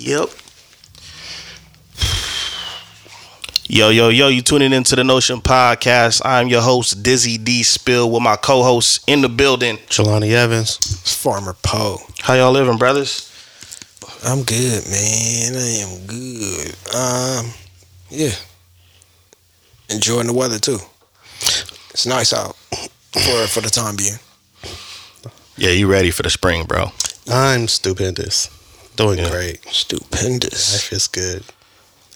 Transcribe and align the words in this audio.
Yep. 0.00 0.30
Yo, 3.64 3.90
yo, 3.90 4.08
yo, 4.08 4.28
you 4.28 4.40
tuning 4.40 4.72
into 4.72 4.96
the 4.96 5.04
Notion 5.04 5.42
Podcast. 5.42 6.22
I'm 6.24 6.48
your 6.48 6.62
host, 6.62 7.02
Dizzy 7.02 7.36
D 7.36 7.62
Spill, 7.62 8.10
with 8.10 8.22
my 8.22 8.36
co 8.36 8.62
hosts 8.62 9.00
in 9.06 9.20
the 9.20 9.28
building. 9.28 9.76
Jelani 9.90 10.30
Evans. 10.30 10.78
It's 10.78 11.14
Farmer 11.14 11.54
Poe. 11.62 11.98
How 12.20 12.32
y'all 12.32 12.50
living, 12.50 12.78
brothers? 12.78 13.30
I'm 14.24 14.42
good, 14.42 14.88
man. 14.88 15.54
I 15.54 15.68
am 15.82 16.06
good. 16.06 16.74
Um, 16.96 17.52
yeah. 18.08 18.32
Enjoying 19.90 20.28
the 20.28 20.32
weather 20.32 20.58
too. 20.58 20.78
It's 21.90 22.06
nice 22.06 22.32
out 22.32 22.56
for 23.12 23.46
for 23.48 23.60
the 23.60 23.68
time 23.70 23.96
being. 23.96 24.18
Yeah, 25.58 25.72
you 25.72 25.92
ready 25.92 26.10
for 26.10 26.22
the 26.22 26.30
spring, 26.30 26.64
bro? 26.64 26.86
I'm 27.30 27.68
stupendous. 27.68 28.48
Doing 29.00 29.18
Yeah. 29.18 29.30
great. 29.30 29.60
Stupendous. 29.70 30.74
Life 30.74 30.92
is 30.92 31.08
good. 31.08 31.42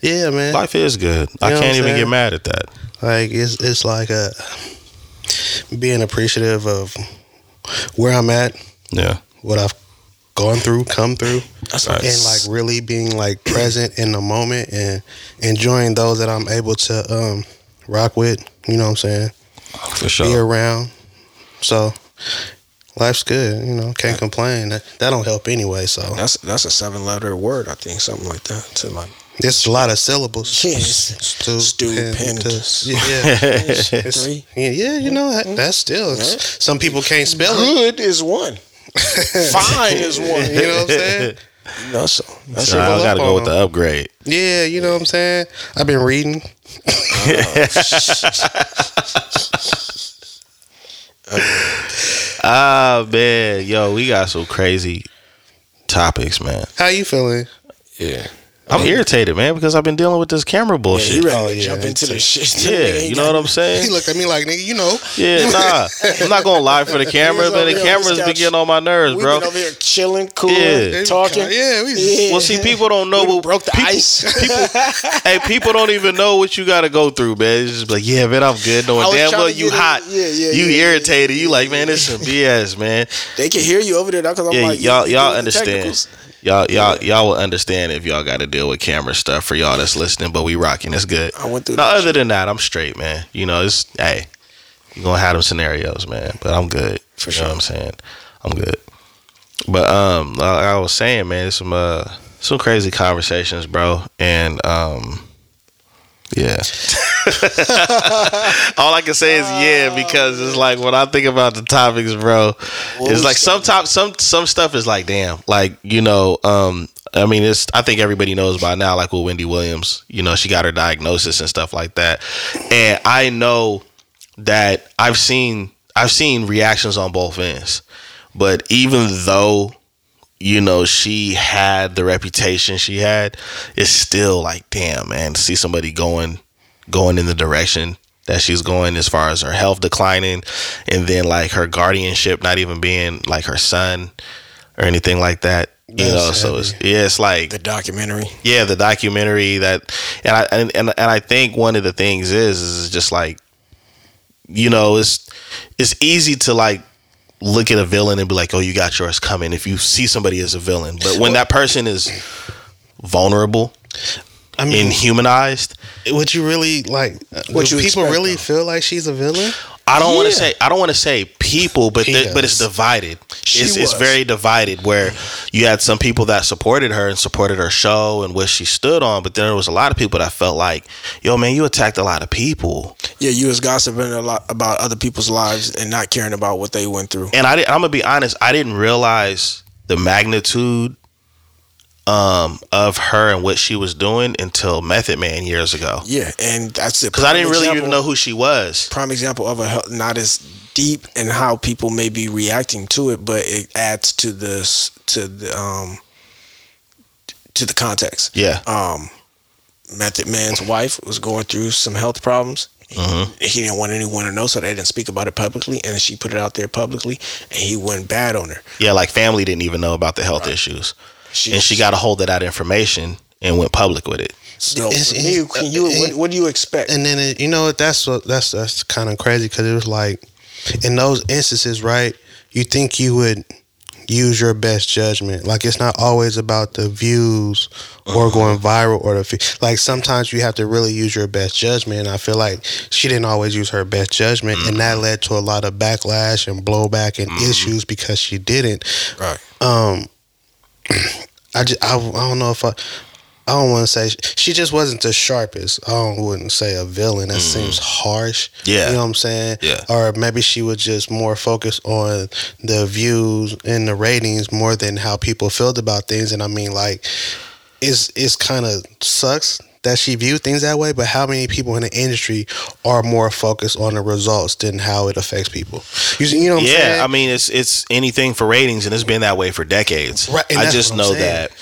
Yeah, 0.02 0.30
man. 0.30 0.52
Life 0.52 0.75
is 0.75 0.97
good. 0.98 1.30
I 1.41 1.51
can't 1.51 1.65
even 1.77 1.84
saying? 1.84 1.97
get 1.97 2.09
mad 2.09 2.34
at 2.34 2.45
that. 2.45 2.66
Like 3.01 3.30
it's 3.30 3.56
it's 3.61 3.84
like 3.84 4.11
a 4.11 4.30
being 5.78 6.02
appreciative 6.02 6.66
of 6.66 6.95
where 7.97 8.12
I'm 8.12 8.28
at, 8.30 8.55
Yeah. 8.91 9.19
what 9.41 9.59
I've 9.59 9.73
gone 10.34 10.56
through, 10.59 10.84
come 10.84 11.16
through, 11.16 11.42
That's 11.70 11.87
Right. 11.89 12.02
and 12.05 12.25
like 12.25 12.41
really 12.48 12.80
being 12.80 13.16
like 13.16 13.42
present 13.45 13.98
in 13.98 14.12
the 14.12 14.20
moment 14.20 14.69
and 14.73 15.03
enjoying 15.41 15.95
those 15.95 16.19
that 16.19 16.28
I'm 16.28 16.48
able 16.48 16.75
to 16.75 17.12
um 17.14 17.45
rock 17.89 18.16
with. 18.16 18.45
You 18.69 18.77
know 18.77 18.84
what 18.84 18.91
I'm 18.91 18.97
saying? 18.97 19.30
For 19.97 20.09
sure. 20.11 20.27
Be 20.27 20.34
around. 20.34 20.91
So 21.62 21.95
life's 22.97 23.23
good. 23.23 23.66
You 23.66 23.75
know, 23.75 23.93
can't 23.93 24.19
complain. 24.19 24.69
That 24.71 24.84
that 24.98 25.11
don't 25.11 25.25
help 25.27 25.48
anyway. 25.48 25.87
So 25.87 26.03
that's 26.15 26.37
that's 26.39 26.65
a 26.65 26.71
seven 26.71 27.05
letter 27.05 27.34
word, 27.37 27.69
I 27.69 27.75
think, 27.75 28.01
something 28.01 28.29
like 28.29 28.45
that. 28.45 28.62
To 28.77 28.91
like 28.91 29.11
It's 29.39 29.67
a 29.67 29.70
lot 29.70 29.91
of 29.91 29.98
syllables. 29.98 30.62
Yes. 30.64 31.17
Stupendous. 31.25 31.69
Stupendous. 31.69 32.86
Yeah, 32.86 32.97
yeah. 33.06 33.39
It's- 33.98 34.25
three. 34.25 34.45
yeah, 34.56 34.70
yeah, 34.70 34.98
you 34.98 35.11
know 35.11 35.31
that, 35.33 35.47
mm-hmm. 35.47 35.56
that's 35.56 35.77
still. 35.77 36.12
it's- 36.12 36.62
Some 36.62 36.78
people 36.78 37.03
can't 37.03 37.28
spell 37.28 37.55
it. 37.59 37.97
Good 37.97 38.01
is 38.01 38.23
one. 38.23 38.56
Fine 38.97 39.97
is 39.97 40.20
one. 40.20 40.47
You 40.55 40.62
know 40.62 40.77
what 40.77 40.83
I'm 40.83 40.89
saying? 40.89 41.36
You 41.86 41.92
know, 41.95 42.06
so 42.06 42.23
that's 42.48 42.69
So 42.69 42.79
I 42.79 42.98
gotta 42.98 43.19
go 43.20 43.29
on 43.31 43.34
with 43.36 43.45
the 43.47 43.56
upgrade. 43.64 44.08
Yeah, 44.25 44.64
you 44.64 44.81
know 44.81 44.92
what 44.92 45.01
I'm 45.01 45.06
saying. 45.06 45.47
I've 45.77 45.86
been 45.86 46.01
reading. 46.01 46.42
Uh, 47.27 47.67
Ah, 52.47 53.06
man. 53.11 53.64
Yo, 53.64 53.94
we 53.94 54.06
got 54.06 54.28
some 54.28 54.44
crazy 54.44 55.03
topics, 55.86 56.42
man. 56.42 56.67
How 56.77 56.89
you 56.89 57.05
feeling? 57.06 57.47
yeah. 57.97 58.27
I'm 58.67 58.81
irritated, 58.87 59.37
man, 59.37 59.55
because 59.55 59.75
I've 59.75 59.84
been 59.84 59.95
dealing 59.95 60.19
with 60.19 60.31
this 60.31 60.43
camera 60.43 60.77
Yeah, 60.79 60.83
bullshit. 60.83 61.12
he 61.12 61.20
ready 61.20 61.37
Oh, 61.37 61.48
to 61.48 61.55
yeah, 61.55 61.62
jump 61.65 61.84
into 61.84 62.07
the 62.07 62.19
shit. 62.19 62.65
Yeah, 62.65 63.03
you 63.07 63.15
know 63.15 63.27
what 63.27 63.37
I'm 63.37 63.47
saying? 63.47 63.77
He 63.77 63.81
saying? 63.83 63.93
looked 63.93 64.09
at 64.09 64.17
me 64.17 64.25
like, 64.25 64.47
nigga, 64.47 64.65
you 64.65 64.73
know. 64.75 64.97
Yeah, 65.17 65.51
nah. 65.51 65.89
I'm 66.23 66.31
not 66.31 66.45
gonna 66.45 66.61
lie 66.65 66.85
for 66.85 66.97
the 66.97 67.05
camera, 67.11 67.42
was 67.42 67.51
but 67.51 67.57
over 67.61 67.65
the 67.67 67.70
here 67.73 67.81
on 67.81 67.87
cameras 67.87 68.07
this 68.09 68.19
be 68.20 68.25
couch. 68.25 68.37
getting 68.39 68.55
on 68.55 68.67
my 68.67 68.81
nerves, 68.81 69.17
We've 69.17 69.23
bro. 69.23 69.41
been 69.41 69.48
over 69.48 69.59
here 69.59 69.70
chilling, 69.79 70.29
cool, 70.29 70.51
Yeah. 70.51 71.05
talking. 71.05 71.42
Yeah, 71.42 71.83
we 71.85 71.92
Yeah. 71.95 72.33
Well, 72.33 72.41
see, 72.41 72.59
people 72.62 72.89
don't 72.89 73.11
know 73.11 73.25
We 73.27 73.35
what 73.35 73.42
broke 73.42 73.65
the 73.65 73.73
people, 73.73 73.87
ice. 73.87 74.25
People, 74.41 75.20
hey, 75.25 75.39
people 75.47 75.73
don't 75.75 75.91
even 75.91 76.17
know 76.17 76.37
what 76.37 76.57
you 76.57 76.65
got 76.65 76.81
to 76.83 76.89
go 76.89 77.11
through, 77.11 77.37
man. 77.37 77.65
It's 77.65 77.73
just 77.81 77.91
like, 77.91 78.07
yeah, 78.07 78.27
man, 78.27 78.42
I'm 78.42 78.57
good. 78.65 78.85
I 78.85 78.89
Knowing 78.89 79.07
was 79.09 79.15
damn 79.15 79.29
trying 79.31 79.41
well 79.42 79.48
to 79.53 79.55
you 79.55 79.65
get 79.70 79.75
it- 79.75 79.79
hot, 79.79 80.03
yeah, 80.09 80.27
yeah, 80.27 80.53
you 80.53 80.65
yeah, 80.65 80.85
irritated. 80.87 81.37
You 81.37 81.51
like, 81.51 81.70
man, 81.70 81.89
this 81.89 82.07
some 82.07 82.20
BS, 82.23 82.79
man. 82.79 83.07
They 83.37 83.51
can 83.51 83.61
hear 83.61 83.81
you 83.81 83.98
over 83.98 84.11
there 84.11 84.23
because 84.23 84.39
I'm 84.47 84.53
Yeah, 84.55 84.62
like, 84.69 84.81
y'all, 84.81 85.07
you 85.07 85.15
y'all 85.17 85.37
understand. 85.37 86.07
Y'all, 86.45 86.67
y'all, 86.70 86.98
y'all 87.03 87.28
will 87.28 87.37
understand 87.37 87.91
if 87.91 88.05
y'all 88.05 88.23
got 88.23 88.41
to 88.41 88.47
deal 88.47 88.69
with 88.69 88.78
camera 88.78 89.14
stuff 89.14 89.45
for 89.45 89.55
y'all 89.55 89.78
that's 89.78 89.97
listening. 89.97 90.31
But 90.31 90.42
we 90.42 90.56
rocking. 90.56 90.92
It's 90.92 91.06
good. 91.06 91.34
I 91.39 91.51
went 91.51 91.64
through 91.64 91.77
No, 91.77 91.84
other 91.84 92.12
than 92.12 92.28
that, 92.28 92.51
I'm 92.51 92.59
straight, 92.59 92.98
man. 92.98 93.25
You 93.33 93.47
know, 93.47 93.64
it's 93.64 93.86
hey, 93.97 94.27
you 94.95 95.02
gonna 95.02 95.18
have 95.18 95.33
them 95.33 95.41
scenarios, 95.41 96.07
man. 96.07 96.36
But 96.42 96.52
I'm 96.52 96.68
good. 96.68 97.01
For 97.17 97.30
you 97.30 97.33
sure. 97.33 97.45
know 97.45 97.48
what 97.48 97.55
I'm 97.55 97.61
saying? 97.63 97.92
I'm 98.42 98.51
good. 98.58 98.77
But 99.67 99.89
um, 99.89 100.35
like 100.35 100.64
I 100.64 100.79
was 100.79 100.92
saying, 100.92 101.29
man, 101.29 101.51
some 101.51 101.73
uh, 101.73 102.05
some 102.41 102.58
crazy 102.58 102.91
conversations, 102.91 103.67
bro, 103.67 104.02
and 104.18 104.64
um, 104.67 105.20
yeah. 106.36 106.56
All 108.77 108.92
I 108.92 109.00
can 109.02 109.14
say 109.14 109.39
is 109.39 109.48
yeah 109.50 109.95
because 109.95 110.40
it's 110.40 110.56
like 110.56 110.78
when 110.78 110.95
I 110.95 111.06
think 111.06 111.27
about 111.27 111.55
the 111.55 111.62
topics, 111.62 112.14
bro. 112.14 112.52
What 112.98 113.12
it's 113.12 113.24
like 113.24 113.36
some 113.36 113.62
top 113.62 113.86
some 113.86 114.14
some 114.18 114.46
stuff 114.46 114.74
is 114.74 114.86
like 114.86 115.06
damn, 115.06 115.39
like 115.46 115.77
you 115.83 116.02
know, 116.02 116.39
um, 116.44 116.89
I 117.14 117.27
mean, 117.27 117.42
it's 117.42 117.67
I 117.73 117.83
think 117.83 118.00
everybody 118.00 118.34
knows 118.34 118.61
by 118.61 118.74
now, 118.74 118.96
like 118.96 119.12
with 119.12 119.24
Wendy 119.24 119.44
Williams, 119.44 120.05
you 120.08 120.23
know, 120.23 120.34
she 120.34 120.48
got 120.48 120.64
her 120.64 120.73
diagnosis 120.73 121.40
and 121.40 121.48
stuff 121.48 121.73
like 121.73 121.94
that, 121.94 122.23
and 122.70 123.00
I 123.05 123.30
know 123.30 123.83
that 124.39 124.92
I've 124.98 125.18
seen 125.18 125.70
I've 125.94 126.11
seen 126.11 126.46
reactions 126.46 126.98
on 126.98 127.12
both 127.12 127.39
ends, 127.39 127.83
but 128.34 128.64
even 128.70 129.06
though 129.25 129.73
you 130.44 130.60
know 130.60 130.84
she 130.84 131.32
had 131.32 131.96
the 131.96 132.05
reputation 132.05 132.76
she 132.76 132.99
had, 132.99 133.34
it's 133.76 133.88
still 133.88 134.43
like 134.43 134.69
damn 134.69 135.08
man 135.08 135.32
to 135.32 135.40
see 135.40 135.55
somebody 135.55 135.90
going 135.90 136.38
going 136.90 137.16
in 137.16 137.25
the 137.25 137.34
direction 137.34 137.96
that 138.26 138.43
she's 138.43 138.60
going 138.60 138.94
as 138.96 139.08
far 139.08 139.31
as 139.31 139.40
her 139.40 139.52
health 139.52 139.81
declining 139.81 140.43
and 140.87 141.06
then 141.06 141.25
like 141.25 141.52
her 141.52 141.66
guardianship 141.66 142.43
not 142.43 142.58
even 142.58 142.78
being 142.78 143.22
like 143.26 143.46
her 143.46 143.56
son 143.56 144.10
or 144.76 144.84
anything 144.84 145.19
like 145.19 145.40
that 145.40 145.70
you 145.88 145.96
That's 145.96 146.12
know 146.12 146.32
so 146.32 146.56
it's 146.58 146.72
yeah 146.82 147.06
it's 147.06 147.19
like 147.19 147.49
The 147.49 147.58
documentary. 147.58 148.25
yeah 148.43 148.64
the 148.64 148.76
documentary 148.76 149.58
that 149.58 149.94
and 150.25 150.37
i 150.37 150.43
and, 150.52 150.70
and, 150.76 150.88
and 150.99 151.11
i 151.11 151.20
think 151.20 151.56
one 151.56 151.75
of 151.75 151.84
the 151.84 151.93
things 151.94 152.31
is 152.32 152.61
is 152.61 152.90
just 152.90 153.12
like 153.12 153.38
you 154.46 154.69
know 154.69 154.96
it's 154.99 155.26
it's 155.78 155.94
easy 156.02 156.34
to 156.34 156.52
like 156.52 156.82
look 157.44 157.70
at 157.70 157.78
a 157.78 157.84
villain 157.84 158.19
and 158.19 158.28
be 158.28 158.34
like 158.34 158.55
oh 158.55 158.58
you 158.58 158.75
got 158.75 158.99
yours 158.99 159.20
coming 159.20 159.52
if 159.52 159.66
you 159.66 159.76
see 159.76 160.06
somebody 160.06 160.40
as 160.40 160.55
a 160.55 160.58
villain 160.58 160.96
but 160.96 161.19
when 161.19 161.34
that 161.34 161.49
person 161.49 161.87
is 161.87 162.08
vulnerable 163.02 163.72
I 164.58 164.64
mean, 164.64 164.87
and 164.87 164.93
humanized 164.93 165.76
would 166.12 166.34
you 166.34 166.46
really 166.46 166.82
like? 166.82 167.14
Uh, 167.32 167.43
what 167.50 167.66
do 167.66 167.76
you 167.76 167.82
people 167.82 168.02
expect, 168.02 168.10
really 168.10 168.32
though? 168.32 168.37
feel 168.37 168.64
like 168.64 168.82
she's 168.82 169.06
a 169.06 169.12
villain? 169.12 169.52
I 169.87 169.99
don't 169.99 170.14
want 170.16 170.28
to 170.28 170.32
say 170.32 170.55
I 170.60 170.69
don't 170.69 170.78
want 170.78 170.90
to 170.90 170.96
say 170.96 171.26
people, 171.38 171.90
but 171.90 172.06
the, 172.06 172.31
but 172.32 172.44
it's 172.44 172.58
divided. 172.58 173.19
She 173.44 173.62
It's, 173.62 173.76
it's 173.76 173.93
very 173.93 174.25
divided. 174.25 174.84
Where 174.84 175.12
you 175.52 175.66
had 175.66 175.82
some 175.82 175.99
people 175.99 176.25
that 176.26 176.44
supported 176.44 176.90
her 176.93 177.08
and 177.08 177.19
supported 177.19 177.58
her 177.58 177.70
show 177.70 178.22
and 178.22 178.34
what 178.34 178.49
she 178.49 178.64
stood 178.64 179.02
on, 179.02 179.22
but 179.22 179.34
then 179.34 179.46
there 179.46 179.55
was 179.55 179.66
a 179.66 179.72
lot 179.72 179.93
of 179.93 179.99
people 179.99 180.20
that 180.20 180.32
felt 180.32 180.56
like, 180.56 180.87
"Yo, 181.22 181.37
man, 181.37 181.55
you 181.55 181.64
attacked 181.64 181.99
a 181.99 182.05
lot 182.05 182.22
of 182.22 182.31
people." 182.31 182.96
Yeah, 183.25 183.31
you 183.31 183.46
was 183.46 183.61
gossiping 183.61 184.12
a 184.12 184.20
lot 184.20 184.44
about 184.50 184.79
other 184.81 184.96
people's 184.96 185.31
lives 185.31 185.75
and 185.76 185.90
not 185.90 186.11
caring 186.11 186.32
about 186.35 186.58
what 186.58 186.73
they 186.73 186.87
went 186.87 187.08
through. 187.11 187.31
And 187.32 187.46
I, 187.46 187.56
did- 187.56 187.67
I'm 187.69 187.79
gonna 187.81 187.88
be 187.88 188.05
honest, 188.05 188.37
I 188.40 188.52
didn't 188.52 188.75
realize 188.75 189.62
the 189.87 189.96
magnitude 189.96 190.96
um, 192.06 192.58
of 192.70 192.99
her 192.99 193.32
and 193.32 193.43
what 193.43 193.56
she 193.58 193.76
was 193.76 193.94
doing 193.94 194.37
until 194.38 194.82
Method 194.82 195.19
Man 195.19 195.44
years 195.44 195.73
ago, 195.73 196.00
Yeah, 196.05 196.32
and 196.38 196.70
that's 196.70 197.02
it. 197.02 197.06
because 197.12 197.25
I 197.25 197.32
didn't 197.32 197.50
really 197.50 197.75
even 197.75 197.88
know 197.88 198.02
who 198.02 198.14
she 198.14 198.35
was. 198.35 198.88
Prime 198.90 199.11
example 199.11 199.46
of 199.46 199.58
a 199.61 199.82
not 199.88 200.19
as 200.19 200.38
deep 200.75 201.06
and 201.17 201.31
how 201.31 201.56
people 201.56 201.88
may 201.88 202.11
be 202.11 202.29
reacting 202.29 202.87
to 202.88 203.08
it, 203.11 203.25
but 203.25 203.43
it 203.46 203.70
adds 203.75 204.12
to 204.12 204.32
this 204.32 204.91
to 205.06 205.26
the 205.29 205.58
um 205.58 205.96
to 207.55 207.64
the 207.64 207.73
context. 207.75 208.37
Yeah, 208.37 208.61
um, 208.67 209.08
Method 209.96 210.26
Man's 210.26 210.61
wife 210.61 211.00
was 211.06 211.19
going 211.19 211.44
through 211.44 211.70
some 211.70 211.94
health 211.94 212.20
problems. 212.23 212.69
Mhm. 212.94 213.43
He 213.43 213.60
didn't 213.62 213.76
want 213.78 213.93
anyone 213.93 214.25
to 214.25 214.32
know, 214.32 214.46
so 214.46 214.60
they 214.60 214.75
didn't 214.75 214.87
speak 214.88 215.08
about 215.08 215.28
it 215.28 215.34
publicly. 215.34 215.81
And 215.84 216.00
she 216.00 216.16
put 216.16 216.32
it 216.32 216.38
out 216.38 216.55
there 216.55 216.69
publicly, 216.69 217.19
and 217.50 217.58
he 217.60 217.76
went 217.76 218.08
bad 218.08 218.37
on 218.37 218.49
her. 218.50 218.62
yeah, 218.78 218.93
like 218.93 219.10
family 219.10 219.44
didn't 219.44 219.62
even 219.62 219.81
know 219.81 219.94
about 219.94 220.16
the 220.16 220.22
health 220.25 220.46
issues, 220.49 220.94
She, 221.32 221.52
and 221.52 221.62
she 221.62 221.76
got 221.76 221.93
a 221.94 221.96
hold 221.96 222.20
of 222.20 222.26
that 222.29 222.43
information 222.43 223.17
and 223.43 223.58
went 223.58 223.73
public 223.73 224.06
with 224.08 224.20
it. 224.20 224.32
So, 224.58 224.87
It's- 224.87 225.11
for 225.12 225.17
me, 225.19 225.44
can 225.52 225.73
you, 225.73 225.87
it's- 225.88 226.00
what, 226.00 226.14
what 226.14 226.31
do 226.31 226.37
you 226.37 226.46
expect? 226.46 226.91
And 226.91 227.05
then 227.05 227.19
it, 227.19 227.41
you 227.41 227.49
know 227.49 227.64
what? 227.64 227.76
That's 227.76 228.06
what 228.06 228.25
that's 228.25 228.52
that's 228.52 228.82
kind 228.85 229.11
of 229.11 229.19
crazy 229.19 229.49
because 229.49 229.67
it 229.67 229.75
was 229.75 229.87
like 229.87 230.23
in 230.82 230.94
those 230.97 231.23
instances, 231.29 231.82
right? 231.82 232.14
You 232.52 232.62
think 232.64 232.99
you 233.00 233.17
would 233.17 233.44
use 234.09 234.41
your 234.41 234.55
best 234.55 234.89
judgment. 234.89 235.47
Like 235.47 235.65
it's 235.65 235.79
not 235.79 235.97
always 235.99 236.37
about 236.37 236.75
the 236.75 236.89
views 236.89 237.69
or 238.06 238.27
uh-huh. 238.27 238.35
going 238.35 238.59
viral 238.59 239.03
or 239.03 239.15
the 239.15 239.25
fe- 239.25 239.59
like. 239.61 239.79
Sometimes 239.79 240.33
you 240.33 240.41
have 240.41 240.55
to 240.56 240.67
really 240.67 240.93
use 240.93 241.15
your 241.15 241.27
best 241.27 241.56
judgment. 241.56 242.01
And 242.01 242.09
I 242.09 242.17
feel 242.17 242.37
like 242.37 242.65
she 242.65 243.09
didn't 243.09 243.25
always 243.25 243.55
use 243.55 243.71
her 243.71 243.85
best 243.85 244.12
judgment, 244.12 244.59
and 244.67 244.79
that 244.79 244.95
mm-hmm. 244.95 245.03
led 245.03 245.23
to 245.23 245.35
a 245.35 245.41
lot 245.41 245.65
of 245.65 245.75
backlash 245.75 246.49
and 246.49 246.65
blowback 246.65 247.19
and 247.19 247.31
mm-hmm. 247.31 247.51
issues 247.51 247.85
because 247.85 248.19
she 248.19 248.39
didn't. 248.39 248.85
Right. 249.19 249.39
Um, 249.61 250.07
I 251.55 251.65
just 251.65 251.83
I, 251.83 251.97
I 251.97 252.29
don't 252.29 252.39
know 252.39 252.50
if 252.50 252.65
I. 252.65 252.73
I 253.46 253.52
don't 253.52 253.70
want 253.70 253.87
to 253.87 253.87
say 253.87 254.08
she 254.37 254.52
just 254.52 254.73
wasn't 254.73 255.02
the 255.02 255.12
sharpest. 255.12 255.81
I 255.87 255.93
don't, 255.93 256.23
wouldn't 256.23 256.52
say 256.52 256.76
a 256.76 256.85
villain. 256.85 257.29
That 257.29 257.35
mm-hmm. 257.35 257.61
seems 257.61 257.79
harsh. 257.79 258.49
Yeah. 258.64 258.87
you 258.88 258.94
know 258.94 259.00
what 259.00 259.08
I'm 259.08 259.14
saying. 259.14 259.58
Yeah. 259.61 259.85
Or 259.88 260.12
maybe 260.12 260.41
she 260.41 260.62
was 260.62 260.79
just 260.79 261.11
more 261.11 261.37
focused 261.37 261.85
on 261.85 262.29
the 262.62 262.87
views 262.88 263.55
and 263.64 263.87
the 263.87 263.94
ratings 263.94 264.50
more 264.50 264.76
than 264.76 264.96
how 264.96 265.19
people 265.19 265.50
felt 265.50 265.76
about 265.76 266.08
things. 266.08 266.32
And 266.32 266.43
I 266.43 266.46
mean, 266.46 266.73
like, 266.73 267.05
it's 267.82 268.11
it's 268.17 268.37
kind 268.37 268.64
of 268.64 268.82
sucks 269.02 269.61
that 269.82 269.99
she 269.99 270.14
viewed 270.17 270.40
things 270.43 270.62
that 270.62 270.79
way. 270.79 270.93
But 270.93 271.06
how 271.06 271.26
many 271.26 271.47
people 271.47 271.76
in 271.76 271.82
the 271.82 271.94
industry 271.97 272.47
are 272.85 273.02
more 273.02 273.31
focused 273.31 273.79
on 273.79 273.94
the 273.94 274.00
results 274.00 274.55
than 274.56 274.79
how 274.79 275.08
it 275.08 275.17
affects 275.17 275.49
people? 275.49 275.85
You, 276.19 276.26
you 276.26 276.49
know 276.49 276.56
what 276.56 276.62
I'm 276.62 276.67
yeah, 276.67 276.79
saying? 276.79 277.02
I 277.02 277.06
mean 277.06 277.31
it's 277.31 277.49
it's 277.49 277.85
anything 277.90 278.35
for 278.35 278.47
ratings, 278.47 278.87
and 278.87 278.94
it's 278.94 279.05
been 279.05 279.20
that 279.20 279.37
way 279.37 279.50
for 279.50 279.64
decades. 279.64 280.29
Right, 280.29 280.44
I 280.56 280.70
just 280.70 280.97
know 280.97 281.14
that. 281.14 281.52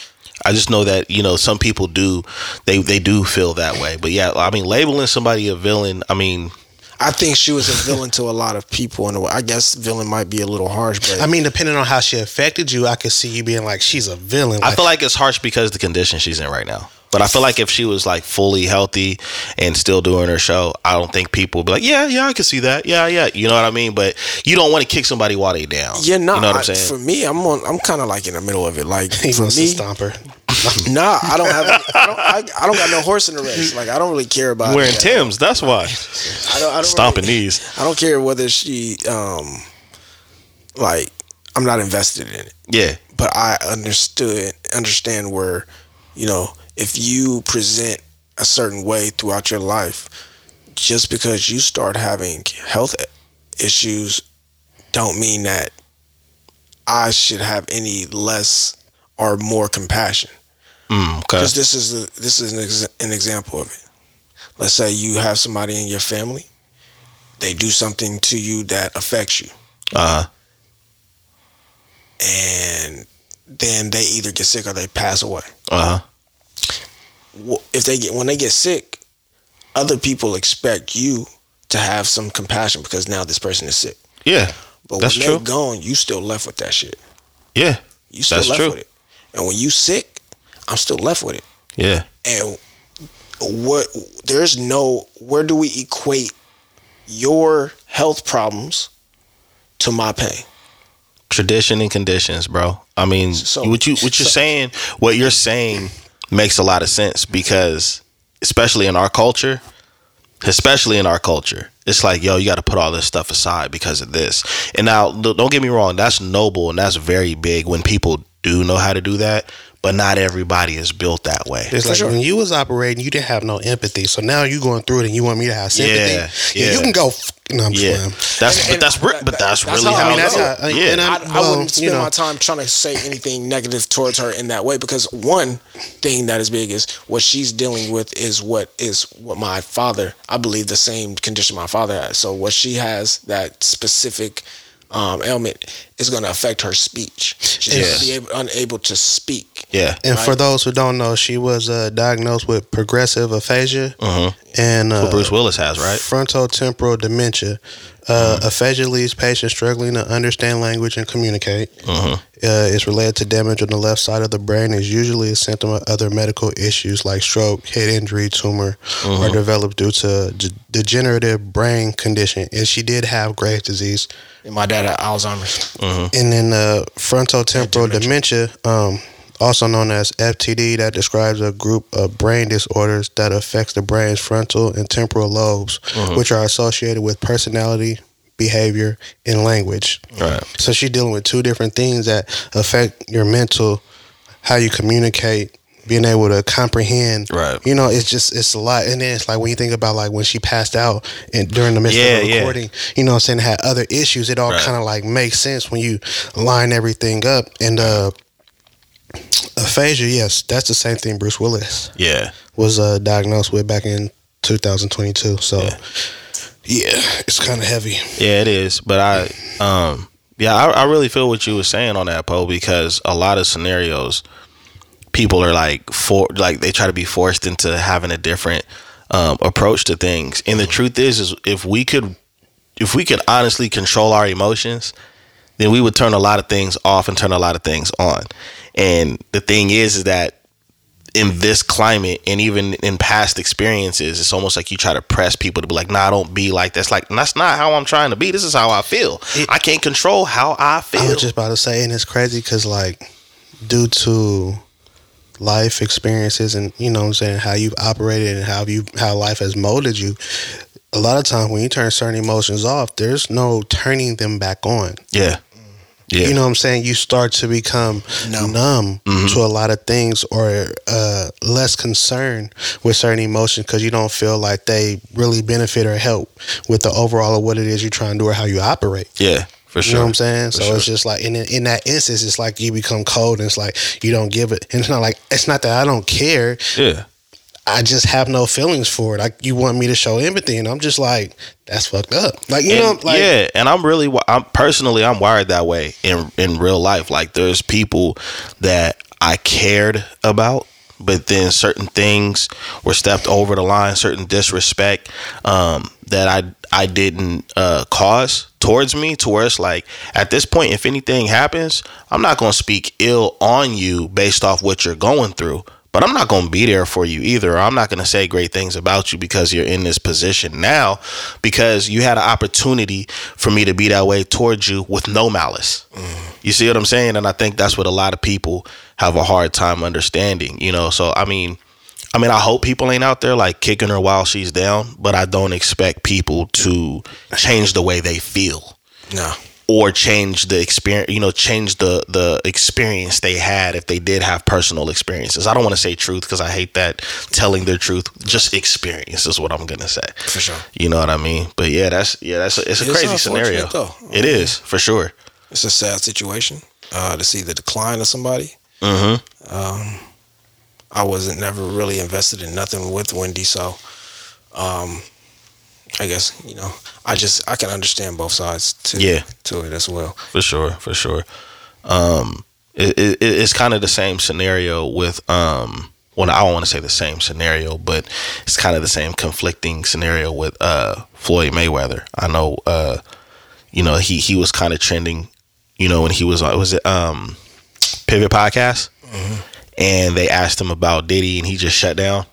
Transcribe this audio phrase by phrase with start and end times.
[0.44, 2.22] I just know that you know some people do
[2.64, 3.96] they they do feel that way.
[4.00, 6.02] But yeah, I mean labeling somebody a villain.
[6.08, 6.50] I mean
[7.02, 9.30] I think she was a villain to a lot of people in a way.
[9.32, 12.20] I guess villain might be a little harsh, but I mean, depending on how she
[12.20, 14.60] affected you, I could see you being like, she's a villain.
[14.62, 16.90] I feel like it's harsh because of the condition she's in right now.
[17.12, 19.18] But I feel like if she was like fully healthy
[19.58, 22.32] and still doing her show, I don't think people would be like, yeah, yeah, I
[22.32, 22.86] can see that.
[22.86, 23.28] Yeah, yeah.
[23.34, 23.94] You know what I mean?
[23.94, 24.16] But
[24.46, 25.96] you don't want to kick somebody while they down.
[26.02, 26.36] yeah, no.
[26.36, 26.88] You know what I'm I- saying?
[26.88, 27.60] For me, I'm on.
[27.66, 28.86] I'm kind of like in the middle of it.
[28.86, 30.12] Like he for wants me, to stomp her.
[30.90, 31.66] nah, I don't have.
[31.94, 32.18] I don't.
[32.18, 33.74] I, I don't got no horse in the race.
[33.74, 35.00] Like I don't really care about Wearing that.
[35.00, 35.84] Tim's, that's why.
[36.54, 36.70] I don't.
[36.72, 37.78] I don't Stomping really- knees.
[37.78, 39.46] I don't care whether she um
[40.76, 41.08] like
[41.56, 42.54] I'm not invested in it.
[42.68, 42.96] Yeah.
[43.16, 45.66] But I understood understand where,
[46.14, 48.00] you know, if you present
[48.38, 50.08] a certain way throughout your life,
[50.74, 52.94] just because you start having health
[53.62, 54.22] issues
[54.92, 55.70] don't mean that
[56.86, 58.76] I should have any less
[59.18, 60.30] or more compassion.
[60.88, 61.22] Mm, okay.
[61.38, 63.88] Because this is a, this is an, ex- an example of it.
[64.58, 66.44] Let's say you have somebody in your family,
[67.38, 69.48] they do something to you that affects you,
[69.94, 70.28] Uh huh.
[72.20, 73.06] and
[73.46, 75.42] then they either get sick or they pass away.
[75.70, 76.06] Uh huh.
[77.72, 79.00] If they get when they get sick,
[79.74, 81.26] other people expect you
[81.70, 83.96] to have some compassion because now this person is sick.
[84.24, 84.52] Yeah.
[84.88, 86.96] But That's when they're gone, you still left with that shit.
[87.54, 87.78] Yeah.
[88.10, 88.70] You still left true.
[88.70, 88.90] with it.
[89.34, 90.18] And when you sick,
[90.68, 91.44] I'm still left with it.
[91.76, 92.04] Yeah.
[92.26, 92.58] and
[93.40, 93.86] what
[94.24, 96.32] there's no where do we equate
[97.08, 98.88] your health problems
[99.80, 100.44] to my pain
[101.30, 102.78] Tradition and conditions, bro.
[102.94, 105.90] I mean, So- what you what you're so- saying, what you're saying
[106.32, 108.02] makes a lot of sense because,
[108.40, 109.60] especially in our culture,
[110.44, 113.70] especially in our culture, it's like, yo, you got to put all this stuff aside
[113.70, 114.44] because of this.
[114.74, 118.64] And now, don't get me wrong, that's noble and that's very big when people do
[118.64, 119.50] know how to do that,
[119.82, 121.66] but not everybody is built that way.
[121.72, 122.10] It's For like sure.
[122.10, 124.04] when you was operating, you didn't have no empathy.
[124.04, 126.14] So now you going through it, and you want me to have sympathy.
[126.14, 126.82] Yeah, you yeah.
[126.82, 127.08] can go.
[127.08, 128.10] F- no, I'm Yeah, playing.
[128.40, 130.36] that's And- but that's re- that- but that's, that's really how I mean, it that's
[130.36, 130.58] goes.
[130.60, 131.98] how- yeah, and I, I'm- I well, wouldn't spend you know.
[132.02, 136.26] my time trying to say anything negative towards her in that way because one thing
[136.26, 140.38] that is big is what she's dealing with is what is what my father I
[140.38, 142.16] believe the same condition my father has.
[142.18, 144.42] So what she has that specific
[144.90, 145.64] um, ailment
[145.98, 147.34] is going to affect her speech.
[147.40, 149.51] She's going to be able, unable to speak.
[149.72, 154.34] Yeah, And for those who don't know, she was uh, diagnosed with progressive aphasia Mhm.
[154.58, 155.98] and uh, what Bruce Willis has, right?
[155.98, 157.58] frontotemporal dementia.
[158.08, 161.70] Uh, Aphasia leaves patients struggling to understand language and communicate.
[161.86, 162.14] Mhm.
[162.14, 164.74] Uh, it's related to damage on the left side of the brain.
[164.74, 168.76] Is usually a symptom of other medical issues like stroke, head injury, tumor,
[169.06, 172.48] or developed due to d- degenerative brain condition.
[172.52, 174.08] And she did have Graves' disease.
[174.44, 175.70] And my dad had Alzheimer's.
[175.80, 178.98] And then uh, frontotemporal dementia, um,
[179.42, 184.20] also known as FTD, that describes a group of brain disorders that affects the brain's
[184.20, 185.80] frontal and temporal lobes,
[186.16, 187.98] which are associated with personality,
[188.36, 190.00] behavior, and language.
[190.20, 190.42] Right.
[190.58, 193.82] So she's dealing with two different things that affect your mental,
[194.42, 197.28] how you communicate, being able to comprehend.
[197.32, 197.58] Right.
[197.66, 198.86] You know, it's just it's a lot.
[198.86, 201.74] And then it's like when you think about like when she passed out and during
[201.74, 202.36] the midst Yeah, of the yeah.
[202.38, 204.60] recording, you know what I'm saying, had other issues, it all Right.
[204.60, 205.98] kind of like makes sense when you
[206.36, 207.46] line everything up.
[207.60, 208.12] And uh
[209.56, 212.30] aphasia, yes, that's the same thing Bruce Willis Yeah.
[212.56, 214.10] was uh diagnosed with back in
[214.42, 215.38] 2022.
[215.38, 215.76] So Yeah.
[216.64, 217.96] yeah, it's kind of heavy.
[218.18, 218.80] Yeah, it is.
[218.80, 222.46] But I, um, yeah, I, I really feel what you were saying on that, Poe,
[222.46, 224.22] because a lot of scenarios,
[225.12, 228.64] people are like for like they try to be forced into having a different
[229.10, 230.42] um, approach to things.
[230.46, 232.16] And the truth is, is if we could,
[232.80, 234.92] if we could honestly control our emotions,
[235.58, 237.90] then we would turn a lot of things off and turn a lot of things
[237.98, 238.22] on.
[238.74, 240.42] And the thing is, is that
[241.14, 245.36] in this climate and even in past experiences, it's almost like you try to press
[245.36, 248.10] people to be like, nah, don't be like that's like that's not how I'm trying
[248.10, 248.30] to be.
[248.30, 249.20] This is how I feel.
[249.48, 251.02] I can't control how I feel.
[251.02, 253.12] I was just about to say, and it's crazy because like
[253.66, 254.54] due to
[255.38, 259.14] life experiences and you know what I'm saying how you've operated and how you how
[259.16, 260.16] life has molded you.
[260.92, 264.64] A lot of times when you turn certain emotions off, there's no turning them back
[264.66, 264.94] on.
[265.10, 265.36] yeah.
[266.08, 266.28] Yeah.
[266.28, 266.84] You know what I'm saying?
[266.84, 268.52] You start to become Numb.
[268.52, 269.28] numb Mm-hmm.
[269.28, 274.10] to a lot of things or uh, less concerned with certain emotions because you don't
[274.12, 276.28] feel like they really benefit or help
[276.68, 279.08] with the overall of what it is you're trying to do or how you operate.
[279.18, 280.00] Yeah, For You know sure.
[280.00, 280.50] what I'm saying?
[280.50, 280.76] For so sure.
[280.76, 283.78] it's just like in in that instance, it's like you become cold, and it's like
[284.04, 284.66] you don't give it.
[284.70, 286.58] And it's not like it's not that I don't care.
[286.76, 287.04] Yeah.
[287.66, 289.18] I just have no feelings for it.
[289.18, 292.34] Like you want me to show empathy, and I'm just like, that's fucked up.
[292.50, 295.94] Like you And- know, like yeah, and I'm really, I'm personally, I'm wired that way
[296.02, 297.08] in in real life.
[297.10, 298.16] Like, there's people
[298.60, 300.66] that I cared about,
[300.98, 302.48] but then certain things
[302.82, 305.08] were stepped over the line, certain disrespect
[305.44, 310.44] um, that I I didn't uh, cause towards me, to where it's like, at this
[310.46, 314.96] point, if anything happens, I'm not gonna speak ill on you based off what you're
[314.96, 315.64] going through.
[315.92, 317.58] But I'm not going to be there for you either.
[317.58, 321.00] I'm not going to say great things about you because you're in this position now
[321.42, 323.06] because you had an opportunity
[323.36, 325.86] for me to be that way towards you with no malice.
[325.92, 326.36] Mm-hmm.
[326.42, 327.16] You see what I'm saying?
[327.16, 330.72] And I think that's what a lot of people have a hard time understanding, you
[330.72, 330.88] know?
[330.88, 331.58] So, I mean,
[332.14, 335.14] I mean, I hope people ain't out there like kicking her while she's down, but
[335.14, 337.02] I don't expect people to
[337.36, 338.78] change the way they feel
[339.14, 339.32] No.
[339.68, 344.22] Or change the experience you know change the the experience they had if they did
[344.22, 345.46] have personal experiences.
[345.46, 346.98] I don't want to say truth because i hate that
[347.30, 348.06] telling their truth.
[348.26, 350.02] Just experience is what i'm gonna say.
[350.26, 350.56] For sure.
[350.78, 351.46] you know what i mean?
[351.56, 353.66] But yeah that's yeah that's a, it's a It's crazy scenario.
[353.66, 353.94] though.
[354.12, 355.12] it is for sure.
[355.50, 356.58] It's a sad situation
[356.92, 358.52] uh, to see the decline of somebody.
[358.82, 359.16] hmm
[359.50, 359.98] Um,
[360.90, 363.76] I wasn't never really invested in nothing with Wendy, so
[364.54, 365.00] um,
[366.00, 366.70] I guess you know
[367.04, 369.22] I just I can understand both sides to Yeah.
[369.44, 370.12] to it as well.
[370.32, 371.24] for sure for sure
[371.84, 372.44] um
[372.74, 376.70] it, it, it's kind of the same scenario with um well i don't want to
[376.70, 378.06] say the same scenario but
[378.42, 382.98] it's kind of the same conflicting scenario with uh floyd mayweather i know uh
[383.72, 385.28] you know he he was kind of trending
[385.76, 387.36] you know when he was on was it um
[388.06, 388.88] pivot podcast
[389.76, 392.24] and they asked him about diddy and he just shut down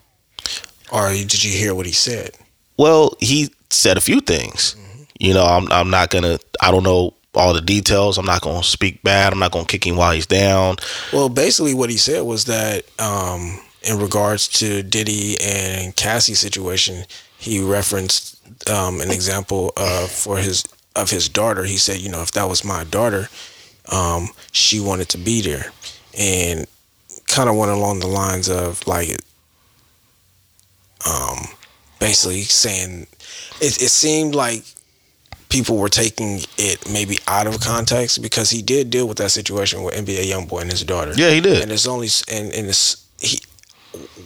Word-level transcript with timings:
Or 0.92 1.10
did 1.10 1.44
you 1.44 1.52
hear 1.52 1.74
what 1.76 1.86
he 1.86 1.92
said? 1.92 2.32
Well, 2.80 3.14
he 3.20 3.54
said 3.70 3.98
a 3.98 4.02
few 4.02 4.22
things. 4.22 4.76
You 5.20 5.34
know, 5.34 5.44
I'm 5.44 5.70
I'm 5.72 5.90
not 5.90 6.10
gonna. 6.10 6.40
I 6.62 6.72
don't 6.72 6.84
know 6.84 7.14
all 7.36 7.54
the 7.54 7.62
details. 7.62 8.18
I'm 8.18 8.26
not 8.26 8.42
gonna 8.42 8.64
speak 8.64 9.04
bad. 9.04 9.34
I'm 9.34 9.40
not 9.40 9.52
gonna 9.52 9.66
kick 9.66 9.86
him 9.86 9.98
while 9.98 10.14
he's 10.14 10.26
down. 10.26 10.78
Well, 11.12 11.28
basically, 11.28 11.74
what 11.74 11.90
he 11.90 11.98
said 11.98 12.24
was 12.24 12.46
that 12.46 12.86
um, 12.98 13.60
in 13.84 14.00
regards 14.00 14.48
to 14.60 14.82
Diddy 14.82 15.36
and 15.42 15.94
Cassie 15.96 16.36
situation, 16.36 17.04
he 17.38 17.62
referenced 17.62 18.40
um, 18.70 19.02
an 19.02 19.12
example 19.12 19.74
of 19.76 20.10
for 20.10 20.38
his 20.38 20.64
of 20.96 21.10
his 21.10 21.28
daughter. 21.28 21.66
He 21.66 21.78
said, 21.78 22.00
you 22.00 22.10
know, 22.10 22.22
if 22.22 22.32
that 22.32 22.48
was 22.48 22.64
my 22.64 22.86
daughter, 22.86 23.28
um, 23.92 24.30
she 24.54 24.80
wanted 24.80 25.10
to 25.10 25.18
be 25.18 25.42
there, 25.42 25.74
and 26.18 26.66
kind 27.28 27.50
of 27.50 27.58
went 27.58 27.72
along 27.72 28.00
the 28.00 28.08
lines 28.08 28.50
of 28.50 28.88
like, 28.88 29.10
um, 31.06 31.40
basically 32.00 32.42
saying 32.42 33.08
it, 33.62 33.82
it 33.82 33.90
seemed 33.90 34.36
like 34.36 34.64
people 35.50 35.78
were 35.78 35.90
taking 35.90 36.40
it 36.58 36.90
maybe 36.92 37.18
out 37.28 37.48
of 37.48 37.60
context 37.60 38.22
because 38.22 38.50
he 38.50 38.62
did 38.62 38.90
deal 38.90 39.08
with 39.08 39.18
that 39.18 39.32
situation 39.32 39.84
with 39.84 39.96
NBA 39.96 40.32
YoungBoy 40.32 40.62
and 40.62 40.72
his 40.72 40.84
daughter. 40.84 41.12
Yeah, 41.16 41.32
he 41.32 41.42
did. 41.42 41.62
And 41.62 41.72
it's 41.72 41.88
only 41.88 42.08
and 42.32 42.54
and 42.54 42.68
it's 42.68 43.06
he. 43.20 43.40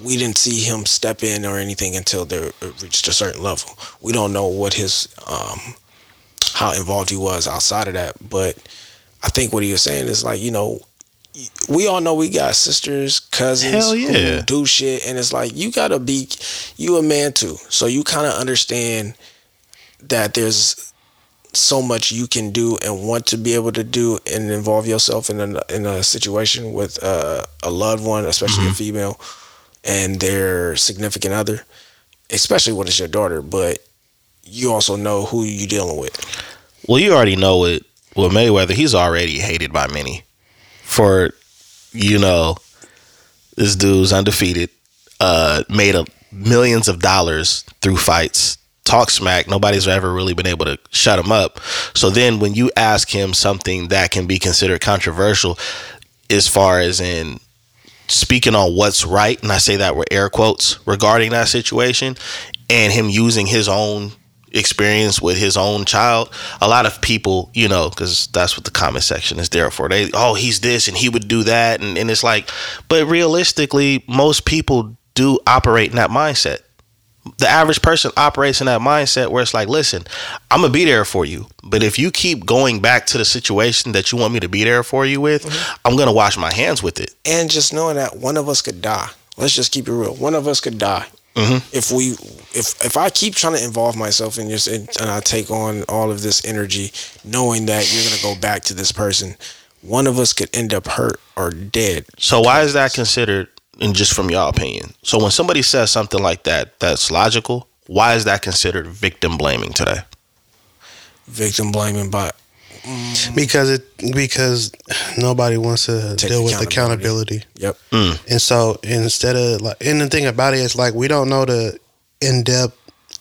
We 0.04 0.18
didn't 0.18 0.38
see 0.38 0.60
him 0.60 0.86
step 0.86 1.24
in 1.24 1.46
or 1.46 1.58
anything 1.58 1.96
until 1.96 2.26
they 2.26 2.52
reached 2.82 3.08
a 3.08 3.14
certain 3.14 3.42
level. 3.42 3.78
We 4.02 4.12
don't 4.12 4.34
know 4.34 4.48
what 4.48 4.74
his 4.74 5.08
um, 5.26 5.76
how 6.54 6.74
involved 6.74 7.10
he 7.10 7.16
was 7.16 7.48
outside 7.48 7.88
of 7.88 7.94
that, 7.94 8.18
but 8.30 8.58
I 9.24 9.30
think 9.30 9.54
what 9.54 9.64
he 9.64 9.72
was 9.72 9.82
saying 9.82 10.08
is 10.08 10.24
like 10.24 10.42
you 10.42 10.52
know. 10.52 10.82
We 11.68 11.88
all 11.88 12.00
know 12.00 12.14
we 12.14 12.30
got 12.30 12.56
sisters, 12.56 13.20
cousins 13.20 13.94
yeah. 13.96 14.38
who 14.38 14.42
do 14.44 14.66
shit, 14.66 15.08
and 15.08 15.18
it's 15.18 15.34
like 15.34 15.56
you 15.56 15.72
gotta 15.72 15.98
be, 15.98 16.30
you 16.78 16.98
a 16.98 17.02
man 17.02 17.34
too, 17.34 17.56
so 17.70 17.88
you 17.88 18.04
kind 18.04 18.28
of 18.28 18.34
understand 18.34 19.16
that 20.02 20.36
there's 20.36 20.94
so 21.54 21.82
much 21.82 22.12
you 22.12 22.28
can 22.28 22.52
do 22.52 22.78
and 22.84 23.08
want 23.08 23.28
to 23.28 23.38
be 23.38 23.54
able 23.54 23.72
to 23.72 23.84
do 23.84 24.18
and 24.32 24.52
involve 24.52 24.88
yourself 24.88 25.30
in 25.30 25.40
a 25.40 25.62
in 25.74 25.86
a 25.86 26.04
situation 26.04 26.74
with 26.74 27.02
uh, 27.04 27.44
a 27.64 27.72
loved 27.72 28.04
one, 28.04 28.26
especially 28.26 28.68
a 28.68 28.72
female, 28.72 29.20
and 29.84 30.20
their 30.20 30.76
significant 30.76 31.34
other, 31.34 31.62
especially 32.30 32.74
when 32.74 32.88
it's 32.88 33.00
your 33.00 33.08
daughter. 33.08 33.42
But 33.42 33.80
you 34.44 34.72
also 34.72 34.96
know 34.96 35.26
who 35.26 35.44
you 35.44 35.68
dealing 35.68 36.00
with. 36.00 36.16
Well, 36.88 37.00
you 37.00 37.14
already 37.14 37.36
know 37.36 37.66
it 37.66 37.86
with 38.16 38.34
Mayweather. 38.34 38.72
He's 38.72 38.94
already 38.94 39.40
hated 39.40 39.72
by 39.72 39.88
many 39.88 40.24
for, 40.94 41.32
you 41.92 42.20
know, 42.20 42.58
this 43.56 43.76
dude's 43.76 44.14
undefeated. 44.14 44.70
Uh, 45.20 45.64
made 45.70 45.96
a 45.96 46.06
millions 46.32 46.88
of 46.88 47.00
dollars 47.00 47.64
through 47.82 47.98
fights. 47.98 48.58
Talk 48.84 49.10
smack. 49.10 49.48
Nobody's 49.48 49.88
ever 49.88 50.12
really 50.12 50.34
been 50.34 50.48
able 50.48 50.66
to 50.66 50.78
shut 50.90 51.20
him 51.20 51.32
up. 51.32 51.60
So 51.96 52.10
then, 52.10 52.40
when 52.40 52.54
you 52.54 52.70
ask 52.76 53.10
him 53.10 53.34
something 53.34 53.88
that 53.88 54.12
can 54.12 54.28
be 54.28 54.40
considered 54.40 54.82
controversial, 54.82 55.58
as 56.30 56.48
far 56.48 56.80
as 56.80 57.00
in 57.00 57.40
speaking 58.08 58.56
on 58.56 58.76
what's 58.76 59.06
right, 59.06 59.42
and 59.42 59.52
I 59.52 59.60
say 59.60 59.78
that 59.78 59.96
with 59.96 60.10
air 60.12 60.30
quotes 60.30 60.86
regarding 60.86 61.32
that 61.32 61.48
situation, 61.48 62.18
and 62.70 62.92
him 62.92 63.10
using 63.10 63.48
his 63.48 63.70
own 63.70 64.12
experience 64.54 65.22
with 65.22 65.38
his 65.38 65.58
own 65.58 65.86
child, 65.86 66.32
a 66.62 66.68
lot 66.68 66.86
of 66.86 67.02
people, 67.02 67.50
you 67.54 67.68
know, 67.68 67.90
because 67.90 68.28
that's 68.28 68.56
what 68.56 68.66
the 68.66 68.72
comment 68.72 69.04
section 69.04 69.40
is 69.40 69.50
there 69.50 69.72
for. 69.72 69.90
They, 69.90 70.10
oh, 70.14 70.36
he's 70.36 70.60
this 70.62 70.88
and 70.88 70.96
he 70.96 71.10
would 71.10 71.28
do 71.28 71.44
that, 71.44 71.82
and, 71.82 71.98
and 71.98 72.10
it's 72.10 72.24
like, 72.24 72.50
but 72.88 73.06
realistically, 73.08 74.04
most 74.08 74.46
people 74.46 74.96
do 75.16 75.40
operate 75.48 75.90
in 75.90 75.98
that 75.98 76.10
mindset. 76.10 76.60
The 77.38 77.48
average 77.48 77.82
person 77.82 78.12
operates 78.18 78.60
in 78.60 78.66
that 78.66 78.82
mindset 78.82 79.30
where 79.30 79.42
it's 79.42 79.54
like, 79.54 79.70
listen, 79.70 80.04
I'm 80.52 80.62
gonna 80.62 80.74
be 80.74 80.84
there 80.84 81.06
for 81.06 81.26
you, 81.26 81.48
but 81.64 81.82
if 81.82 81.98
you 81.98 82.12
keep 82.12 82.46
going 82.46 82.82
back 82.82 83.06
to 83.08 83.18
the 83.18 83.24
situation 83.24 83.94
that 83.94 84.12
you 84.12 84.18
want 84.18 84.34
me 84.34 84.42
to 84.42 84.50
be 84.50 84.66
there 84.66 84.84
for 84.84 85.06
you 85.06 85.22
with, 85.22 85.46
mm-hmm. 85.46 85.76
I'm 85.86 85.96
gonna 85.96 86.14
wash 86.14 86.38
my 86.38 86.54
hands 86.54 86.84
with 86.84 87.00
it. 87.00 87.16
And 87.26 87.50
just 87.50 87.74
knowing 87.74 87.96
that 87.96 88.18
one 88.18 88.36
of 88.36 88.50
us 88.50 88.62
could 88.62 88.82
die. 88.82 89.10
Let's 89.38 89.56
just 89.56 89.72
keep 89.72 89.88
it 89.88 89.94
real. 89.94 90.14
One 90.16 90.36
of 90.36 90.48
us 90.48 90.60
could 90.60 90.78
die. 90.78 91.08
Mhm. 91.36 91.64
If 91.74 91.92
we, 91.92 92.12
if 92.54 92.84
if 92.86 92.96
I 92.96 93.10
keep 93.10 93.34
trying 93.36 93.54
to 93.54 93.64
involve 93.64 93.96
myself 93.96 94.38
in 94.38 94.48
this, 94.50 94.68
and 94.68 94.88
and 95.00 95.10
I 95.10 95.20
take 95.20 95.50
on 95.50 95.84
all 95.90 96.12
of 96.12 96.22
this 96.22 96.46
energy, 96.46 96.92
knowing 97.24 97.66
that 97.66 97.92
you're 97.92 98.04
gonna 98.04 98.22
go 98.22 98.40
back 98.40 98.64
to 98.66 98.74
this 98.74 98.92
person, 98.92 99.36
one 99.82 100.06
of 100.06 100.20
us 100.20 100.32
could 100.34 100.50
end 100.56 100.74
up 100.74 100.88
hurt 100.88 101.20
or 101.36 101.50
dead. 101.50 102.06
So 102.20 102.42
why 102.42 102.62
is 102.62 102.74
that 102.74 102.94
considered? 102.94 103.48
And 103.82 103.96
just 103.96 104.14
from 104.14 104.30
your 104.30 104.48
opinion, 104.48 104.94
so 105.04 105.18
when 105.18 105.32
somebody 105.32 105.64
says 105.64 105.90
something 105.92 106.22
like 106.22 106.44
that, 106.44 106.80
that's 106.80 107.10
logical. 107.10 107.68
Why 107.88 108.14
is 108.14 108.24
that 108.26 108.44
considered 108.44 108.86
victim 108.88 109.36
blaming 109.36 109.74
today? 109.74 110.02
Victim 111.28 111.72
blaming, 111.72 112.12
but 112.84 113.32
because 113.36 113.70
it 113.70 113.84
because 114.14 114.72
nobody 115.18 115.58
wants 115.58 115.86
to 115.86 116.16
Take 116.18 116.30
deal 116.32 116.44
with 116.44 116.54
accountability. 116.62 117.38
accountability. 117.38 117.44
yep. 117.56 117.78
Mm. 117.92 118.32
And 118.32 118.42
so 118.42 118.78
instead 118.84 119.36
of 119.36 119.62
like, 119.62 119.78
and 119.82 120.02
the 120.02 120.08
thing 120.10 120.26
about 120.26 120.54
it 120.54 120.60
is 120.60 120.76
like 120.76 120.94
we 120.94 121.08
don't 121.08 121.30
know 121.30 121.46
the 121.46 121.80
in 122.22 122.44
depth 122.44 122.78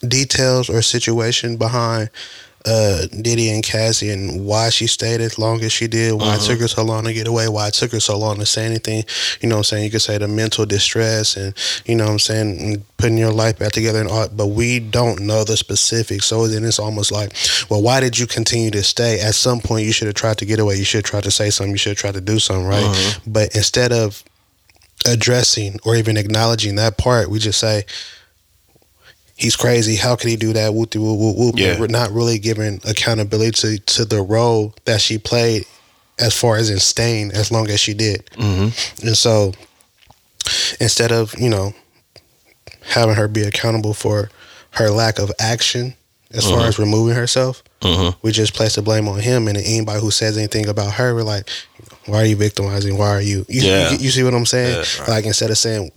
details 0.06 0.68
or 0.68 0.82
situation 0.82 1.56
behind 1.56 2.10
uh, 2.64 3.06
Diddy 3.20 3.50
and 3.50 3.62
Cassie 3.62 4.10
and 4.10 4.44
why 4.44 4.70
she 4.70 4.86
stayed 4.86 5.20
as 5.20 5.38
long 5.38 5.62
as 5.62 5.72
she 5.72 5.88
did, 5.88 6.14
why 6.14 6.36
it 6.36 6.42
took 6.42 6.60
her 6.60 6.68
so 6.68 6.84
long 6.84 7.04
to 7.04 7.12
get 7.12 7.26
away, 7.26 7.48
why 7.48 7.68
it 7.68 7.74
took 7.74 7.92
her 7.92 8.00
so 8.00 8.18
long 8.18 8.38
to 8.38 8.46
say 8.46 8.64
anything. 8.64 9.04
You 9.40 9.48
know 9.48 9.56
what 9.56 9.60
I'm 9.60 9.64
saying? 9.64 9.84
You 9.84 9.90
could 9.90 10.02
say 10.02 10.18
the 10.18 10.28
mental 10.28 10.64
distress 10.66 11.36
and, 11.36 11.54
you 11.86 11.96
know 11.96 12.04
what 12.04 12.12
I'm 12.12 12.18
saying, 12.18 12.60
and 12.60 12.96
putting 12.96 13.18
your 13.18 13.32
life 13.32 13.58
back 13.58 13.72
together 13.72 14.00
and 14.00 14.08
all, 14.08 14.28
but 14.28 14.46
we 14.46 14.78
don't 14.78 15.20
know 15.20 15.44
the 15.44 15.56
specifics. 15.56 16.26
So 16.26 16.46
then 16.46 16.64
it's 16.64 16.78
almost 16.78 17.10
like, 17.10 17.32
well, 17.68 17.82
why 17.82 18.00
did 18.00 18.18
you 18.18 18.26
continue 18.26 18.70
to 18.70 18.82
stay? 18.82 19.20
At 19.20 19.34
some 19.34 19.60
point, 19.60 19.84
you 19.84 19.92
should 19.92 20.06
have 20.06 20.14
tried 20.14 20.38
to 20.38 20.44
get 20.44 20.60
away. 20.60 20.76
You 20.76 20.84
should 20.84 20.98
have 20.98 21.10
tried 21.10 21.24
to 21.24 21.30
say 21.30 21.50
something. 21.50 21.72
You 21.72 21.78
should 21.78 21.90
have 21.90 21.98
tried 21.98 22.14
to 22.14 22.20
do 22.20 22.38
something, 22.38 22.66
right? 22.66 23.20
But 23.26 23.56
instead 23.56 23.92
of 23.92 24.22
addressing 25.04 25.80
or 25.84 25.96
even 25.96 26.16
acknowledging 26.16 26.76
that 26.76 26.96
part, 26.96 27.28
we 27.28 27.40
just 27.40 27.58
say, 27.58 27.84
he's 29.36 29.56
crazy. 29.56 29.96
How 29.96 30.16
could 30.16 30.28
he 30.30 30.36
do 30.36 30.52
that? 30.52 30.74
Whoop, 30.74 30.94
whoop, 30.94 31.18
whoop, 31.18 31.36
whoop. 31.36 31.54
Yeah. 31.58 31.78
We're 31.78 31.86
not 31.88 32.10
really 32.10 32.38
giving 32.38 32.80
accountability 32.88 33.50
to, 33.52 33.78
to 33.78 34.04
the 34.04 34.22
role 34.22 34.74
that 34.84 35.00
she 35.00 35.18
played 35.18 35.64
as 36.18 36.38
far 36.38 36.56
as 36.56 36.70
in 36.70 36.78
staying 36.78 37.32
as 37.32 37.50
long 37.50 37.68
as 37.70 37.80
she 37.80 37.94
did. 37.94 38.26
Mm-hmm. 38.36 39.06
And 39.06 39.16
so 39.16 39.52
instead 40.80 41.12
of, 41.12 41.34
you 41.38 41.48
know, 41.48 41.72
having 42.82 43.14
her 43.14 43.28
be 43.28 43.42
accountable 43.42 43.94
for 43.94 44.30
her 44.72 44.90
lack 44.90 45.18
of 45.18 45.30
action 45.38 45.94
as 46.32 46.48
far 46.48 46.60
Mhm. 46.60 46.68
as 46.68 46.78
removing 46.78 47.14
herself, 47.14 47.62
Mm-hmm. 47.82 48.16
we 48.22 48.30
just 48.32 48.54
place 48.54 48.76
the 48.76 48.82
blame 48.82 49.08
on 49.08 49.18
him. 49.20 49.48
And 49.48 49.56
anybody 49.58 50.00
who 50.00 50.10
says 50.10 50.38
anything 50.38 50.68
about 50.68 50.92
her, 50.94 51.14
we're 51.14 51.22
like, 51.22 51.48
why 52.06 52.22
are 52.22 52.24
you 52.26 52.36
victimizing? 52.36 52.96
Why 52.96 53.08
are 53.08 53.20
you? 53.20 53.44
You, 53.48 53.62
Yeah. 53.62 53.90
you, 53.90 53.98
you 53.98 54.10
see 54.10 54.22
what 54.22 54.34
I'm 54.34 54.46
saying? 54.46 54.84
Yeah, 54.98 55.04
Like 55.08 55.24
instead 55.24 55.50
of 55.50 55.58
saying, 55.58 55.90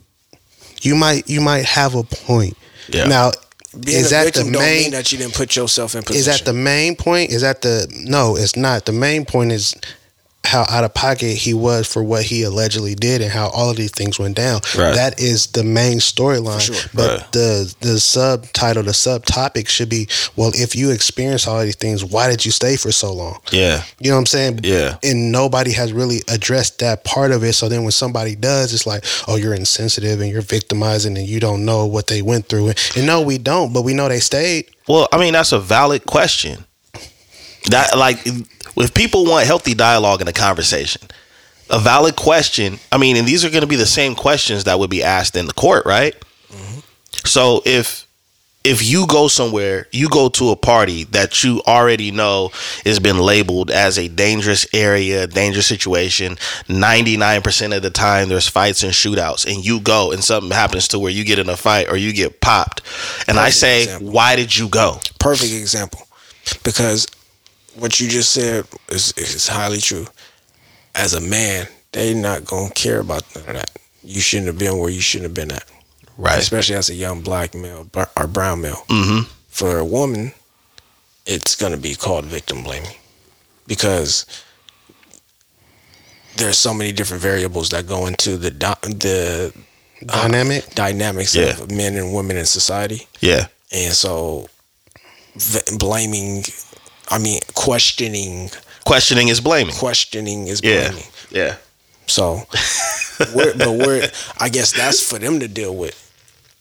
you 0.82 0.96
might 0.96 1.30
you 1.30 1.42
might 1.42 1.66
have 1.66 1.96
a 1.96 2.04
point. 2.04 2.56
Yeah. 2.90 3.06
Now, 3.06 3.32
Being 3.80 4.00
is 4.00 4.08
a 4.12 4.16
that 4.16 4.24
victim 4.26 4.48
the 4.48 4.52
don't 4.54 4.62
main? 4.62 4.82
mean 4.84 4.92
that 4.92 5.12
you 5.12 5.18
didn't 5.18 5.34
put 5.36 5.56
yourself 5.56 5.96
in 5.96 6.04
position. 6.04 6.20
Is 6.20 6.26
that 6.40 6.46
the 6.46 6.54
main 6.54 6.96
point? 6.96 7.32
Is 7.32 7.42
that 7.42 7.62
the 7.62 7.88
no? 8.06 8.36
It's 8.38 8.56
not. 8.56 8.86
The 8.86 8.92
main 8.94 9.26
point 9.26 9.52
is 9.52 9.76
how 10.46 10.66
out 10.70 10.84
of 10.84 10.94
pocket 10.94 11.36
he 11.36 11.54
was 11.54 11.88
for 11.92 12.04
what 12.04 12.24
he 12.24 12.44
allegedly 12.44 12.96
did 12.96 13.22
and 13.22 13.32
how 13.32 13.50
all 13.50 13.70
of 13.70 13.78
these 13.78 13.92
things 13.92 14.18
went 14.20 14.36
down. 14.36 14.62
Right. 14.78 14.94
That 14.96 15.20
is 15.20 15.48
the 15.48 15.64
main 15.64 15.98
storyline. 16.00 16.62
Sure. 16.62 16.76
But 16.94 17.20
Right. 17.20 17.32
the 17.32 17.76
the 17.82 18.00
subtitle, 18.00 18.84
the 18.84 18.92
subtopic 18.92 19.68
should 19.68 19.90
be, 19.90 20.08
well, 20.36 20.52
if 20.56 20.76
you 20.76 20.92
experience 20.92 21.48
all 21.48 21.62
these 21.62 21.76
things, 21.76 22.04
why 22.04 22.30
did 22.30 22.46
you 22.46 22.52
stay 22.52 22.76
for 22.76 22.92
so 22.92 23.12
long? 23.14 23.40
Yeah. 23.52 23.84
You 24.00 24.10
know 24.12 24.16
what 24.18 24.22
I'm 24.22 24.26
saying? 24.28 24.60
Yeah. 24.64 24.98
And 25.04 25.32
nobody 25.32 25.72
has 25.74 25.92
really 25.94 26.22
addressed 26.30 26.80
that 26.80 27.04
part 27.04 27.32
of 27.32 27.44
it. 27.44 27.54
So 27.54 27.70
then 27.70 27.84
when 27.84 27.92
somebody 27.92 28.36
does, 28.36 28.74
it's 28.74 28.86
like, 28.88 29.04
oh, 29.28 29.36
you're 29.36 29.54
insensitive 29.54 30.22
and 30.22 30.32
you're 30.32 30.42
victimizing 30.42 31.18
and 31.18 31.28
you 31.28 31.40
don't 31.40 31.66
know 31.66 31.86
what 31.86 32.08
they 32.08 32.22
went 32.22 32.48
through. 32.50 32.74
And 32.96 33.06
no, 33.06 33.22
we 33.22 33.38
don't, 33.38 33.74
but 33.74 33.84
we 33.84 33.94
know 33.94 34.08
they 34.08 34.20
stayed. 34.20 34.70
Well, 34.88 35.08
I 35.12 35.18
mean, 35.18 35.34
that's 35.34 35.52
a 35.52 35.60
valid 35.60 36.06
question. 36.06 36.66
That 37.72 37.98
like 37.98 38.20
if 38.78 38.94
people 38.94 39.26
want 39.26 39.46
healthy 39.46 39.74
dialogue 39.74 40.22
in 40.22 40.28
a 40.28 40.34
conversation, 40.34 41.08
a 41.70 41.80
valid 41.80 42.16
question. 42.16 42.80
I 42.92 42.98
mean, 42.98 43.18
and 43.18 43.28
these 43.28 43.44
are 43.44 43.50
going 43.50 43.62
to 43.62 43.68
be 43.68 43.76
the 43.76 43.86
same 43.86 44.16
questions 44.16 44.66
that 44.66 44.80
would 44.80 44.90
be 44.90 45.04
asked 45.04 45.36
in 45.36 45.48
the 45.48 45.54
court, 45.54 45.86
right? 45.86 46.16
Mm-hmm. 46.50 46.80
So 47.26 47.62
if 47.66 48.06
if 48.64 48.84
you 48.84 49.06
go 49.06 49.28
somewhere, 49.28 49.88
you 49.92 50.10
go 50.10 50.28
to 50.28 50.50
a 50.50 50.56
party 50.56 51.04
that 51.06 51.44
you 51.44 51.62
already 51.68 52.10
know 52.10 52.50
has 52.84 53.00
been 53.00 53.20
labeled 53.20 53.70
as 53.70 54.00
a 54.00 54.08
dangerous 54.08 54.66
area, 54.74 55.28
dangerous 55.28 55.68
situation. 55.68 56.38
Ninety 56.68 57.16
nine 57.16 57.42
percent 57.42 57.74
of 57.74 57.84
the 57.84 57.92
time, 57.92 58.30
there's 58.30 58.48
fights 58.48 58.84
and 58.84 58.92
shootouts, 58.92 59.46
and 59.46 59.64
you 59.64 59.80
go 59.80 60.12
and 60.12 60.24
something 60.24 60.52
happens 60.52 60.88
to 60.90 61.00
where 61.00 61.12
you 61.12 61.24
get 61.24 61.40
in 61.40 61.48
a 61.48 61.56
fight 61.56 61.90
or 61.90 61.96
you 61.96 62.12
get 62.12 62.42
popped, 62.42 62.82
and 63.28 63.38
I 63.40 63.50
say, 63.50 63.84
example. 63.84 64.12
why 64.12 64.36
did 64.36 64.56
you 64.58 64.68
go? 64.68 65.00
perfect 65.20 65.54
example 65.54 66.08
because 66.64 67.08
what 67.76 68.00
you 68.00 68.08
just 68.10 68.32
said 68.32 68.66
is, 68.90 69.14
is 69.18 69.48
highly 69.48 69.80
true. 69.80 70.08
As 70.94 71.14
a 71.14 71.22
man, 71.22 71.68
they 71.92 72.14
not 72.14 72.46
gonna 72.46 72.70
care 72.74 73.00
about 73.00 73.24
none 73.36 73.46
of 73.48 73.54
that. 73.56 73.72
You 74.04 74.22
shouldn't 74.22 74.48
have 74.48 74.58
been 74.58 74.78
where 74.78 74.90
you 74.90 75.02
shouldn't 75.02 75.26
have 75.30 75.34
been 75.34 75.52
at, 75.56 75.66
Right. 76.18 76.40
especially 76.40 76.76
as 76.76 76.90
a 76.90 76.94
young 76.96 77.22
black 77.22 77.54
male 77.54 77.88
or 78.16 78.28
brown 78.28 78.62
male. 78.62 78.84
Mm-hmm. 78.90 79.30
For 79.50 79.78
a 79.78 79.86
woman, 79.86 80.34
it's 81.26 81.56
gonna 81.56 81.78
be 81.78 81.96
called 81.96 82.26
victim 82.26 82.64
blaming 82.64 82.96
because 83.68 84.26
there's 86.38 86.58
so 86.58 86.74
many 86.74 86.92
different 86.92 87.24
variables 87.24 87.70
that 87.70 87.88
go 87.88 88.08
into 88.08 88.38
the 88.38 88.50
the 88.52 89.54
Dynamic. 90.06 90.76
dynamics 90.76 91.34
Yeah. 91.34 91.58
of 91.62 91.72
men 91.72 91.96
and 91.96 92.14
women 92.14 92.38
in 92.38 92.46
society. 92.46 93.08
Yeah. 93.22 93.48
And 93.72 93.94
so, 93.94 94.50
v- 95.36 95.78
blaming, 95.78 96.44
I 97.10 97.18
mean, 97.20 97.40
questioning, 97.54 98.50
Questioning 98.86 99.28
is 99.30 99.42
blaming. 99.42 99.74
questioning 99.76 100.48
is 100.48 100.62
blaming. 100.62 101.04
Yeah. 101.32 101.40
yeah. 101.46 101.56
So, 102.08 102.44
we're, 103.36 103.56
but 103.58 103.72
we're, 103.72 104.08
I 104.40 104.50
guess 104.50 104.72
that's 104.74 105.02
for 105.08 105.18
them 105.20 105.40
to 105.40 105.48
deal 105.48 105.76
with. 105.76 106.02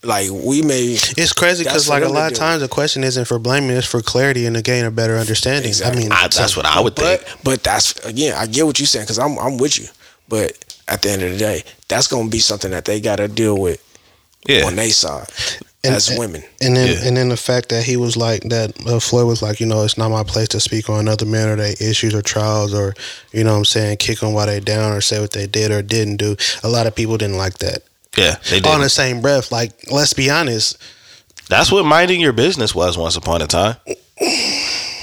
Like, 0.03 0.31
we 0.31 0.61
may, 0.63 0.97
It's 1.17 1.33
crazy 1.33 1.65
because, 1.65 1.89
like, 1.89 2.03
a 2.03 2.09
lot 2.09 2.31
of 2.33 2.37
times 2.39 2.61
the 2.63 2.69
question 2.69 3.05
isn't 3.05 3.25
for 3.27 3.39
blaming, 3.39 3.71
it's 3.71 3.87
for 3.87 4.03
clarity 4.03 4.45
and 4.47 4.55
to 4.57 4.63
gain 4.63 4.85
a 4.85 4.91
better 4.91 5.17
understanding. 5.17 5.69
Exactly. 5.69 6.01
I 6.01 6.03
mean, 6.03 6.13
I, 6.13 6.29
that's 6.29 6.57
what 6.57 6.67
I 6.67 6.81
would 6.81 6.95
think. 6.97 7.23
but, 7.25 7.37
but 7.45 7.63
that's, 7.63 7.93
again, 8.05 8.35
I 8.37 8.47
get 8.47 8.67
what 8.67 8.79
you're 8.79 8.87
saying 8.87 9.05
because 9.05 9.19
I'm, 9.19 9.39
I'm 9.39 9.57
with 9.59 9.79
you. 9.79 9.87
But 10.29 10.53
at 10.89 11.01
the 11.03 11.11
end 11.11 11.23
of 11.23 11.33
the 11.33 11.39
day, 11.39 11.65
that's 11.89 12.07
going 12.07 12.27
to 12.27 12.31
be 12.31 12.39
something 12.39 12.71
that 12.71 12.85
they 12.85 13.01
got 13.01 13.17
to 13.17 13.29
deal 13.29 13.59
with 13.59 13.83
Yeah. 14.47 14.65
on 14.67 14.77
their 14.77 14.91
side 14.91 15.27
And- 15.85 15.95
as 15.97 16.11
women. 16.17 16.43
And 16.61 16.77
then, 16.77 16.89
Yeah. 16.89 17.07
and 17.09 17.17
then 17.17 17.29
the 17.29 17.37
fact 17.37 17.69
that 17.69 17.83
he 17.85 17.97
was 17.97 18.17
like 18.17 18.43
that, 18.49 18.73
uh, 18.87 18.99
Floyd 19.01 19.27
was 19.27 19.43
like, 19.43 19.61
you 19.61 19.67
know, 19.67 19.83
it's 19.85 19.99
not 19.99 20.11
my 20.11 20.23
place 20.25 20.49
to 20.49 20.61
speak 20.61 20.89
on 20.89 21.09
other 21.09 21.27
men 21.27 21.49
or 21.49 21.57
their 21.57 21.75
issues 21.81 22.15
or 22.15 22.23
trials 22.23 22.73
or, 22.75 22.95
you 23.33 23.45
know, 23.45 23.53
what 23.53 23.59
I'm 23.59 23.65
saying, 23.65 23.97
kick 23.99 24.21
them 24.21 24.33
while 24.33 24.47
they 24.47 24.61
down 24.61 24.93
or 24.93 25.01
say 25.01 25.21
what 25.21 25.33
they 25.33 25.47
did 25.47 25.71
or 25.71 25.83
didn't 25.83 26.17
do. 26.17 26.37
A 26.63 26.69
lot 26.69 26.87
of 26.87 26.95
people 26.95 27.17
didn't 27.19 27.37
like 27.39 27.59
that. 27.59 27.83
Yeah. 28.17 28.37
They 28.51 28.61
did. 28.61 28.67
On 28.67 28.81
the 28.81 28.89
same 28.89 29.21
breath, 29.21 29.51
like, 29.53 29.73
let's 29.91 30.13
be 30.13 30.31
honest, 30.31 30.77
That's 31.51 31.71
what 31.71 31.85
minding 31.85 32.23
your 32.23 32.33
business 32.33 32.75
was 32.75 32.97
once 32.97 33.17
upon 33.17 33.43
a 33.43 33.47
time. 33.47 33.77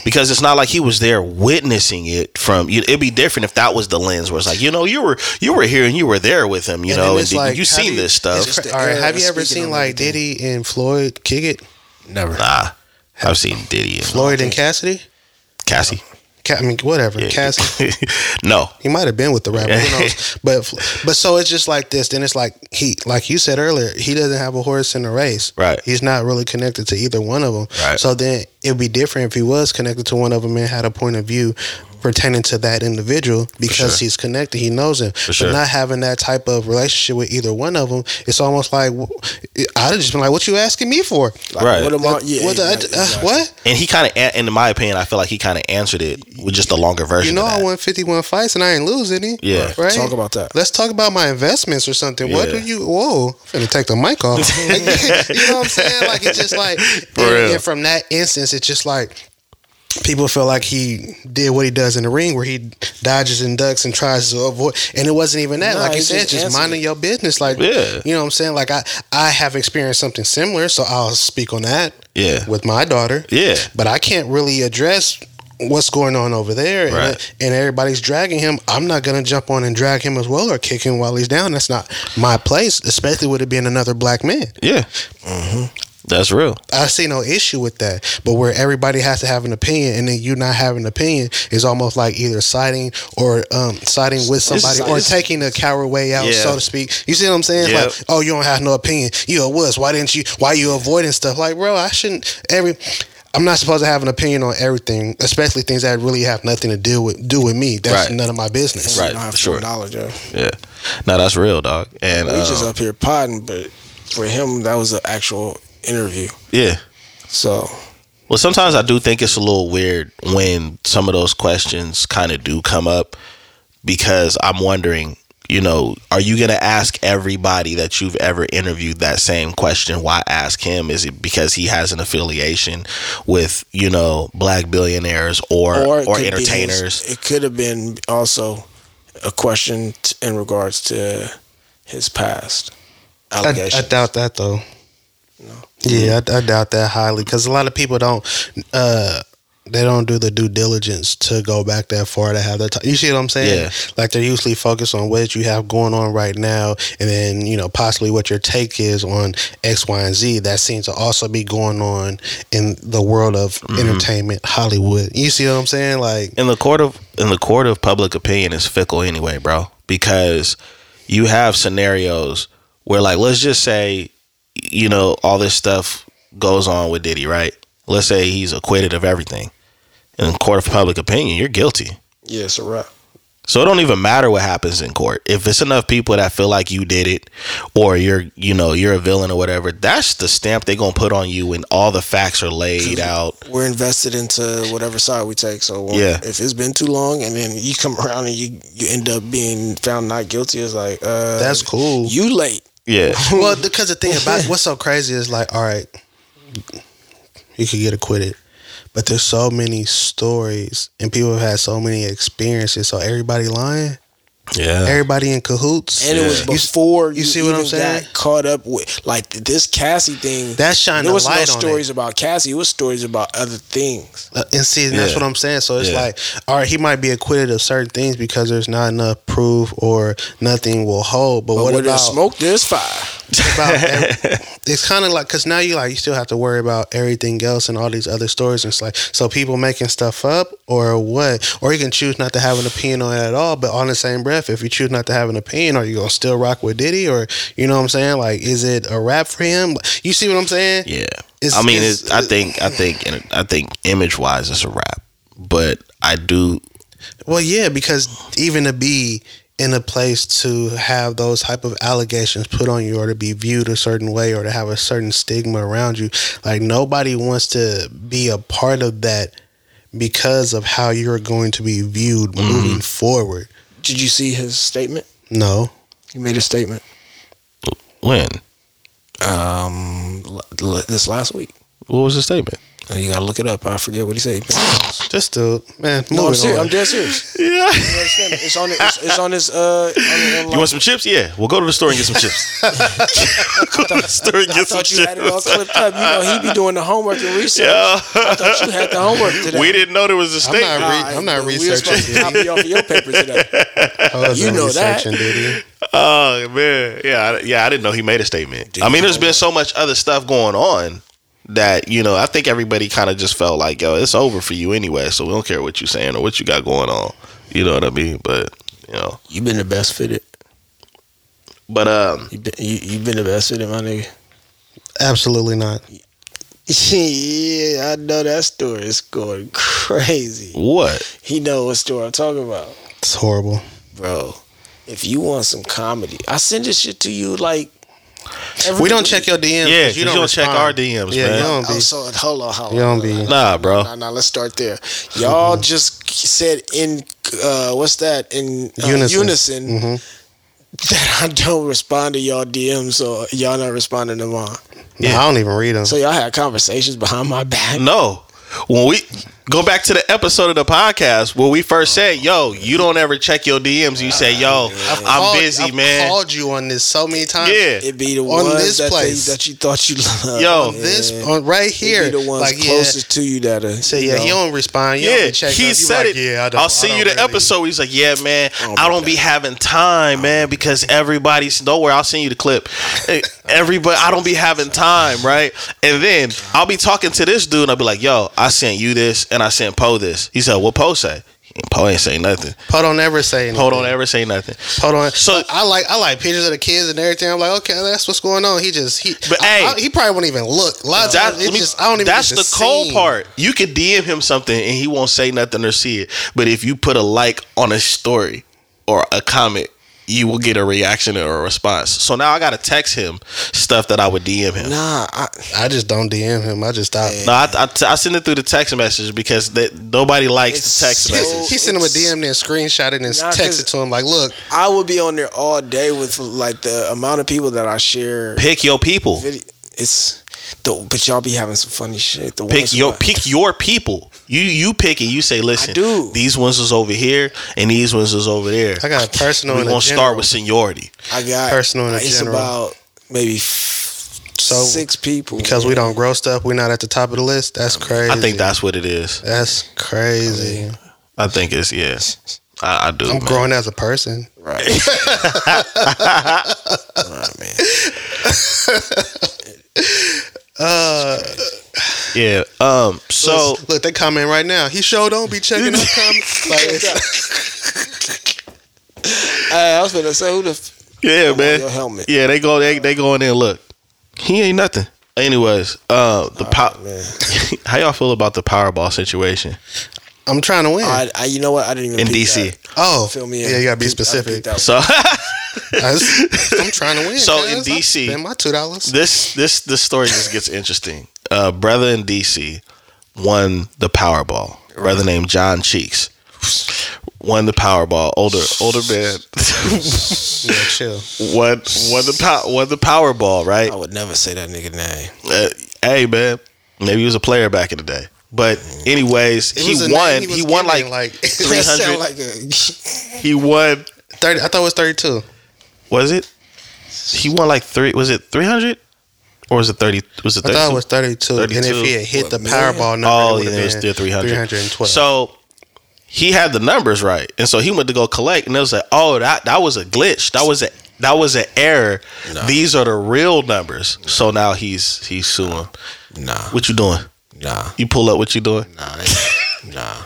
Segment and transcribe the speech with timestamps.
[0.04, 2.70] Because it's not like he was there witnessing it from.
[2.70, 5.02] you- It'd be different if that was the lens where it's like, you know, you
[5.02, 7.56] were you were here and you were there with him, you And know, and like,
[7.58, 8.38] you how seen you- this stuff.
[8.48, 10.14] It's just all right, have you ever seen like everything.
[10.38, 11.62] Diddy and Floyd kick it?
[12.08, 12.38] Never.
[12.38, 12.72] Nah,
[13.24, 15.02] I've seen Diddy and Floyd and Cassidy?
[15.66, 16.02] Cassie.
[16.46, 17.20] Ca- I mean, whatever.
[17.20, 17.30] Yeah.
[17.30, 17.92] Cassie.
[18.44, 19.74] no, He might have been with the rapper.
[19.78, 20.38] Who knows?
[20.44, 20.74] But
[21.06, 22.08] but so it's just like this.
[22.10, 25.10] Then it's like he, like you said earlier, he doesn't have a horse in the
[25.12, 25.54] race.
[25.56, 25.80] Right.
[25.86, 27.68] He's not really connected to either one of them.
[27.84, 28.00] Right.
[28.00, 30.86] So then it'd be different if he was connected to one of them and had
[30.86, 31.54] a point of view
[32.02, 34.06] pertaining to that individual because sure.
[34.06, 34.58] he's connected.
[34.58, 35.12] He knows him.
[35.12, 35.52] For but sure.
[35.54, 39.68] not having that type of relationship with either one of them, it's almost like I'd
[39.76, 41.32] have just been like, "What you asking me for?
[41.54, 41.84] Like, Right.
[41.84, 42.20] What am I?
[42.24, 42.46] Yeah.
[42.46, 42.58] what?
[42.58, 43.26] the- exactly, uh, exactly.
[43.26, 43.54] what?
[43.66, 46.24] and he kind of, in my opinion, I feel like he kind of answered it
[46.44, 47.36] with just a longer version.
[47.36, 49.38] You know, of I won fifty-one fights and I ain't lose any.
[49.42, 49.74] Yeah.
[49.78, 49.92] Right.
[49.92, 50.56] Talk about that.
[50.56, 52.32] Let's talk about my investments or something.
[52.32, 52.86] What do you?
[52.86, 54.40] Whoa, I'm finna take the mic off.
[55.30, 56.08] you know what I'm saying?
[56.08, 57.54] Like it's just like, For and, real.
[57.54, 59.30] and from that instance, it's just like
[60.04, 63.58] people feel like he did what he does in the ring, where he dodges and
[63.58, 64.76] ducks and tries to avoid.
[64.96, 65.76] And it wasn't even that.
[65.76, 67.42] Nah, like you he said, just just minding your business.
[67.42, 68.02] Like, Yeah.
[68.06, 68.54] you know what I'm saying?
[68.54, 71.94] Like I, I have experienced something similar, so I'll speak on that.
[72.14, 72.46] Yeah.
[72.50, 73.24] with my daughter.
[73.30, 73.56] Yeah.
[73.74, 75.20] but I can't really address.
[75.64, 77.34] What's going on over there, and, Right.
[77.40, 78.58] and everybody's dragging him.
[78.68, 81.28] I'm not gonna jump on and drag him as well or kick him while he's
[81.28, 81.52] down.
[81.52, 84.46] That's not my place, especially with it being another black man.
[84.64, 84.86] Yeah,
[85.24, 85.66] mm-hmm.
[86.08, 86.56] That's real.
[86.74, 88.20] I see no issue with that.
[88.26, 91.30] But where everybody has to have an opinion, and then you not having an opinion
[91.52, 95.88] is almost like either siding or um, siding with somebody or it's- taking the coward
[95.88, 96.32] way out, Yeah.
[96.34, 96.92] so to speak.
[97.08, 97.70] You see what I'm saying?
[97.70, 97.86] Yep.
[97.86, 99.12] Like, oh, you don't have no opinion.
[99.28, 99.78] You a wuss.
[99.78, 100.24] Why didn't you?
[100.40, 101.38] Why you avoiding stuff?
[101.38, 102.42] Like, bro, I shouldn't.
[102.50, 102.76] Every
[103.34, 106.70] I'm not supposed to have an opinion on everything, especially things that really have nothing
[106.70, 107.78] to do with do with me.
[107.78, 108.18] That's Right.
[108.18, 108.98] none of my business.
[109.00, 109.62] Right, You don't have sure.
[109.62, 110.34] knowledge of.
[110.34, 110.50] Yeah.
[111.08, 111.88] No, that's real, dog.
[112.02, 113.72] And We just um, up here potting, but
[114.06, 116.28] for him, that was an actual interview.
[116.52, 116.76] yeah.
[117.28, 117.68] So
[118.30, 122.32] Well, sometimes I do think it's a little weird when some of those questions kind
[122.32, 123.16] of do come up
[123.84, 125.18] because I'm wondering,
[125.50, 130.02] you know, are you going to ask everybody that you've ever interviewed that same question?
[130.02, 130.90] Why ask him?
[130.90, 132.86] Is it because he has an affiliation
[133.26, 137.02] with, you know, black billionaires or or, it could entertainers?
[137.02, 138.64] his- it could have been also
[139.26, 141.30] a question t- in regards to
[141.86, 142.72] his past
[143.32, 143.86] I, allegations.
[143.86, 144.62] I doubt that though.
[145.40, 145.54] No.
[145.84, 148.24] Yeah, I, I doubt that highly because a lot of people don't.
[148.74, 149.22] Uh,
[149.70, 152.72] they don't do the due diligence to go back that far to have that.
[152.72, 152.82] Time.
[152.84, 153.58] You see what I'm saying?
[153.66, 153.70] Yeah.
[153.96, 157.56] Like they're usually focused on what you have going on right now, and then you
[157.58, 160.40] know possibly what your take is on X, Y, and Z.
[160.40, 162.20] That seems to also be going on
[162.52, 163.88] in the world of Mm-hmm.
[163.88, 165.12] entertainment, Hollywood.
[165.16, 166.00] You see what I'm saying?
[166.00, 169.68] Like in the court of in the court of public opinion is fickle anyway, bro.
[169.88, 170.58] Because
[171.08, 172.48] you have scenarios
[172.84, 174.10] where, like, let's just say,
[174.72, 177.54] you know, all this stuff goes on with Diddy, right?
[177.88, 179.52] Let's say he's acquitted of everything.
[180.18, 181.98] In court of public opinion, you're guilty.
[182.26, 182.88] yeah, it's a wrap.
[183.48, 185.24] So it don't even matter what happens in court.
[185.26, 187.30] If it's enough people that feel like you did it,
[187.74, 191.12] or you're, you know, you're a villain or whatever, that's the stamp they're gonna put
[191.12, 193.36] on you when all the facts are laid out.
[193.50, 195.64] We're invested into whatever side we take.
[195.64, 196.20] So when- Yeah.
[196.24, 199.24] if it's been too long and then you come around and you you end up
[199.32, 202.06] being found not guilty, it's like uh, that's cool.
[202.06, 202.62] You late.
[202.92, 205.88] Yeah, well, because the thing about what's so crazy is like, all right,
[207.56, 208.36] you could get acquitted,
[208.94, 212.90] but there's so many stories and people have had so many experiences.
[212.90, 213.98] So everybody lying,
[214.56, 214.86] yeah.
[214.88, 218.04] everybody in cahoots, And it was You- before you you, see what I'm saying?
[218.04, 220.54] got caught up with like this Cassie thing.
[220.56, 221.94] That's shining There was a no light on stories it.
[221.94, 222.52] about Cassie.
[222.52, 224.30] It was stories about other things.
[224.34, 225.18] Uh, and see, and that's Yeah.
[225.20, 225.62] what I'm saying.
[225.62, 226.02] So it's Yeah.
[226.02, 229.74] like, all right, he might be acquitted of certain things because there's not enough proof
[229.78, 231.46] or nothing will hold.
[231.46, 232.80] But, But what where about there's smoke, there's fire.
[233.40, 236.60] About ev- it's kind of like because now you like you still have to worry
[236.60, 240.26] about everything else and all these other stories and it's like so people making stuff
[240.26, 241.58] up or what?
[241.62, 243.88] Or you can choose not to have an opinion on it at all but on
[243.88, 246.38] the same breath if you choose not to have an opinion are you gonna still
[246.38, 247.08] rock with Diddy?
[247.08, 248.18] Or you know what I'm saying?
[248.18, 249.76] Like is it a rap for him?
[250.04, 250.84] You see what I'm saying?
[250.88, 251.06] Yeah,
[251.42, 254.70] It's- I mean, it's- it's, I think, I think, I think, image wise, it's a
[254.70, 255.02] rap.
[255.38, 256.60] But I do,
[257.26, 259.24] well yeah because even to be
[259.62, 263.32] in a place to have those type of allegations put on you or to be
[263.34, 266.10] viewed a certain way or to have a certain stigma around you
[266.44, 269.40] like nobody wants to be a part of that
[269.96, 273.48] because of how you're going to be viewed moving forward
[273.84, 275.06] Did you see his statement?
[275.30, 275.70] no
[276.12, 276.82] He made a statement
[278.02, 278.28] when.
[279.22, 281.52] um l- l- this last week.
[281.88, 282.58] What was the statement?
[282.92, 283.66] Uh, You gotta look it up.
[283.66, 284.44] I forget what he said.
[285.10, 286.60] just to man No, I'm moving serious.
[286.60, 287.36] I'm dead serious.
[287.42, 287.70] Yeah.
[287.74, 288.70] It's on.
[288.72, 289.50] It's, it's on his.
[289.50, 291.06] Uh, on, on You want some chips?
[291.06, 292.62] Yeah, we'll go to the store and get some chips.
[292.62, 295.56] go to the store and I get some thought you had it all chips.
[295.56, 295.94] clipped up.
[295.94, 297.66] You know, he be doing the homework and research.
[297.68, 297.96] Yeah.
[297.96, 299.60] I thought you had the homework today.
[299.60, 300.92] We didn't know there was a I'm not statement.
[301.08, 302.24] re- I'm not we were researching supposed to Diddy.
[302.24, 303.44] copy off of your paper today.
[304.14, 304.96] I wasn't You know that.
[305.06, 305.64] researching Diddy.
[305.94, 307.66] Oh man, yeah, I, yeah.
[307.66, 308.82] I didn't know he made a statement.
[308.82, 311.02] I mean, there's been so much other stuff going on
[311.56, 312.16] that you know.
[312.16, 315.10] I think everybody kind of just felt like, yo, it's over for you anyway.
[315.10, 317.14] So we don't care what you're saying or what you got going on.
[317.54, 318.20] You know what I mean?
[318.24, 318.50] But
[318.88, 320.24] you know, You been the best fitted.
[321.70, 324.08] but um, You been you, you been the best fitted, my nigga.
[325.00, 325.82] absolutely not
[326.68, 330.54] yeah, I know that story is going crazy.
[330.54, 331.20] what?
[331.22, 333.62] He know what story I'm talking about, it's horrible
[333.96, 334.34] bro.
[334.88, 337.72] If you want some comedy, I send this shit to you like.
[338.68, 339.08] Every we don't week.
[339.08, 341.38] check your DMs Yeah, 'cause you don't check our DMs, yeah man.
[341.38, 341.68] you don't be.
[341.72, 342.76] Oh, be so hold on, hold on.
[342.76, 343.84] You don't be- Nah, bro.
[343.84, 344.78] Nah, nah, let's start there.
[345.16, 347.04] Y'all just said in
[347.44, 349.20] uh, what's that in uh, Unison.
[349.20, 350.02] unison, Mhm.
[350.90, 354.56] that I don't respond to y'all DMs, so y'all not responding to mine.
[355.00, 357.80] No, I don't even read them So y'all had conversations behind my back.
[357.80, 358.24] No.
[358.68, 359.02] When we
[359.52, 362.96] go back to the episode of the podcast where we first said, "Yo, you don't
[362.98, 366.68] ever check your DMs." You say, "Yo, I'm Called- busy, I've man." called you on
[366.70, 369.26] this so many times Yeah, It be the one On ones this that, place.
[369.26, 370.42] that you thought you loved.
[370.42, 373.72] Yo, this on right It here be the ones like closest to you that are.
[373.82, 375.02] Say you yeah, know, he don't respond.
[375.02, 375.18] You yeah.
[375.18, 375.70] don't check He up.
[375.70, 376.16] You said like, it.
[376.16, 377.64] Yeah, I don't, I'll send I you don't the really- episode.
[377.66, 379.22] He's like, "Yeah, man, don't I don't be that.
[379.22, 381.60] having time, man, because everybody's.
[381.60, 382.70] Don't worry, I'll send you the clip.
[383.08, 385.52] Eh, Everybody, I don't be having time, right?
[385.84, 388.80] And then I'll be talking to this dude, and I'll be like, "Yo, I sent
[388.80, 391.24] you this, and I sent Poe this." He said, "What Poe say?"
[391.70, 392.56] Poe ain't say nothing.
[392.70, 393.60] Poe don't ever say anything.
[393.60, 394.56] Poe don't ever say nothing.
[394.78, 395.12] Hold on.
[395.12, 397.30] So- I like I like pictures of the kids and everything.
[397.30, 398.62] I'm like, okay, that's what's going on.
[398.64, 400.82] He just he, But, I- hey- I- he probably won't even look.
[400.86, 402.06] A lot of That- times, me- just I don't even.
[402.06, 402.94] that's the cold see.
[402.94, 403.28] part.
[403.36, 406.10] You could DM him something and he won't say nothing or see it.
[406.36, 408.46] But if you put a like on a story
[408.88, 409.68] or a comment,
[410.08, 411.90] you will get a reaction or a response.
[411.90, 413.20] So now I gotta text him
[413.54, 414.70] stuff that I would DM him.
[414.70, 416.64] Nah, I, I just don't DM him.
[416.64, 417.12] I just stop.
[417.26, 420.80] No, I, I, I send it through the text message because that nobody likes It's
[420.80, 421.50] the text so- message.
[421.50, 423.78] He sent him a It's- DM, then screenshot it and Nah, text 'cause- it to
[423.78, 423.90] him.
[423.90, 427.52] Like, look, I would be on there all day with like the amount of people
[427.52, 428.36] that I share.
[428.36, 429.18] Pick your people.
[429.22, 429.42] Video.
[429.78, 430.22] It's
[430.64, 432.36] the, but y'all be having some funny shit.
[432.36, 434.11] The Pick ones your who- pick your people.
[434.32, 435.06] You you pick it.
[435.06, 436.10] You say, listen, do.
[436.14, 438.78] these ones is over here and these ones is over there.
[438.82, 439.56] I got personal.
[439.58, 440.90] We're and gonna start with seniority.
[441.12, 442.38] I got Personal and It's general.
[442.38, 442.78] about
[443.10, 446.46] maybe So, six people because we don't grow stuff.
[446.46, 447.56] We're not at the top of the list.
[447.56, 448.10] That's crazy.
[448.10, 449.20] I think that's what it is.
[449.22, 450.72] that's crazy.
[451.18, 452.00] I think it's yeah.
[452.62, 453.08] I, I do.
[453.08, 453.26] I'm man.
[453.26, 454.28] growing as a person.
[454.38, 454.66] Right.
[457.06, 457.56] right, man.
[460.60, 461.18] Uh,
[462.16, 462.44] Yeah.
[462.60, 463.00] Um.
[463.10, 464.68] So look, look, they comment right now.
[464.68, 466.50] He sure don't be checking up comments.
[466.50, 466.82] Like,
[469.50, 471.60] Hey, I was gonna say who the f- yeah, on man.
[471.60, 472.06] your helmet.
[472.08, 472.60] Yeah, they go.
[472.60, 473.32] They they go in there.
[473.32, 473.60] and Look,
[474.20, 474.86] he ain't nothing.
[475.18, 477.04] Anyways, uh, the pow- man.
[477.66, 479.58] How y'all feel about the Powerball situation
[480.28, 480.86] I'm trying to win.
[480.86, 481.68] I, I, you know what?
[481.68, 482.52] I didn't even in DC?
[482.52, 482.58] that.
[482.78, 483.42] oh, Feel me?
[483.42, 484.46] yeah, you gotta be specific.
[484.58, 485.41] So I was-
[485.74, 487.18] I'm trying to win.
[487.18, 488.86] So in DC spend my two dollars.
[488.86, 491.08] this this this story just gets interesting.
[491.30, 492.62] Uh, brother in DC
[493.16, 494.58] won the Powerball.
[494.76, 496.10] Brother named John Cheeks
[497.20, 498.12] won the Powerball.
[498.18, 499.18] Older older man
[500.44, 501.00] Yeah, chill.
[501.36, 501.62] won
[501.92, 503.46] won the pow- won the Powerball.
[503.46, 503.72] Right.
[503.72, 505.10] I would never say that nigga name.
[505.26, 505.50] Uh,
[505.82, 506.40] hey man,
[506.80, 508.06] maybe he was a player back in the day.
[508.34, 510.22] But anyways, he won.
[510.22, 512.00] name He, won like, like 300.
[512.00, 513.86] like a he won.
[514.14, 514.40] thirty.
[514.40, 515.22] I thought it was thirty-two.
[515.92, 516.32] Was it?
[517.12, 517.92] He won like three.
[517.94, 518.78] Was it three hundred?
[519.50, 520.02] Or was it thirty?
[520.24, 520.50] Was it 32?
[520.50, 520.54] I 32?
[520.54, 521.40] thought it was thirty-two.
[521.40, 522.58] And if he had hit What, the million?
[522.74, 524.30] Powerball number, Oh, it yeah, would it was have still been 300.
[524.50, 524.88] 312.
[524.90, 525.38] So
[526.08, 528.72] he had the numbers right, and so he went to go collect, and it was
[528.72, 530.32] like, oh, that that was a glitch.
[530.32, 530.70] That was a
[531.02, 532.00] that was an error.
[532.34, 532.46] Nah.
[532.46, 533.98] These are the real numbers.
[534.10, 535.68] So now he's he's suing.
[536.18, 537.00] nah, What you doing?
[537.42, 538.18] nah, You pull up.
[538.20, 538.66] What you doing?
[538.78, 538.96] nah,
[539.74, 540.04] nah.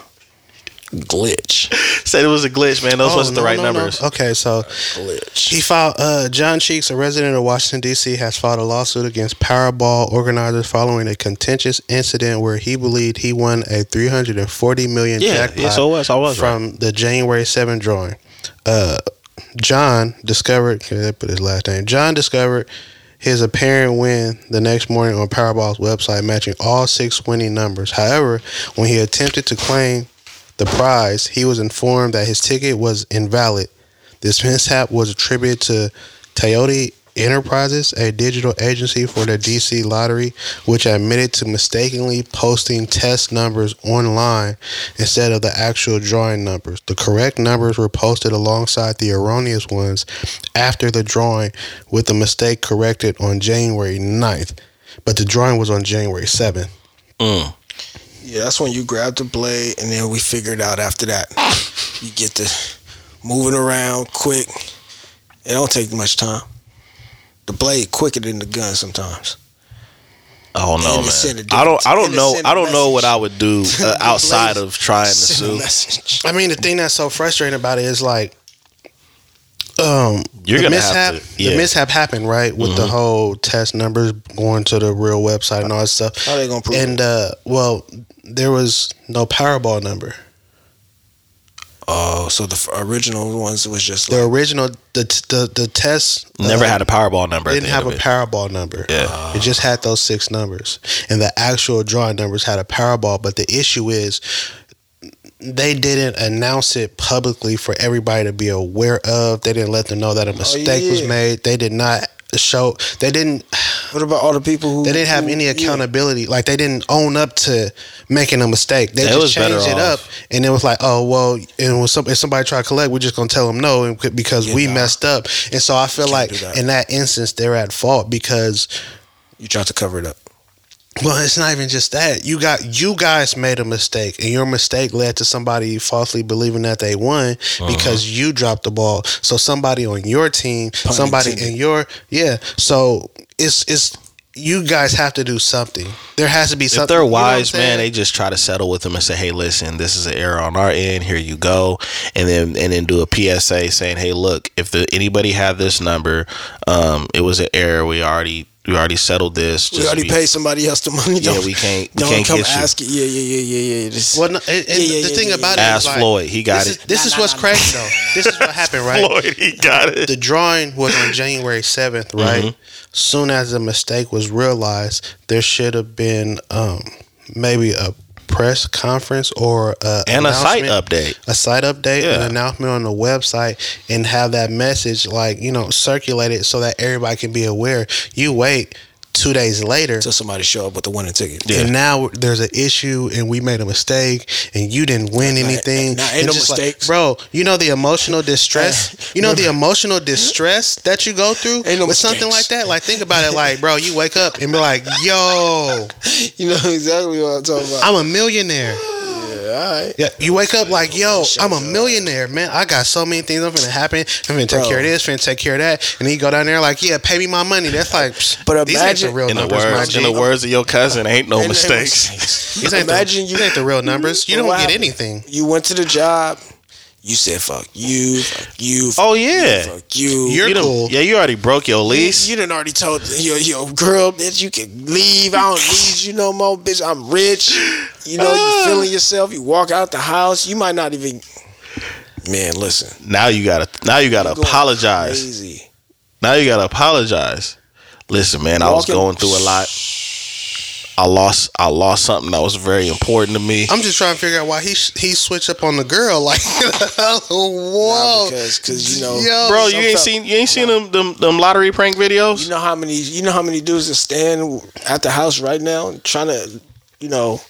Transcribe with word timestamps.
Glitch, 1.01 1.73
Said 2.07 2.23
it 2.23 2.27
was 2.27 2.43
a 2.45 2.49
glitch, 2.49 2.83
man. 2.83 2.97
Those 2.99 3.13
Oh, 3.13 3.17
wasn't 3.17 3.35
the 3.37 3.43
right 3.43 3.57
no, 3.57 3.63
no. 3.63 3.71
numbers. 3.73 4.01
Okay, 4.01 4.33
so 4.33 4.63
glitch. 4.63 5.49
he 5.49 5.61
filed. 5.61 5.95
Uh, 5.97 6.29
John 6.29 6.59
Cheeks, 6.59 6.89
a 6.91 6.95
resident 6.95 7.35
of 7.35 7.43
Washington 7.43 7.81
D.C., 7.81 8.15
has 8.17 8.37
filed 8.37 8.59
a 8.59 8.63
lawsuit 8.63 9.05
against 9.05 9.39
Powerball 9.39 10.11
organizers 10.11 10.67
following 10.69 11.07
a 11.07 11.15
contentious 11.15 11.81
incident 11.89 12.41
where 12.41 12.57
he 12.57 12.75
believed 12.75 13.17
he 13.17 13.33
won 13.33 13.63
a 13.69 13.83
340 13.83 14.87
million 14.87 15.21
Yeah, 15.21 15.35
jackpot 15.35 15.59
yeah, 15.63 15.69
so 15.69 15.87
it 15.87 15.91
was. 15.91 16.09
I 16.09 16.15
was 16.15 16.39
right. 16.39 16.53
from 16.53 16.75
the 16.77 16.91
January 16.91 17.45
7 17.45 17.79
drawing. 17.79 18.15
Uh, 18.65 18.97
John 19.61 20.15
discovered. 20.23 20.81
Can 20.81 21.01
they 21.01 21.11
put 21.11 21.29
his 21.29 21.41
last 21.41 21.67
name? 21.67 21.85
John 21.85 22.13
discovered 22.13 22.69
his 23.17 23.41
apparent 23.41 23.97
win 23.97 24.37
the 24.49 24.61
next 24.61 24.89
morning 24.89 25.17
on 25.17 25.27
Powerball's 25.27 25.77
website, 25.77 26.23
matching 26.23 26.53
all 26.59 26.85
six 26.85 27.25
winning 27.25 27.53
numbers. 27.53 27.91
However, 27.91 28.41
when 28.75 28.87
he 28.87 28.99
attempted 28.99 29.45
to 29.47 29.55
claim 29.55 30.07
the 30.57 30.65
prize, 30.65 31.27
he 31.27 31.45
was 31.45 31.59
informed 31.59 32.13
that 32.13 32.27
his 32.27 32.39
ticket 32.39 32.77
was 32.77 33.05
invalid. 33.11 33.67
This 34.21 34.43
mishap 34.43 34.91
was 34.91 35.09
attributed 35.09 35.61
to 35.61 35.91
Taoti 36.35 36.91
Enterprises, 37.17 37.93
a 37.93 38.11
digital 38.11 38.53
agency 38.59 39.05
for 39.05 39.25
the 39.25 39.37
DC 39.37 39.85
lottery, 39.85 40.33
which 40.65 40.85
admitted 40.85 41.31
to 41.33 41.45
mistakenly 41.45 42.23
posting 42.23 42.85
test 42.85 43.31
numbers 43.31 43.73
online 43.85 44.57
instead 44.99 45.31
of 45.31 45.41
the 45.41 45.57
actual 45.57 45.99
drawing 45.99 46.43
numbers. 46.43 46.81
The 46.87 46.95
correct 46.95 47.39
numbers 47.39 47.77
were 47.77 47.87
posted 47.87 48.33
alongside 48.33 48.97
the 48.97 49.13
erroneous 49.13 49.67
ones 49.67 50.05
after 50.55 50.91
the 50.91 51.03
drawing, 51.03 51.51
with 51.89 52.07
the 52.07 52.13
mistake 52.13 52.61
corrected 52.61 53.15
on 53.21 53.39
January 53.39 53.97
9th. 53.97 54.53
But 55.05 55.15
the 55.15 55.23
drawing 55.23 55.57
was 55.57 55.69
on 55.69 55.83
January 55.83 56.25
7th. 56.25 56.69
Mm. 57.19 57.53
Yeah, 58.25 58.43
that's 58.45 58.59
when 58.59 58.71
you 58.71 58.83
grab 58.83 59.15
the 59.15 59.23
blade, 59.23 59.79
and 59.79 59.91
then 59.91 60.09
we 60.09 60.19
figured 60.19 60.59
out 60.61 60.79
after 60.79 61.05
that. 61.05 61.29
You 62.01 62.11
get 62.11 62.33
the 62.33 62.51
moving 63.23 63.53
around 63.57 64.11
quick. 64.11 64.47
It 65.45 65.51
don't 65.53 65.69
take 65.71 65.93
much 65.93 66.17
time. 66.17 66.41
The 67.45 67.53
blade 67.53 67.91
quicker 67.91 68.19
than 68.19 68.39
the 68.39 68.45
gun 68.47 68.73
sometimes. 68.73 69.37
I 70.55 70.59
don't 70.65 70.81
know, 70.81 70.97
And 70.99 71.05
it 71.07 71.11
sent 71.11 71.37
man. 71.37 71.45
I 71.51 71.63
don't. 71.65 71.77
different- 71.77 71.87
I 71.87 71.95
don't 71.95 72.15
know. 72.15 72.33
sent 72.33 72.45
a 72.45 72.49
I 72.49 72.53
don't 72.55 72.71
know 72.71 72.89
what. 72.89 73.03
I 73.03 73.15
would 73.15 73.37
do 73.37 73.63
uh, 73.81 73.97
outside 74.01 74.57
of 74.57 74.75
trying 74.77 75.05
to 75.07 75.11
Send 75.11 75.61
sue. 75.61 76.27
I 76.27 76.31
mean, 76.31 76.49
the 76.49 76.55
thing 76.55 76.77
that's 76.77 76.93
so 76.93 77.09
frustrating 77.09 77.59
about 77.59 77.77
it 77.77 77.85
is 77.85 78.01
like, 78.01 78.35
um, 79.79 80.23
You're 80.45 80.61
the 80.61 80.69
mishap. 80.69 81.15
to- 81.15 81.21
yeah. 81.37 81.51
The 81.51 81.57
mishap 81.57 81.89
happened 81.89 82.27
right 82.29 82.55
with 82.55 82.75
the 82.75 82.85
Mhm. 82.85 82.89
whole 82.89 83.35
test 83.35 83.75
numbers 83.75 84.11
going 84.35 84.63
to 84.65 84.79
the 84.79 84.93
real 84.93 85.21
website 85.21 85.63
and 85.63 85.71
all 85.73 85.81
that 85.81 85.87
stuff. 85.87 86.17
How 86.25 86.35
they 86.37 86.47
gonna 86.47 86.61
prove 86.61 86.77
And 86.77 87.01
uh, 87.01 87.31
well, 87.45 87.85
there 88.23 88.51
was 88.51 88.89
no 89.07 89.25
Powerball 89.25 89.81
number. 89.83 90.15
Oh, 91.87 92.29
so 92.29 92.47
the 92.47 92.67
original 92.77 93.39
ones 93.39 93.67
was 93.67 93.83
just 93.83 94.09
The 94.09 94.23
like, 94.23 94.31
original, 94.31 94.69
the 94.93 95.03
the 95.29 95.51
the 95.53 95.67
test 95.67 96.25
Never 96.39 96.63
uh, 96.65 96.67
had 96.67 96.81
a 96.81 96.85
Powerball 96.85 97.29
number. 97.29 97.51
Didn't 97.51 97.69
have 97.69 97.85
a 97.85 97.89
it. 97.89 97.99
Powerball 97.99 98.49
number. 98.49 98.87
Yeah. 98.89 99.35
It 99.35 99.41
just 99.43 99.59
had 99.59 99.83
those 99.83 100.01
six 100.01 100.31
numbers, 100.31 100.79
and 101.09 101.21
the 101.21 101.31
actual 101.37 101.83
drawing 101.83 102.15
numbers 102.15 102.43
had 102.43 102.57
a 102.57 102.63
Powerball. 102.63 103.21
But 103.21 103.35
the 103.35 103.45
issue 103.55 103.89
is, 103.91 104.19
they 105.39 105.73
didn't 105.77 106.15
announce 106.21 106.75
it 106.75 106.97
publicly 106.97 107.55
for 107.55 107.75
everybody 107.79 108.23
to 108.25 108.33
be 108.33 108.47
aware 108.49 108.99
of. 109.05 109.41
They 109.41 109.53
didn't 109.53 109.71
let 109.71 109.87
them 109.87 109.99
know 109.99 110.13
that 110.13 110.27
a 110.27 110.31
oh, 110.33 110.37
mistake 110.37 110.89
was 110.89 110.99
Oh, 111.01 111.03
yeah. 111.03 111.09
made. 111.09 111.43
They 111.43 111.57
did 111.57 111.71
not 111.73 112.07
show. 112.35 112.75
They 112.99 113.11
didn't. 113.11 113.45
what 113.91 114.03
about 114.03 114.21
all 114.21 114.33
the 114.33 114.41
people 114.41 114.69
who 114.69 114.83
They 114.83 114.91
didn't 114.91 115.07
have 115.07 115.23
who- 115.25 115.29
any 115.29 115.45
yeah. 115.45 115.51
accountability. 115.51 116.25
Like 116.25 116.43
they 116.45 116.57
didn't 116.57 116.83
own 116.89 117.15
up 117.15 117.33
to 117.47 117.71
making 118.09 118.41
a 118.41 118.47
mistake. 118.47 118.91
They 118.91 119.03
They 119.03 119.07
just 119.09 119.21
was 119.21 119.33
changed 119.33 119.67
it 119.67 119.77
up, 119.77 119.99
and 120.31 120.45
it 120.45 120.49
was 120.49 120.63
like, 120.63 120.79
oh 120.81 121.05
well. 121.07 121.37
And 121.59 121.79
when 121.79 121.87
some, 121.87 122.07
if 122.07 122.17
somebody 122.17 122.45
try 122.45 122.61
to 122.61 122.67
collect, 122.67 122.91
we're 122.91 122.99
just 122.99 123.15
gonna 123.15 123.29
tell 123.29 123.47
them 123.47 123.59
no 123.61 123.85
and- 123.85 124.15
because 124.15 124.47
Yeah, 124.47 124.55
we 124.55 124.67
nah. 124.67 124.73
messed 124.73 125.05
up. 125.05 125.27
And 125.53 125.61
so 125.61 125.75
I 125.77 125.87
feel 125.87 126.09
like 126.09 126.31
that. 126.31 126.57
in 126.57 126.67
that 126.67 126.89
instance, 126.89 127.31
they're 127.33 127.55
at 127.55 127.71
fault 127.71 128.09
because 128.09 128.67
You 129.37 129.47
tried 129.47 129.67
to 129.67 129.73
cover 129.73 129.99
it 129.99 130.05
up. 130.05 130.17
Well, 131.03 131.23
it's 131.23 131.37
not 131.37 131.51
even 131.51 131.67
just 131.67 131.91
that. 131.91 132.25
You 132.25 132.39
got 132.39 132.79
you 132.79 132.95
guys 132.95 133.35
made 133.35 133.59
a 133.59 133.65
mistake, 133.65 134.15
and 134.19 134.29
your 134.29 134.45
mistake 134.45 134.93
led 134.93 135.17
to 135.17 135.25
somebody 135.25 135.77
falsely 135.77 136.23
believing 136.23 136.61
that 136.61 136.79
they 136.79 136.95
won 136.95 137.35
because 137.67 138.09
you 138.17 138.31
dropped 138.31 138.63
the 138.63 138.71
ball. 138.71 139.03
So 139.03 139.35
somebody 139.35 139.85
on 139.85 140.03
your 140.05 140.29
team, 140.29 140.71
somebody 140.73 141.31
in 141.31 141.55
your 141.55 141.85
yeah. 142.09 142.37
So 142.57 143.11
it's 143.37 143.63
it's 143.67 143.97
you 144.37 144.65
guys 144.65 144.93
have 144.93 145.13
to 145.13 145.23
do 145.23 145.39
something. 145.39 145.87
There 146.17 146.27
has 146.27 146.51
to 146.51 146.57
be 146.57 146.67
something. 146.67 146.83
if 146.83 146.87
they're 146.89 146.99
you 146.99 147.05
know 147.05 147.11
wise, 147.11 147.53
man, 147.53 147.77
they 147.77 147.89
just 147.89 148.13
try 148.13 148.29
to 148.29 148.37
settle 148.37 148.69
with 148.69 148.81
them 148.81 148.93
and 148.95 149.03
say, 149.03 149.15
"Hey, 149.15 149.31
listen, 149.31 149.77
this 149.77 149.95
is 149.95 150.05
an 150.05 150.13
error 150.13 150.39
on 150.39 150.55
our 150.55 150.69
end. 150.69 151.03
Here 151.03 151.17
you 151.17 151.35
go," 151.35 151.77
and 152.15 152.27
then 152.27 152.55
and 152.57 152.71
then 152.71 152.85
do 152.85 153.01
a 153.01 153.07
PSA 153.07 153.71
saying, 153.71 153.97
"Hey, 153.97 154.13
look, 154.13 154.49
if 154.55 154.71
the, 154.71 154.87
anybody 154.93 155.31
had 155.31 155.57
this 155.57 155.81
number, 155.81 156.25
um, 156.67 157.07
it 157.13 157.21
was 157.21 157.39
an 157.39 157.47
error. 157.53 157.85
We 157.85 158.03
already 158.03 158.47
we 158.67 158.75
already 158.75 158.95
settled 158.95 159.35
this. 159.35 159.71
We 159.71 159.85
already 159.85 160.03
be- 160.03 160.09
paid 160.09 160.27
somebody 160.27 160.67
else 160.67 160.81
the 160.81 160.91
money. 160.91 161.19
Yeah, 161.19 161.33
Don't- 161.33 161.45
we 161.45 161.53
can't 161.53 161.89
we 161.93 161.99
Don't 161.99 162.09
can't 162.09 162.25
come 162.27 162.37
get 162.37 162.49
you." 162.49 162.61
ask 162.61 162.81
it. 162.81 162.87
Yeah, 162.87 163.05
yeah, 163.05 163.21
yeah, 163.21 163.41
yeah, 163.41 163.83
yeah. 163.83 163.89
This, 163.89 164.17
Well, 164.17 164.29
no, 164.31 164.39
and, 164.47 164.65
and 164.67 164.67
Yeah, 164.67 164.75
yeah, 164.75 165.01
the 165.03 165.09
yeah, 165.09 165.15
thing 165.15 165.27
yeah, 165.29 165.35
about 165.35 165.57
yeah. 165.57 165.73
it 165.73 165.75
Ask 165.75 165.87
like, 165.87 165.97
Floyd. 165.99 166.29
He 166.29 166.43
got 166.43 166.63
this 166.65 166.75
it. 166.75 166.79
Is, 166.79 166.85
this 166.85 166.99
Nah, 167.01 167.07
is 167.07 167.13
nah, 167.13 167.19
what's 167.21 167.33
nah, 167.33 167.39
crazy 167.39 167.77
though. 167.77 167.89
This 168.15 168.25
is 168.27 168.39
what 168.39 168.49
happened, 168.51 168.85
right? 168.85 169.05
Floyd, 169.05 169.33
he 169.37 169.55
got 169.57 169.89
it. 169.89 170.07
The 170.07 170.17
drawing 170.17 170.75
was 170.75 170.95
on 171.05 171.13
January 171.13 171.61
seventh, 171.63 172.13
right? 172.13 172.43
Mm-hmm. 172.45 172.59
Soon 172.91 173.29
as 173.29 173.51
the 173.51 173.59
mistake 173.59 174.11
was 174.11 174.31
realized, 174.31 175.15
there 175.27 175.41
should 175.41 175.73
have 175.73 175.95
been 175.95 176.39
um, 176.49 176.79
maybe 177.35 177.71
a 177.73 177.93
press 178.35 178.67
conference 178.67 179.31
or 179.33 179.75
a 179.81 180.03
and 180.07 180.27
a 180.27 180.33
site 180.33 180.63
update. 180.63 181.17
a 181.27 181.33
site 181.33 181.63
update, 181.63 182.03
an 182.03 182.29
announcement 182.29 182.71
on 182.71 182.83
the 182.83 182.89
website, 182.89 183.57
and 183.89 184.05
have 184.05 184.33
that 184.33 184.51
message 184.51 185.07
like 185.07 185.41
you 185.41 185.51
know 185.51 185.69
circulated 185.69 186.45
so 186.45 186.59
that 186.59 186.75
everybody 186.79 187.15
can 187.15 187.31
be 187.31 187.45
aware. 187.45 187.87
You 188.13 188.33
wait 188.33 188.77
two 189.15 189.33
days 189.33 189.63
later, 189.63 189.95
until 189.95 190.11
somebody 190.11 190.43
show 190.43 190.67
up 190.67 190.75
with 190.75 190.83
the 190.83 190.91
winning 190.91 191.13
ticket. 191.13 191.43
Yeah. 191.49 191.61
and 191.61 191.73
now 191.73 192.09
there's 192.09 192.39
an 192.39 192.49
issue, 192.53 193.09
and 193.13 193.29
we 193.29 193.39
made 193.41 193.61
a 193.61 193.65
mistake, 193.65 194.29
and 194.53 194.71
you 194.71 194.85
didn't 194.85 195.11
win 195.11 195.37
anything. 195.37 195.95
nah, 195.95 196.03
ain't 196.13 196.27
no 196.27 196.33
just 196.33 196.49
like, 196.49 196.59
mistakes. 196.59 196.87
bro. 196.87 197.17
You 197.31 197.43
know 197.43 197.57
the 197.57 197.69
emotional 197.69 198.21
distress. 198.21 198.93
You 199.15 199.21
know 199.21 199.33
the 199.33 199.47
emotional 199.49 199.99
distress 200.01 200.75
that 200.83 201.05
you 201.05 201.13
go 201.13 201.33
through 201.33 201.63
Ain't 201.65 201.79
no 201.79 201.87
with 201.87 201.95
something 201.95 202.29
like 202.29 202.47
that. 202.49 202.67
Like 202.67 202.83
think 202.83 203.01
about 203.01 203.23
it, 203.23 203.33
like 203.33 203.61
bro, 203.61 203.77
you 203.77 203.95
wake 203.95 204.17
up 204.17 204.39
and 204.41 204.51
be 204.51 204.57
like, 204.57 204.83
yo, 205.03 205.87
You 206.35 206.49
know 206.49 206.59
exactly 206.65 207.21
what 207.21 207.37
I'm 207.37 207.43
talking 207.43 207.67
about. 207.67 207.83
I'm 207.83 207.95
a 207.95 208.03
millionaire. 208.03 208.75
yeah, 209.35 209.49
all 209.51 209.71
right. 209.85 209.93
Yeah, 209.97 210.09
you 210.19 210.33
wake 210.33 210.53
up 210.53 210.69
like, 210.69 210.97
yo, 210.97 211.23
I'm 211.39 211.51
a 211.53 211.61
millionaire, 211.61 212.27
man. 212.27 212.49
I 212.51 212.65
got 212.65 212.85
so 212.85 213.05
many 213.05 213.21
things 213.21 213.43
I'm 213.43 213.53
gonna 213.53 213.69
happen. 213.69 213.99
I'm 214.29 214.35
gonna 214.35 214.45
take 214.47 214.61
Bro. 214.61 214.69
care 214.69 214.77
of 214.79 214.83
this, 214.83 215.05
finna 215.05 215.23
take 215.23 215.37
care 215.37 215.53
of 215.55 215.59
that, 215.59 215.95
and 215.99 216.07
then 216.07 216.13
you 216.13 216.19
go 216.19 216.31
down 216.31 216.45
there 216.45 216.59
like, 216.59 216.81
yeah, 216.81 216.97
pay 217.01 217.17
me 217.17 217.27
my 217.27 217.43
money. 217.43 217.69
That's 217.69 217.93
like, 217.93 218.13
But 218.45 218.65
these 218.67 218.77
ain't 218.77 218.99
the 218.99 219.07
imagine- 219.09 219.13
real 219.13 219.29
In 219.29 219.35
the 219.35 219.41
numbers, 219.41 219.63
my 219.65 219.71
words, 219.73 219.95
in 219.95 220.03
the 220.03 220.11
words 220.11 220.43
of 220.43 220.49
your 220.49 220.63
cousin, 220.65 221.07
ain't 221.07 221.27
no 221.29 221.37
Ain't 221.37 221.45
no 221.45 221.49
mistakes. 221.49 222.09
mistakes. 222.11 222.55
These 222.61 222.73
ain't 222.73 222.83
Imagine 222.89 223.25
the, 223.25 223.31
you- 223.31 223.37
ain't 223.43 223.55
the 223.55 223.65
real 223.65 223.81
numbers. 223.81 224.27
You 224.29 224.37
don't 224.37 224.47
get 224.57 224.71
anything. 224.71 225.23
You 225.27 225.45
went 225.45 225.65
to 225.65 225.73
the 225.73 225.85
job. 225.85 226.39
You 227.07 227.13
said 227.13 227.39
fuck 227.39 227.67
you, 227.73 228.19
fuck 228.23 228.55
you. 228.57 228.91
Fuck 228.91 229.05
Oh 229.05 229.13
yeah, 229.13 229.61
Fuck 229.61 229.95
you. 229.95 230.27
You're 230.29 230.47
you 230.47 230.55
cool. 230.55 230.89
Yeah, 230.89 231.01
you 231.01 231.17
already 231.17 231.35
broke 231.35 231.67
your 231.67 231.83
You, 231.83 231.89
lease. 231.89 232.27
you 232.27 232.35
done 232.35 232.51
already 232.51 232.71
told 232.71 233.07
your 233.19 233.37
your 233.37 233.69
girl 233.73 234.11
that 234.13 234.41
you 234.41 234.49
can 234.49 234.87
leave. 234.87 235.35
I 235.35 235.41
don't 235.41 235.59
need 235.59 236.01
you 236.01 236.13
no 236.13 236.33
more, 236.33 236.57
bitch. 236.57 236.81
I'm 236.83 237.07
rich. 237.11 237.51
You 238.05 238.17
know, 238.17 238.23
you 238.23 238.39
ah. 238.39 238.63
feeling 238.65 238.91
yourself. 238.91 239.31
You 239.31 239.43
walk 239.43 239.69
out 239.69 239.91
the 239.91 239.99
house. 239.99 240.47
You 240.47 240.55
might 240.55 240.73
not 240.73 240.95
even. 240.95 241.21
Man, 242.27 242.55
listen. 242.55 242.89
now 243.07 243.27
you 243.27 243.45
gotta 243.45 243.69
now 243.85 243.99
you 243.99 244.09
gotta 244.09 244.31
apologize. 244.31 245.21
Crazy. 245.21 245.69
Now 246.23 246.33
you 246.33 246.49
gotta 246.49 246.65
apologize. 246.65 247.57
Listen, 248.09 248.41
man, 248.41 248.63
I 248.63 248.71
was 248.71 248.87
going 248.87 249.15
through 249.15 249.37
a 249.37 249.43
lot. 249.45 249.67
I 250.97 251.07
lost 251.07 251.49
I 251.59 251.67
lost 251.67 252.05
something 252.05 252.31
that 252.31 252.41
was 252.41 252.55
very 252.55 252.87
important 252.87 253.37
to 253.37 253.43
me. 253.43 253.67
I'm 253.69 253.81
just 253.81 253.97
trying 253.97 254.13
to 254.13 254.19
figure 254.19 254.39
out 254.39 254.47
why 254.47 254.61
he 254.61 254.69
he 254.69 255.13
switched 255.13 255.49
up 255.49 255.63
on 255.63 255.77
the 255.77 255.83
girl. 255.83 256.23
Like, 256.25 256.41
whoa, 257.29 258.27
because 258.29 258.57
because 258.59 258.95
you 258.95 259.01
know, 259.01 259.19
Yo, 259.19 259.47
Bro, 259.49 259.67
you 259.67 259.77
ain't 259.77 259.99
seen 259.99 260.23
you 260.25 260.35
ain't 260.35 260.49
seen 260.49 260.67
them 260.67 260.89
them, 260.91 261.13
them 261.15 261.37
lottery 261.37 261.71
prank 261.71 261.97
videos? 261.97 262.43
You 262.43 262.49
know 262.49 262.59
how 262.59 262.75
many 262.75 262.95
you 262.95 263.21
know 263.21 263.31
how 263.31 263.41
many 263.41 263.61
dudes 263.61 263.87
that 263.89 263.95
stand 263.95 264.61
at 264.87 265.03
the 265.03 265.11
house 265.11 265.39
right 265.39 265.61
now 265.61 265.93
trying 266.03 266.27
to, 266.27 266.61
you 266.99 267.09
know, 267.09 267.41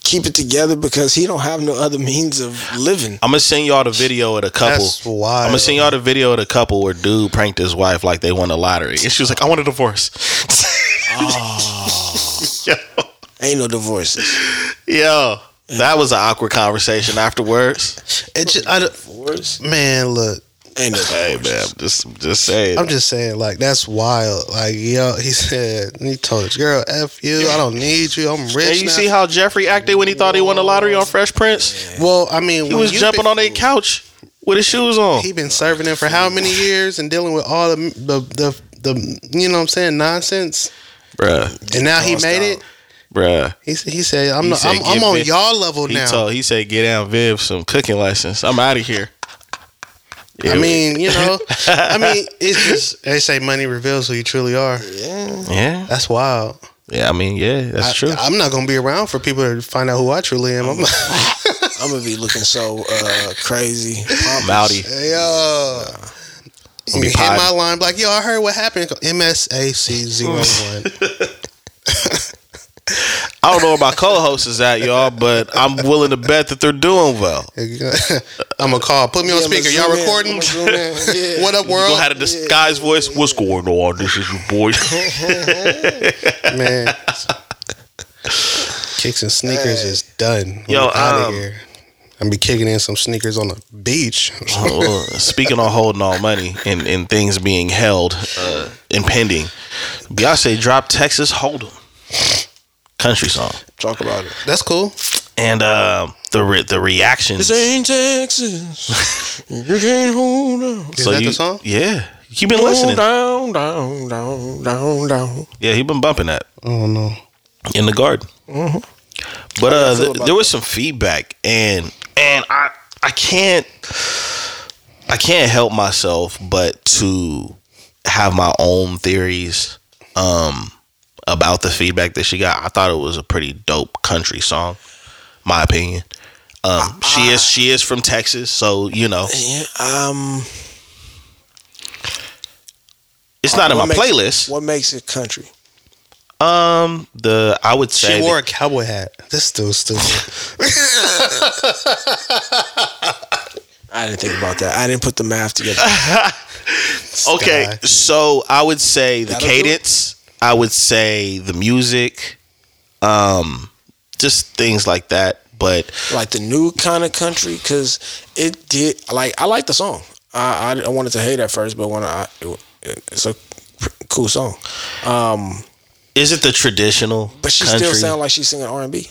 keep 0.00 0.24
it 0.24 0.34
together 0.34 0.76
because 0.76 1.14
he 1.14 1.26
don't 1.26 1.40
have 1.40 1.60
no 1.60 1.74
other 1.74 1.98
means 1.98 2.40
of 2.40 2.52
living. 2.78 3.18
I'm 3.22 3.30
gonna 3.30 3.40
send 3.40 3.66
y'all 3.66 3.84
the 3.84 3.90
video 3.90 4.36
of 4.36 4.42
the 4.42 4.50
couple. 4.50 4.78
That's 4.78 5.04
wild. 5.04 5.42
I'm 5.42 5.48
gonna 5.48 5.58
send 5.58 5.76
y'all 5.78 5.90
the 5.90 5.98
video 5.98 6.32
of 6.32 6.38
the 6.38 6.46
couple 6.46 6.82
where 6.82 6.94
dude 6.94 7.32
pranked 7.32 7.58
his 7.58 7.74
wife 7.74 8.04
like 8.04 8.20
they 8.20 8.32
won 8.32 8.48
the 8.48 8.56
lottery, 8.56 8.92
and 9.02 9.12
she 9.12 9.22
was 9.22 9.28
like, 9.30 9.42
"I 9.42 9.48
want 9.48 9.60
a 9.60 9.64
divorce." 9.64 10.10
Ah. 11.10 12.07
Yo, 12.68 12.74
Ain't 13.40 13.58
no 13.58 13.68
divorces. 13.68 14.26
yo, 14.86 15.36
that 15.68 15.96
was 15.96 16.12
an 16.12 16.18
awkward 16.20 16.50
conversation 16.50 17.18
afterwards. 17.18 18.28
It 18.34 18.48
just, 18.48 18.66
I, 18.68 18.80
Divorce? 18.80 19.60
man, 19.60 20.06
look, 20.08 20.42
Ain't 20.78 20.92
no 20.94 21.02
Hey 21.02 21.36
divorce. 21.36 21.50
man, 21.50 21.66
just 21.78 22.20
just 22.20 22.44
saying. 22.44 22.78
I'm 22.78 22.86
just 22.88 23.08
saying, 23.08 23.36
like, 23.36 23.58
that's 23.58 23.88
wild. 23.88 24.48
Like, 24.50 24.74
yo, 24.76 25.14
he 25.16 25.30
said, 25.30 25.96
he 26.00 26.16
told 26.16 26.44
his 26.44 26.56
girl, 26.56 26.84
"F 26.86 27.22
you, 27.24 27.48
I 27.48 27.56
don't 27.56 27.74
need 27.74 28.16
you, 28.16 28.28
I'm 28.30 28.46
rich." 28.54 28.66
and 28.68 28.76
you 28.76 28.86
now." 28.86 28.92
see 28.92 29.06
how 29.08 29.26
Geoffrey 29.26 29.66
acted 29.66 29.96
when 29.96 30.06
he 30.08 30.14
thought 30.14 30.34
he 30.36 30.40
won 30.40 30.54
the 30.56 30.62
lottery 30.64 30.94
on 30.94 31.04
Fresh 31.04 31.34
Prince? 31.34 31.98
Well, 32.00 32.28
I 32.30 32.38
mean, 32.40 32.66
He 32.66 32.74
was 32.74 32.92
jumping 32.92 33.26
on 33.26 33.36
their 33.36 33.50
couch 33.50 34.04
with 34.46 34.56
his 34.56 34.66
shoes 34.66 34.98
on. 34.98 35.20
He 35.22 35.32
been 35.32 35.50
serving 35.50 35.86
him 35.86 35.96
for 35.96 36.06
how 36.08 36.28
many 36.28 36.52
years 36.54 36.98
and 37.00 37.10
dealing 37.10 37.32
with 37.34 37.44
all 37.46 37.70
the 37.70 37.76
the 37.96 38.20
the, 38.20 38.60
the 38.92 39.28
you 39.32 39.48
know 39.48 39.56
what 39.56 39.62
I'm 39.62 39.68
saying 39.68 39.96
nonsense. 39.96 40.70
Bruh, 41.20 41.74
And 41.74 41.84
now 41.84 42.00
he 42.00 42.14
made 42.16 42.52
out. 42.52 42.58
it. 42.58 42.64
bruh. 43.12 43.54
He 43.62 43.72
he 43.90 44.02
said, 44.02 44.30
"I'm 44.32 44.44
He 44.44 44.50
not, 44.50 44.58
said, 44.58 44.76
I'm, 44.76 44.98
I'm 44.98 45.04
on 45.04 45.16
Viv-" 45.16 45.26
y'all 45.26 45.58
level 45.58 45.86
He 45.86 45.94
now." 45.94 46.06
told 46.06 46.32
he 46.32 46.42
said 46.42 46.68
get 46.68 46.82
down 46.82 47.08
Viv 47.10 47.40
some 47.40 47.64
cooking 47.64 47.98
lessons. 47.98 48.44
I'm 48.44 48.58
out 48.58 48.76
of 48.76 48.86
here. 48.86 49.10
I 50.44 50.56
mean, 50.56 51.00
you 51.00 51.08
know, 51.08 51.36
I 51.66 51.98
mean, 52.00 52.24
it's 52.40 52.64
just 52.68 53.02
they 53.02 53.18
say 53.18 53.40
money 53.40 53.66
reveals 53.66 54.06
who 54.06 54.14
you 54.14 54.22
truly 54.22 54.54
are. 54.54 54.78
Yeah. 54.94 55.42
yeah, 55.50 55.86
That's 55.88 56.08
wild. 56.08 56.58
yeah. 56.88 57.08
I 57.08 57.12
mean, 57.12 57.36
yeah, 57.36 57.62
that's 57.72 57.88
I, 57.90 57.92
true. 57.92 58.10
I'm 58.16 58.38
not 58.38 58.52
gonna 58.52 58.66
be 58.68 58.76
around 58.76 59.08
for 59.08 59.18
people 59.18 59.42
to 59.42 59.60
find 59.60 59.90
out 59.90 59.98
who 59.98 60.10
I 60.12 60.20
truly 60.20 60.54
am. 60.54 60.68
I'm 60.68 60.78
I'm 61.82 61.90
gonna 61.90 62.04
be 62.04 62.14
looking 62.16 62.42
so 62.42 62.84
uh, 62.88 63.32
crazy. 63.42 64.04
pompous. 64.04 64.46
Mouty. 64.46 64.82
Hey, 64.82 65.10
yo. 65.10 65.84
Gonna 66.92 67.02
be 67.02 67.08
hit 67.08 67.16
my 67.18 67.50
line, 67.50 67.78
like, 67.78 67.98
yo, 67.98 68.10
I 68.10 68.20
heard 68.22 68.40
what 68.40 68.54
happened. 68.54 68.88
MSAC01. 68.90 71.44
I 73.42 73.52
don't 73.52 73.62
know 73.62 73.68
where 73.70 73.78
my 73.78 73.92
co-host 73.92 74.46
is 74.46 74.60
at, 74.60 74.80
y'all, 74.80 75.10
but 75.10 75.50
I'm 75.56 75.76
willing 75.76 76.10
to 76.10 76.16
bet 76.16 76.48
that 76.48 76.60
they're 76.60 76.72
doing 76.72 77.20
well. 77.20 77.44
I'm 78.58 78.70
gonna 78.70 78.80
call. 78.80 79.08
Put 79.08 79.24
me 79.24 79.30
on 79.32 79.38
Yeah, 79.38 79.44
I'ma 79.44 79.54
speaker. 79.54 79.68
Y'all 79.70 79.90
recording? 79.94 80.32
I'ma 80.32 80.40
zoom 80.40 80.68
in. 80.68 80.74
Yeah. 81.14 81.42
what 81.42 81.54
up, 81.54 81.66
world? 81.66 81.90
gonna 81.90 82.02
have 82.02 82.12
a 82.12 82.14
disguised 82.14 82.80
voice. 82.82 83.14
What's 83.14 83.32
going 83.32 83.68
on? 83.68 83.96
This 83.98 84.16
is 84.16 84.28
your 84.30 84.40
boy. 84.48 84.72
Man. 86.56 86.94
Kicks 88.98 89.22
and 89.22 89.30
sneakers 89.30 89.84
is 89.84 90.02
done. 90.16 90.64
Yo, 90.66 90.82
Yo, 90.82 90.90
out 90.94 91.28
um, 91.28 91.34
of 92.18 92.22
here. 92.22 92.26
I'm 92.26 92.30
be 92.30 92.36
kicking 92.36 92.68
in 92.68 92.78
some 92.78 92.96
sneakers 92.96 93.38
on 93.38 93.48
the 93.48 93.62
beach. 93.82 94.32
Oh, 94.58 95.02
speaking 95.18 95.58
on 95.58 95.70
holding 95.70 96.02
all 96.02 96.18
money 96.18 96.54
and, 96.66 96.86
and 96.86 97.08
things 97.08 97.38
being 97.38 97.68
held 97.68 98.16
uh, 98.38 98.68
and 98.94 99.04
pending, 99.04 99.46
Beyonce 100.12 100.60
dropped 100.60 100.90
Texas 100.90 101.32
Hold'em 101.32 101.72
country 102.98 103.28
song, 103.28 103.52
Talk 103.78 104.00
about 104.00 104.24
it. 104.24 104.32
That's 104.46 104.62
cool. 104.62 104.92
and 105.36 105.62
uh, 105.62 106.08
the 106.32 106.42
re- 106.42 106.62
the 106.64 106.80
reactions. 106.80 107.46
This 107.48 107.50
ain't 107.56 107.86
Texas. 107.86 109.42
you 109.48 109.78
can't 109.78 110.14
hold 110.14 110.62
on. 110.62 110.92
Is 110.94 111.04
that 111.04 111.20
you, 111.20 111.26
the 111.28 111.32
song? 111.32 111.60
Yeah, 111.62 112.06
you 112.30 112.48
been 112.48 112.60
listening. 112.60 112.96
down, 112.96 113.52
down, 113.52 114.08
down, 114.08 114.62
down, 114.64 115.08
down. 115.08 115.46
Yeah, 115.60 115.74
he 115.74 115.82
been 115.82 116.00
bumping 116.00 116.26
that 116.26 116.46
Oh 116.64 116.86
no. 116.86 117.12
in 117.74 117.86
the 117.86 117.92
garden. 117.92 118.28
Mm-hmm. 118.48 118.78
But 119.60 119.72
uh, 119.72 119.94
th- 119.96 120.16
there 120.26 120.34
was 120.34 120.48
some 120.48 120.60
feedback, 120.60 121.36
and 121.44 121.92
and 122.18 122.44
I 122.50 122.70
I 123.02 123.10
can't 123.10 123.66
I 125.08 125.16
can't 125.16 125.50
help 125.50 125.72
myself 125.72 126.38
but 126.40 126.84
to 126.86 127.54
have 128.04 128.34
my 128.34 128.52
own 128.58 128.98
theories 128.98 129.78
um 130.16 130.72
about 131.26 131.62
the 131.62 131.68
feedback 131.70 132.14
that 132.14 132.24
she 132.24 132.38
got. 132.38 132.64
I 132.64 132.68
thought 132.68 132.90
it 132.90 132.94
was 132.96 133.16
a 133.18 133.22
pretty 133.22 133.52
dope 133.52 134.02
country 134.02 134.40
song, 134.40 134.76
my 135.44 135.62
opinion. 135.62 136.02
Um, 136.64 137.00
she 137.02 137.28
is 137.28 137.44
she 137.44 137.70
is 137.70 137.82
from 137.82 138.00
Texas, 138.00 138.50
so 138.50 138.88
you 138.88 139.08
know 139.08 139.28
um, 139.78 140.42
it's 143.42 143.56
not 143.56 143.70
in 143.70 143.78
my 143.78 143.86
makes- 143.86 144.00
playlist. 144.00 144.50
What 144.50 144.62
makes 144.62 144.92
it 144.92 145.06
country? 145.06 145.44
Um, 146.40 147.08
the 147.14 147.58
I 147.64 147.74
would 147.74 147.90
say 147.90 148.08
She 148.08 148.14
that- 148.20 148.22
wore 148.22 148.38
a 148.38 148.42
cowboy 148.42 148.84
hat. 148.84 149.12
This 149.30 149.44
still 149.44 149.72
stupid. 149.72 150.02
I 153.92 154.06
didn't 154.06 154.20
think 154.20 154.38
about 154.38 154.58
that. 154.58 154.76
I 154.76 154.86
didn't 154.86 155.02
put 155.02 155.16
the 155.16 155.24
math 155.24 155.54
together. 155.54 155.82
Okay, 157.28 157.66
so 157.82 158.44
I 158.48 158.62
would 158.62 158.80
say 158.80 159.24
the 159.24 159.32
That'll 159.32 159.48
do. 159.48 159.54
cadence. 159.54 160.22
I 160.40 160.52
would 160.54 160.70
say 160.70 161.38
the 161.38 161.52
music, 161.54 162.36
um, 163.02 163.70
just 164.18 164.54
things 164.56 164.86
like 164.86 165.08
that. 165.08 165.40
But 165.58 165.90
like 166.14 166.30
the 166.30 166.38
new 166.38 166.70
kind 166.72 167.02
of 167.02 167.12
country, 167.12 167.54
because 167.54 167.98
it 168.36 168.68
did. 168.68 169.02
Like 169.10 169.34
I 169.40 169.46
like 169.46 169.66
the 169.66 169.72
song. 169.74 170.02
I, 170.32 170.74
I 170.78 170.80
I 170.84 170.88
wanted 170.90 171.10
to 171.12 171.20
hate 171.20 171.40
at 171.40 171.50
first, 171.50 171.76
but 171.76 171.88
when 171.88 172.04
I 172.04 172.28
it, 172.40 172.60
it's 173.10 173.26
a 173.26 173.34
cool 174.08 174.28
song. 174.28 174.54
Um, 175.04 175.64
Is 176.18 176.32
it 176.32 176.42
the 176.42 176.52
traditional? 176.52 177.30
but 177.42 177.52
she 177.52 177.64
country? 177.64 177.86
still 177.86 177.94
sound 177.94 178.20
like 178.20 178.30
she's 178.30 178.48
singing 178.48 178.66
R 178.66 178.82
and 178.82 178.92
B. 178.92 179.08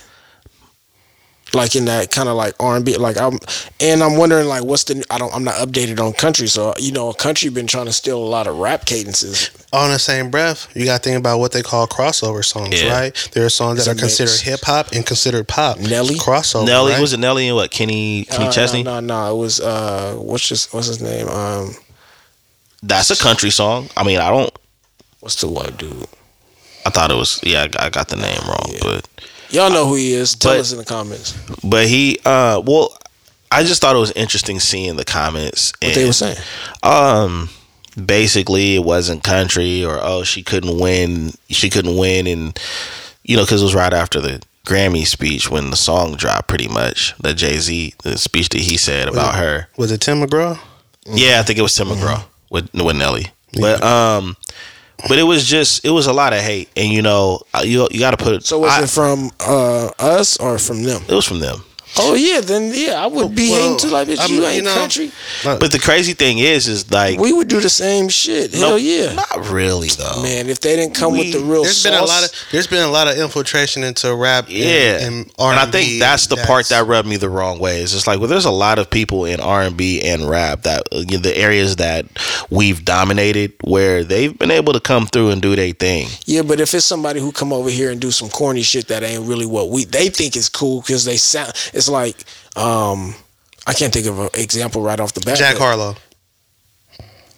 Like 1.53 1.77
in 1.77 1.85
that 1.85 2.11
kind 2.11 2.27
of 2.27 2.35
like 2.35 2.55
R 2.59 2.75
and 2.75 2.83
B, 2.83 2.97
like 2.97 3.15
I'm, 3.17 3.39
and 3.79 4.03
I'm 4.03 4.17
wondering 4.17 4.47
like 4.49 4.65
what's 4.65 4.83
the 4.83 5.01
I 5.09 5.17
don't 5.17 5.33
I'm 5.33 5.45
not 5.45 5.55
updated 5.55 5.97
on 6.05 6.11
country, 6.11 6.47
so 6.47 6.73
you 6.77 6.91
know 6.91 7.13
country 7.13 7.49
been 7.49 7.67
trying 7.67 7.85
to 7.85 7.93
steal 7.93 8.17
a 8.17 8.29
lot 8.35 8.47
of 8.47 8.57
rap 8.57 8.85
cadences. 8.85 9.49
On 9.71 9.89
the 9.89 9.97
same 9.97 10.29
breath, 10.29 10.67
you 10.75 10.83
got 10.83 11.01
to 11.01 11.09
think 11.09 11.17
about 11.17 11.39
what 11.39 11.53
they 11.53 11.61
call 11.61 11.87
crossover 11.87 12.43
songs, 12.43 12.81
Yeah. 12.83 12.91
right? 12.91 13.29
There 13.31 13.45
are 13.45 13.49
songs 13.49 13.85
that 13.85 13.91
It's 13.91 14.01
are 14.01 14.05
mix. 14.05 14.17
considered 14.17 14.41
hip 14.51 14.59
hop 14.65 14.91
and 14.91 15.05
considered 15.05 15.47
pop. 15.47 15.79
Nelly? 15.79 16.15
crossover. 16.15 16.65
Nelly 16.65 16.91
right? 16.93 17.01
was 17.01 17.13
it 17.13 17.19
Nelly 17.21 17.47
and 17.47 17.55
what 17.55 17.71
Kenny 17.71 18.25
Kenny 18.25 18.47
Uh, 18.47 18.51
Chesney? 18.51 18.83
No, 18.83 18.99
no, 18.99 19.23
no, 19.27 19.33
it 19.33 19.39
was 19.39 19.61
uh, 19.61 20.15
what's 20.17 20.49
his 20.49 20.65
what's 20.73 20.87
his 20.87 21.01
name? 21.01 21.29
Um, 21.29 21.73
That's 22.83 23.09
a 23.09 23.15
country 23.15 23.51
song. 23.51 23.87
I 23.95 24.03
mean, 24.03 24.19
I 24.19 24.29
don't. 24.29 24.51
what's 25.21 25.39
the 25.39 25.47
white 25.47 25.77
dude? 25.77 26.07
I 26.87 26.89
thought 26.89 27.11
it 27.11 27.15
was. 27.17 27.39
Yeah, 27.43 27.63
I 27.63 27.67
got- 27.67 27.81
I 27.83 27.89
got 27.89 28.07
the 28.09 28.15
name 28.15 28.39
wrong, 28.47 28.71
Yeah. 28.73 28.79
but 28.81 29.07
Y'all 29.49 29.69
know 29.69 29.85
who 29.87 29.95
he 29.95 30.13
is. 30.13 30.35
Tell 30.35 30.51
But- 30.53 30.59
us 30.59 30.71
in 30.73 30.77
the 30.77 30.83
comments 30.85 31.33
but 31.63 31.87
he. 31.87 32.19
uh 32.25 32.61
Well, 32.65 32.97
I 33.51 33.63
just 33.63 33.81
thought 33.81 33.95
it 33.95 33.99
was 33.99 34.11
interesting 34.11 34.59
seeing 34.59 34.97
the 34.97 35.05
comments. 35.05 35.71
what 35.79 35.87
and, 35.89 35.95
they 36.01 36.05
were 36.05 36.11
saying. 36.13 36.37
Um, 36.83 37.49
basically, 38.05 38.75
it 38.75 38.83
wasn't 38.83 39.23
country, 39.23 39.83
or 39.85 39.99
oh, 40.01 40.23
she 40.23 40.43
couldn't 40.43 40.77
win. 40.79 41.33
She 41.49 41.69
couldn't 41.69 41.95
win, 41.97 42.27
and 42.27 42.59
you 43.23 43.37
know, 43.37 43.43
because 43.43 43.61
it 43.61 43.65
was 43.65 43.75
right 43.75 43.93
after 43.93 44.19
the 44.19 44.41
Grammy 44.65 45.07
speech 45.07 45.49
when 45.49 45.69
the 45.69 45.77
song 45.77 46.15
dropped. 46.15 46.47
Pretty 46.49 46.67
much 46.67 47.13
the 47.21 47.33
Jay 47.33 47.57
Z 47.57 47.93
the 48.03 48.17
speech 48.17 48.49
that 48.49 48.59
he 48.61 48.75
said 48.77 49.07
about 49.07 49.35
her. 49.35 49.69
Was 49.77 49.91
it 49.91 50.01
Tim 50.01 50.21
McGraw? 50.21 50.59
Yeah, 51.05 51.39
I 51.39 51.43
think 51.43 51.57
it 51.57 51.61
was 51.61 51.73
Tim 51.73 51.87
McGraw 51.87 52.25
with 52.49 52.69
with 52.73 52.97
Nelly. 52.97 53.31
But 53.53 53.81
um, 53.81 54.35
but 55.07 55.17
it 55.19 55.23
was 55.23 55.45
just 55.45 55.85
it 55.85 55.91
was 55.91 56.07
a 56.07 56.13
lot 56.13 56.33
of 56.33 56.39
hate, 56.41 56.69
and 56.75 56.91
you 56.91 57.01
know 57.01 57.41
you 57.63 57.87
you 57.91 57.99
got 57.99 58.11
to 58.11 58.17
put. 58.17 58.43
So 58.45 58.59
was 58.59 58.71
I- 58.71 58.83
it 58.83 58.89
from 58.89 59.31
uh, 59.39 59.89
us 59.99 60.37
or 60.37 60.57
from 60.57 60.83
them? 60.83 61.01
It 61.07 61.13
was 61.13 61.25
from 61.25 61.39
them. 61.39 61.63
Oh 61.99 62.15
yeah, 62.15 62.41
then 62.41 62.71
yeah, 62.73 63.01
I 63.03 63.07
would 63.07 63.33
be 63.35 63.49
Well, 63.51 63.61
hating 63.61 63.77
too. 63.79 63.87
Like, 63.93 64.07
bitch, 64.07 64.19
I'm- 64.19 64.29
you 64.31 64.37
you 64.41 64.45
ain't 64.45 64.63
know- 64.65 64.73
country. 64.75 65.11
But 65.43 65.71
the 65.71 65.79
crazy 65.79 66.13
thing 66.13 66.39
is, 66.39 66.67
is 66.67 66.91
like 66.91 67.19
We 67.19 67.33
would 67.33 67.47
do 67.47 67.59
the 67.59 67.69
same 67.69 68.09
shit. 68.09 68.53
no, 68.53 68.59
Hell 68.69 68.79
yeah, 68.79 69.13
not 69.13 69.49
really 69.49 69.89
though. 69.89 70.21
man. 70.21 70.49
If 70.49 70.59
they 70.61 70.75
didn't 70.75 70.95
come 70.95 71.13
We- 71.13 71.19
with 71.19 71.33
the 71.33 71.39
real 71.39 71.63
There's 71.63 71.77
sauce, 71.77 71.91
been 71.91 71.99
a 72.01 72.05
lot 72.05 72.23
of 72.23 72.31
there's 72.51 72.67
been 72.67 72.83
a 72.83 72.91
lot 72.91 73.07
of 73.07 73.17
infiltration 73.17 73.83
into 73.83 74.13
rap. 74.15 74.45
Yeah, 74.49 74.97
and, 74.97 75.03
and, 75.25 75.31
R&B 75.39 75.59
I 75.59 75.65
think 75.71 75.99
that's 75.99 76.27
the 76.27 76.37
part 76.37 76.67
that 76.69 76.85
rubbed 76.87 77.07
me 77.07 77.17
the 77.17 77.29
wrong 77.29 77.59
way. 77.59 77.81
It's 77.81 77.91
just 77.93 78.07
like, 78.07 78.19
well, 78.19 78.27
there's 78.29 78.45
a 78.45 78.51
lot 78.51 78.79
of 78.79 78.89
people 78.89 79.25
in 79.25 79.39
R 79.39 79.61
and 79.63 79.75
B 79.77 80.01
and 80.01 80.29
rap 80.29 80.63
that 80.63 80.83
uh, 80.91 80.97
you 80.99 81.17
know, 81.17 81.23
the 81.23 81.37
areas 81.37 81.77
that 81.77 82.05
we've 82.49 82.83
dominated, 82.85 83.53
where 83.63 84.03
they've 84.03 84.37
been 84.37 84.51
able 84.51 84.73
to 84.73 84.79
come 84.79 85.07
through 85.07 85.29
and 85.29 85.41
do 85.41 85.55
their 85.55 85.71
thing. 85.73 86.07
yeah. 86.25 86.41
But 86.41 86.59
if 86.59 86.73
it's 86.73 86.85
somebody 86.85 87.19
who 87.19 87.31
come 87.31 87.51
over 87.51 87.69
here 87.69 87.91
and 87.91 87.99
do 87.99 88.11
some 88.11 88.29
corny 88.29 88.61
shit 88.61 88.87
that 88.87 89.03
ain't 89.03 89.25
really 89.27 89.45
what 89.45 89.69
we 89.69 89.85
they 89.85 90.09
think 90.09 90.35
is 90.35 90.49
cool 90.49 90.81
because 90.81 91.05
they 91.05 91.17
sound. 91.17 91.53
It's 91.73 91.86
like 91.89 92.17
um, 92.55 93.13
I 93.65 93.73
can't 93.73 93.93
think 93.93 94.07
of 94.07 94.19
an 94.19 94.29
example 94.33 94.81
right 94.81 94.99
off 94.99 95.13
the 95.13 95.21
bat. 95.21 95.37
Jack 95.37 95.57
Harlow. 95.57 95.95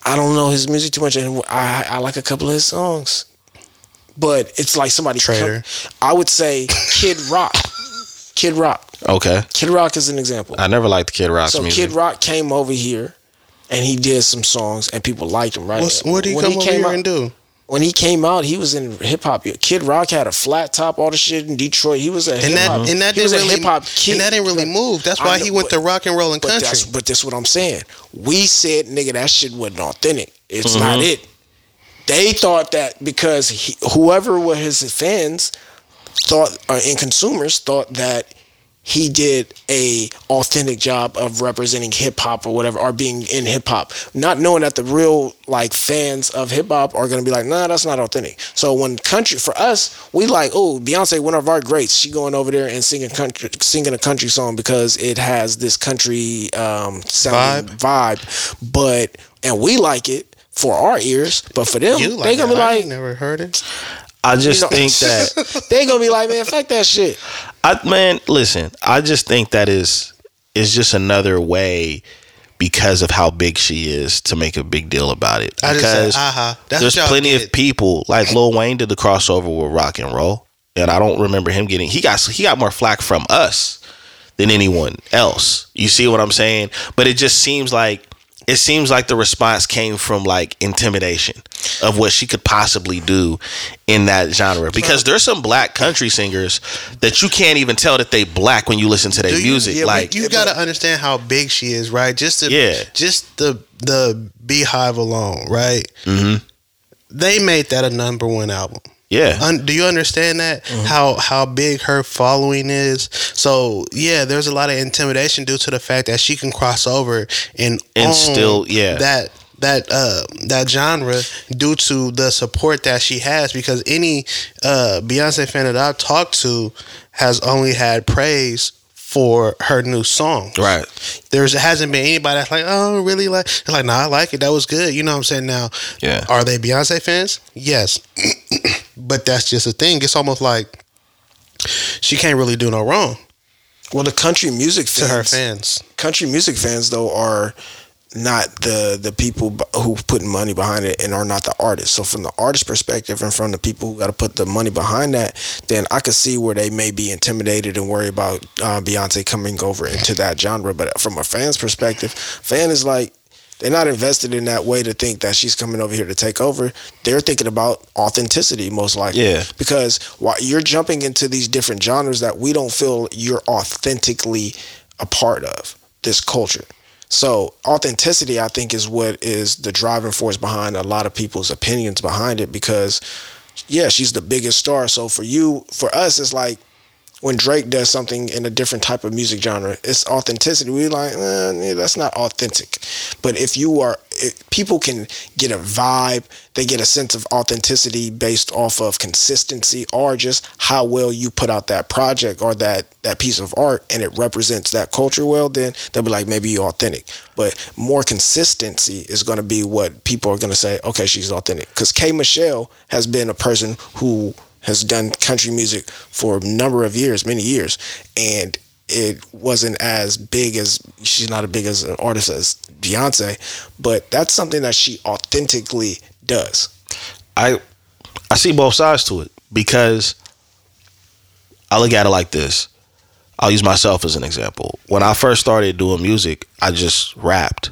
I 0.06 0.16
don't 0.16 0.34
know 0.36 0.50
his 0.50 0.70
music 0.70 0.94
too 0.94 1.02
much, 1.02 1.16
and 1.16 1.42
I 1.50 1.86
I 1.90 1.98
like 2.00 2.18
a 2.18 2.22
couple 2.22 2.48
of 2.48 2.54
his 2.54 2.66
songs. 2.66 3.26
But 4.18 4.52
it's 4.60 4.76
like 4.76 4.92
somebody. 4.92 5.20
Traitor. 5.20 5.64
I 6.02 6.14
would 6.14 6.30
say 6.30 6.68
Kid 6.92 7.18
Rock. 7.32 7.54
Kid 8.36 8.54
Rock. 8.54 8.86
Okay, 9.08 9.44
Kid 9.54 9.70
Rock 9.70 9.96
is 9.98 10.10
an 10.10 10.20
example. 10.20 10.56
I 10.60 10.68
never 10.68 10.88
liked 10.88 11.14
Kid 11.14 11.30
Rock's 11.30 11.54
So 11.54 11.62
music. 11.62 11.90
Kid 11.90 11.96
Rock 11.96 12.20
came 12.20 12.52
over 12.52 12.74
here 12.74 13.16
and 13.70 13.86
he 13.86 13.96
did 13.96 14.24
some 14.24 14.44
songs 14.44 14.90
and 14.90 15.04
people 15.04 15.28
liked 15.28 15.56
him, 15.58 15.68
right? 15.68 15.82
What's, 15.82 16.04
what 16.04 16.24
did 16.24 16.32
he 16.32 16.36
When 16.36 16.46
come 16.46 16.58
over 16.58 16.66
came 16.66 16.80
here 16.80 16.88
out, 16.88 16.94
and 16.96 17.04
do? 17.04 17.32
When 17.70 17.84
he 17.84 17.92
came 17.92 18.26
out, 18.26 18.46
he 18.46 18.58
was 18.58 18.74
in 18.74 18.98
hip 18.98 19.22
hop. 19.22 19.44
Kid 19.44 19.84
Rock 19.84 20.10
had 20.10 20.26
a 20.26 20.32
flat 20.32 20.74
top, 20.74 20.98
all 20.98 21.12
the 21.12 21.18
shit 21.18 21.48
in 21.48 21.56
Detroit. 21.56 22.00
He 22.00 22.10
was 22.10 22.28
a 22.28 22.34
And 22.34 22.56
that 22.58 22.90
and 22.90 23.00
that 23.02 23.14
didn't 23.14 23.32
really 23.32 23.48
hip 23.48 23.62
hop 23.62 23.86
kid. 23.86 24.14
and 24.14 24.22
that 24.22 24.32
didn't 24.32 24.48
really 24.48 24.66
move. 24.66 25.04
That's 25.04 25.20
why 25.22 25.38
know, 25.38 25.44
he 25.46 25.52
went 25.52 25.70
but- 25.70 25.76
to 25.76 25.80
rock 25.80 26.08
and 26.08 26.18
roll 26.18 26.34
and 26.34 26.42
But 26.42 26.48
country. 26.50 26.66
that's 26.68 26.84
but 26.86 27.06
that's 27.06 27.24
what 27.24 27.36
I'm 27.36 27.46
saying. 27.46 27.84
We 28.12 28.48
said, 28.48 28.88
nigga, 28.88 29.14
that 29.14 29.30
shit 29.30 29.52
wasn't 29.54 29.82
authentic. 29.82 30.34
It's 30.50 30.72
Mm-hmm. 30.76 30.80
not 30.80 31.00
it. 31.00 31.28
They 32.08 32.34
thought 32.34 32.72
that 32.72 33.04
because 33.04 33.50
he, 33.50 33.76
whoever 33.94 34.40
were 34.40 34.56
his 34.56 34.82
fans 34.92 35.52
thought, 36.26 36.58
uh, 36.70 36.80
and 36.84 36.98
consumers 36.98 37.60
thought 37.60 37.94
that 37.94 38.34
he 38.90 39.08
did 39.08 39.54
a 39.70 40.10
authentic 40.32 40.80
job 40.80 41.16
of 41.16 41.42
representing 41.42 41.92
hip 41.92 42.20
hop 42.20 42.48
or 42.48 42.56
whatever, 42.56 42.80
or 42.80 42.92
being 42.92 43.22
in 43.22 43.46
hip 43.46 43.68
hop, 43.68 43.92
not 44.16 44.40
knowing 44.40 44.62
that 44.62 44.74
the 44.76 44.84
real 44.84 45.36
like 45.48 45.74
fans 45.74 46.32
of 46.32 46.50
hip 46.50 46.70
hop 46.70 46.96
are 46.96 47.08
gonna 47.08 47.22
be 47.22 47.30
like, 47.30 47.46
nah, 47.46 47.68
that's 47.68 47.86
not 47.86 48.00
authentic. 48.00 48.40
So 48.56 48.74
when 48.74 48.98
country 48.98 49.38
for 49.38 49.56
us, 49.58 50.10
we 50.12 50.26
like, 50.26 50.52
oh, 50.56 50.80
Beyonce, 50.80 51.20
one 51.20 51.36
of 51.36 51.48
our 51.48 51.62
greats, 51.62 51.94
she 51.96 52.10
going 52.10 52.34
over 52.34 52.50
there 52.50 52.68
and 52.68 52.84
singing 52.84 53.10
country, 53.10 53.52
singing 53.62 53.94
a 53.94 54.00
country 54.00 54.30
song 54.30 54.56
because 54.56 54.98
it 54.98 55.20
has 55.20 55.58
this 55.58 55.78
country 55.78 56.52
um, 56.54 57.04
sounding 57.04 57.76
vibe, 57.78 58.72
but 58.74 59.18
and 59.44 59.60
we 59.60 59.78
like 59.78 60.10
it 60.10 60.36
for 60.50 60.74
our 60.74 61.00
ears, 61.00 61.44
but 61.54 61.68
for 61.68 61.78
them, 61.78 62.00
you 62.00 62.10
they 62.10 62.16
like 62.16 62.38
gonna 62.40 62.54
be 62.54 62.56
that. 62.56 62.72
I 62.72 62.76
like, 62.78 62.86
never 62.88 63.14
heard 63.14 63.40
it. 63.40 63.64
I 64.24 64.36
just 64.36 64.62
you 64.62 64.66
know- 64.66 64.70
think 64.70 64.92
that 64.94 65.68
they 65.70 65.86
gonna 65.86 66.00
be 66.00 66.10
like, 66.10 66.30
man, 66.30 66.46
fuck 66.46 66.68
that 66.68 66.86
shit. 66.86 67.20
I 67.64 67.80
man, 67.88 68.20
listen, 68.28 68.72
I 68.82 69.02
just 69.02 69.28
think 69.28 69.52
that 69.52 69.70
is 69.70 70.14
is 70.56 70.74
just 70.74 70.94
another 70.94 71.40
way 71.40 72.04
because 72.58 73.02
of 73.02 73.10
how 73.12 73.30
big 73.30 73.58
she 73.58 73.90
is 73.90 74.20
to 74.20 74.36
make 74.36 74.58
a 74.58 74.64
big 74.64 74.90
deal 74.90 75.12
about 75.12 75.42
it. 75.42 75.64
I 75.64 75.74
just 75.74 75.86
said, 75.86 76.06
Because 76.08 76.16
uh-huh. 76.18 76.56
That's 76.68 76.82
there's 76.82 77.08
plenty 77.08 77.30
get. 77.32 77.46
of 77.46 77.52
people 77.54 78.04
like 78.10 78.34
Lil 78.34 78.52
Wayne 78.52 78.78
did 78.78 78.90
the 78.90 78.96
crossover 78.98 79.46
with 79.64 79.72
rock 79.72 79.98
and 80.00 80.14
roll, 80.14 80.46
and 80.76 80.92
I 80.92 81.00
don't 81.00 81.22
remember 81.22 81.52
him 81.52 81.66
getting 81.66 81.90
he 81.90 82.02
got 82.02 82.20
he 82.20 82.44
got 82.44 82.58
more 82.58 82.72
flack 82.72 83.02
from 83.02 83.26
us 83.30 83.78
than 84.36 84.52
anyone 84.52 84.96
else. 85.14 85.72
You 85.74 85.88
see 85.88 86.08
what 86.08 86.20
I'm 86.20 86.32
saying? 86.32 86.72
But 86.96 87.08
it 87.08 87.18
just 87.18 87.40
seems 87.40 87.72
like 87.72 88.06
it 88.50 88.58
seems 88.58 88.90
like 88.90 89.08
the 89.08 89.16
response 89.16 89.66
came 89.66 89.98
from 89.98 90.24
like 90.24 90.56
intimidation 90.62 91.42
of 91.84 91.98
what 91.98 92.12
she 92.12 92.26
could 92.28 92.44
possibly 92.44 93.00
do 93.00 93.38
in 93.88 94.06
that 94.06 94.32
genre 94.32 94.72
because 94.72 95.04
there's 95.04 95.24
some 95.24 95.42
black 95.42 95.76
country 95.76 96.10
singers 96.10 96.60
that 97.02 97.22
you 97.22 97.30
can't 97.30 97.58
even 97.58 97.76
tell 97.76 97.98
that 97.98 98.12
they 98.12 98.24
black 98.24 98.68
when 98.70 98.80
you 98.80 98.90
listen 98.90 99.12
to 99.12 99.22
their 99.22 99.38
you- 99.38 99.52
music 99.52 99.76
yeah, 99.76 99.86
like 99.86 100.16
you 100.16 100.28
got 100.30 100.46
to 100.48 100.58
understand 100.58 101.00
how 101.02 101.18
big 101.18 101.50
she 101.50 101.68
is, 101.74 101.90
right? 101.92 102.16
Just 102.18 102.40
the 102.42 102.52
Yeah. 102.52 102.84
just 102.94 103.38
the 103.38 103.60
the 103.86 104.30
BeyHive 104.46 104.98
alone, 104.98 105.46
right? 105.50 105.86
Mhm. 106.06 106.42
They 107.12 107.40
made 107.40 107.70
that 107.70 107.84
a 107.86 107.90
number 107.90 108.28
one 108.28 108.50
album. 108.52 108.82
Yeah 109.10 109.38
Un- 109.42 109.66
do 109.66 109.74
you 109.74 109.84
understand 109.86 110.40
that 110.40 110.64
Mm-hmm. 110.66 110.86
how 110.86 111.16
how 111.16 111.46
big 111.46 111.82
her 111.82 112.04
following 112.04 112.70
is? 112.70 113.10
So 113.34 113.86
yeah, 113.94 114.26
there's 114.26 114.48
a 114.48 114.54
lot 114.54 114.70
of 114.70 114.78
intimidation 114.78 115.46
due 115.46 115.58
to 115.58 115.72
the 115.72 115.80
fact 115.80 116.08
that 116.08 116.20
she 116.20 116.36
can 116.36 116.52
cross 116.52 116.86
over 116.88 117.28
and 117.58 117.82
And 117.96 118.14
still- 118.14 118.66
yeah. 118.68 118.96
that 118.96 119.30
that 119.60 119.88
uh 119.92 120.24
that 120.48 120.70
genre 120.70 121.22
due 121.58 121.76
to 121.76 122.12
the 122.12 122.32
support 122.32 122.84
that 122.84 123.02
she 123.02 123.20
has 123.20 123.52
because 123.52 123.84
any 123.86 124.26
uh 124.64 125.02
Beyonce 125.04 125.50
fan 125.50 125.66
that 125.66 125.76
I've 125.76 125.98
talked 125.98 126.40
to 126.42 126.72
has 127.12 127.40
only 127.42 127.74
had 127.74 128.06
praise 128.08 128.72
for 128.94 129.56
her 129.62 129.82
new 129.82 130.04
song. 130.04 130.52
right 130.58 130.86
There's 131.32 131.54
hasn't 131.54 131.92
been 131.92 132.06
anybody 132.06 132.36
that's 132.40 132.52
like, 132.52 132.64
oh, 132.68 133.02
really 133.04 133.28
like, 133.28 133.48
like, 133.68 133.84
nah, 133.84 134.04
I 134.04 134.06
like 134.06 134.34
it. 134.36 134.40
That 134.42 134.52
was 134.52 134.68
good. 134.68 134.94
You 134.94 135.02
know 135.02 135.12
what 135.14 135.18
I'm 135.18 135.24
saying? 135.24 135.46
Now, 135.48 135.70
Yeah. 136.00 136.24
are 136.30 136.44
they 136.44 136.58
Beyonce 136.60 137.02
fans? 137.02 137.40
Yes, 137.56 138.00
but 139.00 139.26
that's 139.26 139.50
just 139.50 139.68
a 139.68 139.72
thing. 139.72 139.98
It's 140.02 140.16
almost 140.16 140.42
like 140.42 140.84
she 142.02 142.16
can't 142.16 142.38
really 142.38 142.56
do 142.56 142.72
no 142.72 142.82
wrong 142.86 143.18
Well, 143.94 144.04
the 144.04 144.12
country 144.12 144.50
music 144.52 144.86
to 144.88 145.02
fans, 145.06 145.12
her 145.12 145.24
fans. 145.24 145.84
country 145.98 146.28
music 146.30 146.56
fans 146.56 146.90
though 146.90 147.14
are 147.16 147.54
not 148.16 148.46
the 148.62 148.98
the 149.00 149.12
people 149.12 149.56
who 149.76 149.96
put 150.08 150.24
money 150.24 150.54
behind 150.54 150.84
it 150.84 151.00
and 151.04 151.14
are 151.14 151.26
not 151.26 151.44
the 151.44 151.54
artists. 151.60 151.92
So 151.92 152.04
from 152.04 152.24
the 152.24 152.32
artist 152.40 152.66
perspective 152.66 153.22
and 153.22 153.32
from 153.32 153.52
the 153.52 153.60
people 153.60 153.94
who 153.94 154.00
got 154.00 154.08
to 154.08 154.14
put 154.14 154.36
the 154.36 154.48
money 154.48 154.72
behind 154.72 155.14
that, 155.14 155.36
then 155.68 155.86
I 155.92 156.00
could 156.00 156.16
see 156.16 156.36
where 156.38 156.56
they 156.56 156.72
may 156.72 156.90
be 156.92 157.12
intimidated 157.12 157.78
and 157.78 157.88
worry 157.88 158.08
about 158.08 158.44
uh, 158.64 158.82
Beyonce 158.82 159.24
coming 159.26 159.62
over 159.64 159.86
into 159.86 160.16
that 160.16 160.40
genre. 160.40 160.74
But 160.74 161.00
from 161.00 161.20
a 161.20 161.24
fan's 161.24 161.58
perspective, 161.58 162.12
fan 162.14 162.72
is 162.72 162.84
like. 162.86 163.14
They're 163.60 163.70
not 163.70 163.88
invested 163.88 164.34
in 164.34 164.46
that 164.46 164.64
way 164.64 164.84
to 164.84 164.94
think 164.94 165.20
that 165.20 165.36
she's 165.36 165.54
coming 165.54 165.82
over 165.82 165.94
here 165.94 166.06
to 166.06 166.16
take 166.16 166.40
over. 166.40 166.72
They're 167.04 167.20
thinking 167.20 167.48
about 167.48 167.86
authenticity, 167.98 168.70
most 168.70 168.96
likely. 168.96 169.22
Yeah. 169.22 169.44
Because 169.58 170.00
you're 170.40 170.62
jumping 170.62 171.02
into 171.02 171.28
these 171.28 171.50
different 171.50 171.84
genres 171.84 172.22
that 172.22 172.38
we 172.38 172.54
don't 172.54 172.72
feel 172.72 173.10
you're 173.12 173.42
authentically 173.50 174.54
a 175.00 175.06
part 175.06 175.44
of 175.44 175.78
this 176.04 176.22
culture. 176.22 176.64
So 177.10 177.54
authenticity, 177.68 178.40
I 178.40 178.48
think, 178.48 178.74
is 178.74 178.88
what 178.88 179.22
is 179.22 179.58
the 179.58 179.72
driving 179.72 180.12
force 180.12 180.38
behind 180.38 180.78
a 180.78 180.84
lot 180.84 181.06
of 181.06 181.14
people's 181.14 181.52
opinions 181.52 182.00
behind 182.00 182.40
it. 182.40 182.54
Because, 182.54 183.02
yeah, 183.68 183.90
she's 183.90 184.14
the 184.14 184.22
biggest 184.22 184.58
star. 184.58 184.88
So 184.88 185.10
for 185.10 185.24
you, 185.24 185.66
for 185.72 185.94
us, 185.94 186.18
it's 186.18 186.34
like 186.34 186.60
when 187.22 187.36
Drake 187.36 187.70
does 187.70 187.90
something 187.90 188.30
in 188.30 188.46
a 188.46 188.50
different 188.50 188.84
type 188.84 189.04
of 189.04 189.14
music 189.14 189.42
genre, 189.42 189.74
it's 189.84 190.06
authenticity. 190.08 190.72
We're 190.72 190.90
like, 190.90 191.14
eh, 191.14 191.74
that's 191.74 191.98
not 191.98 192.14
authentic. 192.14 192.78
But 193.22 193.38
if 193.38 193.58
you 193.58 193.82
are, 193.82 194.00
people 194.52 194.80
can 194.80 195.08
get 195.38 195.52
a 195.52 195.58
vibe, 195.58 196.24
they 196.54 196.66
get 196.66 196.80
a 196.80 196.86
sense 196.86 197.16
of 197.16 197.26
authenticity 197.34 198.10
based 198.10 198.52
off 198.54 198.82
of 198.82 199.00
consistency 199.00 199.86
or 199.92 200.16
just 200.16 200.48
how 200.58 200.86
well 200.86 201.12
you 201.12 201.30
put 201.30 201.50
out 201.50 201.68
that 201.68 201.90
project 201.90 202.42
or 202.42 202.56
that 202.56 202.86
that 203.02 203.20
piece 203.20 203.40
of 203.40 203.54
art 203.58 203.86
and 203.90 204.02
it 204.02 204.18
represents 204.18 204.72
that 204.72 204.92
culture 204.92 205.26
well. 205.26 205.50
Then 205.50 205.74
they'll 205.92 206.04
be 206.04 206.10
like, 206.10 206.28
maybe 206.28 206.50
you're 206.50 206.70
authentic. 206.70 207.06
But 207.36 207.72
more 207.76 208.04
consistency 208.04 209.06
is 209.10 209.24
going 209.24 209.38
to 209.38 209.44
be 209.44 209.64
what 209.64 210.04
people 210.06 210.32
are 210.32 210.38
going 210.38 210.52
to 210.52 210.56
say. 210.56 210.80
Okay, 210.86 211.06
she's 211.06 211.32
authentic 211.32 211.68
because 211.70 211.92
K 211.92 212.12
Michelle 212.14 212.72
has 212.90 213.08
been 213.08 213.30
a 213.30 213.34
person 213.34 213.76
who 213.96 214.34
has 214.62 214.84
done 214.84 215.12
country 215.12 215.52
music 215.52 215.90
for 215.90 216.38
a 216.38 216.40
number 216.42 216.84
of 216.84 216.96
years, 216.96 217.26
many 217.26 217.42
years, 217.42 217.78
and 218.18 218.58
it 218.88 219.24
wasn't 219.34 219.82
as 219.82 220.18
big 220.18 220.56
as 220.56 220.80
she's 221.04 221.30
not 221.30 221.44
as 221.44 221.50
big 221.52 221.66
as 221.66 221.84
an 221.84 221.96
artist 222.00 222.30
as 222.30 222.56
Beyonce, 222.82 223.38
but 223.80 224.10
that's 224.12 224.34
something 224.34 224.64
that 224.64 224.76
she 224.76 225.00
authentically 225.06 225.98
does. 226.26 226.70
I 227.38 227.60
I 228.32 228.36
see 228.36 228.52
both 228.52 228.74
sides 228.74 229.04
to 229.06 229.22
it 229.22 229.32
because 229.54 230.16
I 231.72 231.80
look 231.80 231.94
at 231.94 232.06
it 232.06 232.10
like 232.10 232.32
this. 232.32 232.68
I'll 233.38 233.52
use 233.52 233.64
myself 233.64 234.04
as 234.04 234.16
an 234.16 234.24
example. 234.24 234.80
When 234.88 235.02
I 235.02 235.14
first 235.14 235.40
started 235.40 235.78
doing 235.78 236.02
music, 236.02 236.48
I 236.62 236.72
just 236.72 237.16
rapped. 237.16 237.72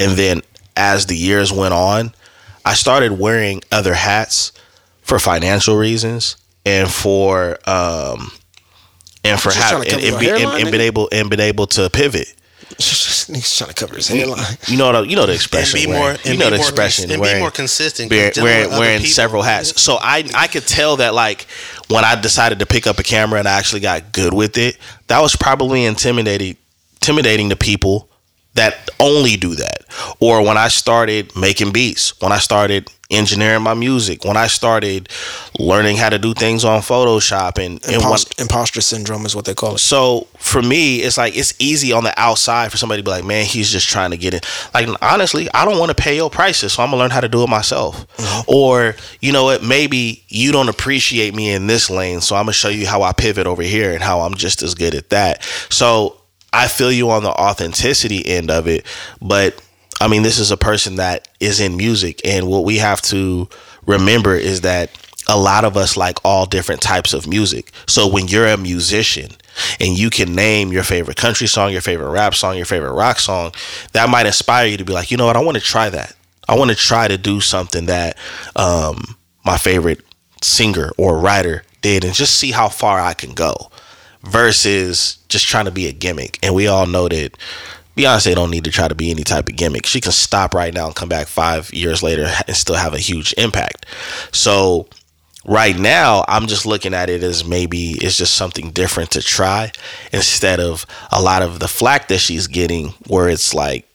And 0.00 0.12
then 0.12 0.42
as 0.76 1.06
the 1.06 1.16
years 1.16 1.52
went 1.52 1.74
on, 1.74 2.14
I 2.64 2.74
started 2.74 3.12
wearing 3.12 3.62
other 3.70 3.92
hats 3.92 4.52
for 5.04 5.18
financial 5.20 5.76
reasons 5.76 6.36
and 6.66 6.90
for 6.90 7.58
um 7.68 8.32
and 9.22 9.40
for 9.40 9.52
having 9.52 9.88
and, 9.90 10.02
and, 10.02 10.18
be, 10.20 10.28
and, 10.28 10.38
hairline, 10.38 10.60
and 10.62 10.70
been 10.72 10.80
able 10.80 11.08
and 11.12 11.30
been 11.30 11.40
able 11.40 11.66
to 11.68 11.88
pivot. 11.90 12.34
He's 12.78 13.56
trying 13.56 13.68
to 13.68 13.74
cover 13.74 13.94
his 13.96 14.08
hairline. 14.08 14.42
You 14.66 14.76
know 14.76 14.90
I- 14.90 15.02
you 15.02 15.14
know 15.16 15.26
the 15.26 15.32
and 15.32 15.36
expression. 15.40 15.78
be 15.80 15.86
wearing- 15.86 16.00
more 16.02 16.16
you 16.24 16.38
know 16.38 16.50
be 16.50 16.56
the 16.56 16.62
expression. 16.62 17.10
and 17.10 17.20
wearing- 17.20 17.36
be 17.36 17.40
more 17.40 17.50
consistent. 17.50 18.10
wearing, 18.10 18.32
wearing, 18.42 18.70
wearing 18.70 19.04
several 19.06 19.42
hats. 19.42 19.80
So 19.80 19.98
I 20.00 20.28
I 20.34 20.46
could 20.48 20.66
tell 20.66 20.96
that 20.96 21.14
like 21.14 21.46
when 21.88 22.04
I 22.04 22.14
decided 22.20 22.58
to 22.60 22.66
pick 22.66 22.86
up 22.86 22.98
a 22.98 23.02
camera 23.02 23.38
and 23.38 23.46
I 23.46 23.52
actually 23.58 23.80
got 23.80 24.12
good 24.12 24.32
with 24.32 24.56
it, 24.58 24.78
that 25.06 25.20
was 25.20 25.36
probably 25.36 25.84
intimidating 25.84 26.56
intimidating 26.96 27.50
to 27.50 27.56
people 27.56 28.08
that 28.54 28.88
only 29.00 29.36
do 29.36 29.54
that. 29.54 29.84
Or 30.20 30.42
when 30.42 30.56
I 30.56 30.68
started 30.68 31.36
making 31.36 31.72
beats, 31.72 32.20
when 32.20 32.32
I 32.32 32.38
started 32.38 32.90
engineering 33.10 33.62
my 33.62 33.74
music, 33.74 34.24
when 34.24 34.36
I 34.36 34.46
started 34.46 35.08
learning 35.58 35.96
how 35.96 36.08
to 36.08 36.18
do 36.18 36.34
things 36.34 36.64
on 36.64 36.80
Photoshop 36.80 37.64
and, 37.64 37.84
and 37.86 38.02
when, 38.02 38.18
imposter 38.38 38.80
syndrome 38.80 39.26
is 39.26 39.36
what 39.36 39.44
they 39.44 39.54
call 39.54 39.74
it. 39.74 39.78
so 39.78 40.26
for 40.38 40.62
me, 40.62 40.98
it's 40.98 41.18
like 41.18 41.36
it's 41.36 41.54
easy 41.58 41.92
on 41.92 42.04
the 42.04 42.18
outside 42.18 42.70
for 42.70 42.76
somebody 42.76 43.02
to 43.02 43.04
be 43.04 43.10
like, 43.10 43.24
man, 43.24 43.44
he's 43.44 43.70
just 43.70 43.88
trying 43.88 44.10
to 44.10 44.16
get 44.16 44.34
in. 44.34 44.40
Like 44.72 44.88
honestly, 45.02 45.48
I 45.52 45.64
don't 45.64 45.78
want 45.78 45.90
to 45.90 46.02
pay 46.02 46.16
your 46.16 46.30
prices, 46.30 46.72
so 46.72 46.82
I'm 46.82 46.90
gonna 46.90 47.00
learn 47.00 47.10
how 47.10 47.20
to 47.20 47.28
do 47.28 47.42
it 47.42 47.48
myself. 47.48 48.06
Mm-hmm. 48.16 48.50
Or 48.50 48.96
you 49.20 49.32
know 49.32 49.44
what? 49.44 49.62
Maybe 49.62 50.24
you 50.28 50.52
don't 50.52 50.68
appreciate 50.68 51.34
me 51.34 51.52
in 51.52 51.66
this 51.66 51.90
lane, 51.90 52.20
so 52.20 52.36
I'm 52.36 52.44
gonna 52.44 52.52
show 52.52 52.68
you 52.68 52.86
how 52.86 53.02
I 53.02 53.12
pivot 53.12 53.46
over 53.46 53.62
here 53.62 53.92
and 53.92 54.02
how 54.02 54.20
I'm 54.20 54.34
just 54.34 54.62
as 54.62 54.74
good 54.74 54.94
at 54.94 55.10
that. 55.10 55.42
So 55.70 56.18
I 56.54 56.68
feel 56.68 56.92
you 56.92 57.10
on 57.10 57.24
the 57.24 57.30
authenticity 57.30 58.24
end 58.26 58.50
of 58.50 58.68
it, 58.68 58.86
but 59.20 59.60
I 60.00 60.06
mean, 60.06 60.22
this 60.22 60.38
is 60.38 60.50
a 60.50 60.56
person 60.56 60.96
that 60.96 61.28
is 61.40 61.60
in 61.60 61.76
music, 61.76 62.20
and 62.24 62.46
what 62.46 62.64
we 62.64 62.78
have 62.78 63.02
to 63.02 63.48
remember 63.86 64.36
is 64.36 64.60
that 64.60 64.90
a 65.26 65.36
lot 65.38 65.64
of 65.64 65.76
us 65.76 65.96
like 65.96 66.18
all 66.24 66.46
different 66.46 66.80
types 66.80 67.12
of 67.12 67.26
music. 67.26 67.72
So 67.86 68.06
when 68.06 68.28
you're 68.28 68.46
a 68.46 68.56
musician 68.56 69.30
and 69.80 69.98
you 69.98 70.10
can 70.10 70.34
name 70.34 70.70
your 70.70 70.82
favorite 70.82 71.16
country 71.16 71.46
song, 71.46 71.72
your 71.72 71.80
favorite 71.80 72.10
rap 72.10 72.34
song, 72.34 72.56
your 72.56 72.66
favorite 72.66 72.92
rock 72.92 73.18
song, 73.18 73.52
that 73.92 74.08
might 74.08 74.26
inspire 74.26 74.66
you 74.66 74.76
to 74.76 74.84
be 74.84 74.92
like, 74.92 75.10
you 75.10 75.16
know 75.16 75.26
what, 75.26 75.36
I 75.36 75.40
want 75.40 75.56
to 75.56 75.62
try 75.62 75.88
that. 75.88 76.14
I 76.46 76.56
want 76.56 76.70
to 76.70 76.76
try 76.76 77.08
to 77.08 77.16
do 77.16 77.40
something 77.40 77.86
that 77.86 78.18
um, 78.54 79.16
my 79.44 79.56
favorite 79.56 80.02
singer 80.42 80.90
or 80.98 81.18
writer 81.18 81.64
did 81.80 82.04
and 82.04 82.14
just 82.14 82.36
see 82.36 82.50
how 82.50 82.68
far 82.68 83.00
I 83.00 83.14
can 83.14 83.32
go 83.32 83.70
versus 84.24 85.18
just 85.28 85.46
trying 85.46 85.66
to 85.66 85.70
be 85.70 85.86
a 85.86 85.92
gimmick. 85.92 86.38
And 86.42 86.54
we 86.54 86.66
all 86.66 86.86
know 86.86 87.08
that 87.08 87.36
Beyonce 87.96 88.34
don't 88.34 88.50
need 88.50 88.64
to 88.64 88.70
try 88.70 88.88
to 88.88 88.94
be 88.94 89.10
any 89.10 89.22
type 89.22 89.48
of 89.48 89.56
gimmick. 89.56 89.86
She 89.86 90.00
can 90.00 90.12
stop 90.12 90.54
right 90.54 90.74
now 90.74 90.86
and 90.86 90.96
come 90.96 91.08
back 91.08 91.28
five 91.28 91.72
years 91.72 92.02
later 92.02 92.28
and 92.46 92.56
still 92.56 92.74
have 92.74 92.94
a 92.94 92.98
huge 92.98 93.34
impact. 93.38 93.86
So 94.32 94.88
right 95.44 95.78
now, 95.78 96.24
I'm 96.26 96.46
just 96.46 96.66
looking 96.66 96.94
at 96.94 97.08
it 97.08 97.22
as 97.22 97.44
maybe 97.44 97.92
it's 97.92 98.16
just 98.16 98.34
something 98.34 98.70
different 98.70 99.12
to 99.12 99.22
try 99.22 99.70
instead 100.12 100.58
of 100.58 100.86
a 101.12 101.22
lot 101.22 101.42
of 101.42 101.60
the 101.60 101.68
flack 101.68 102.08
that 102.08 102.18
she's 102.18 102.46
getting, 102.46 102.88
where 103.06 103.28
it's 103.28 103.54
like, 103.54 103.88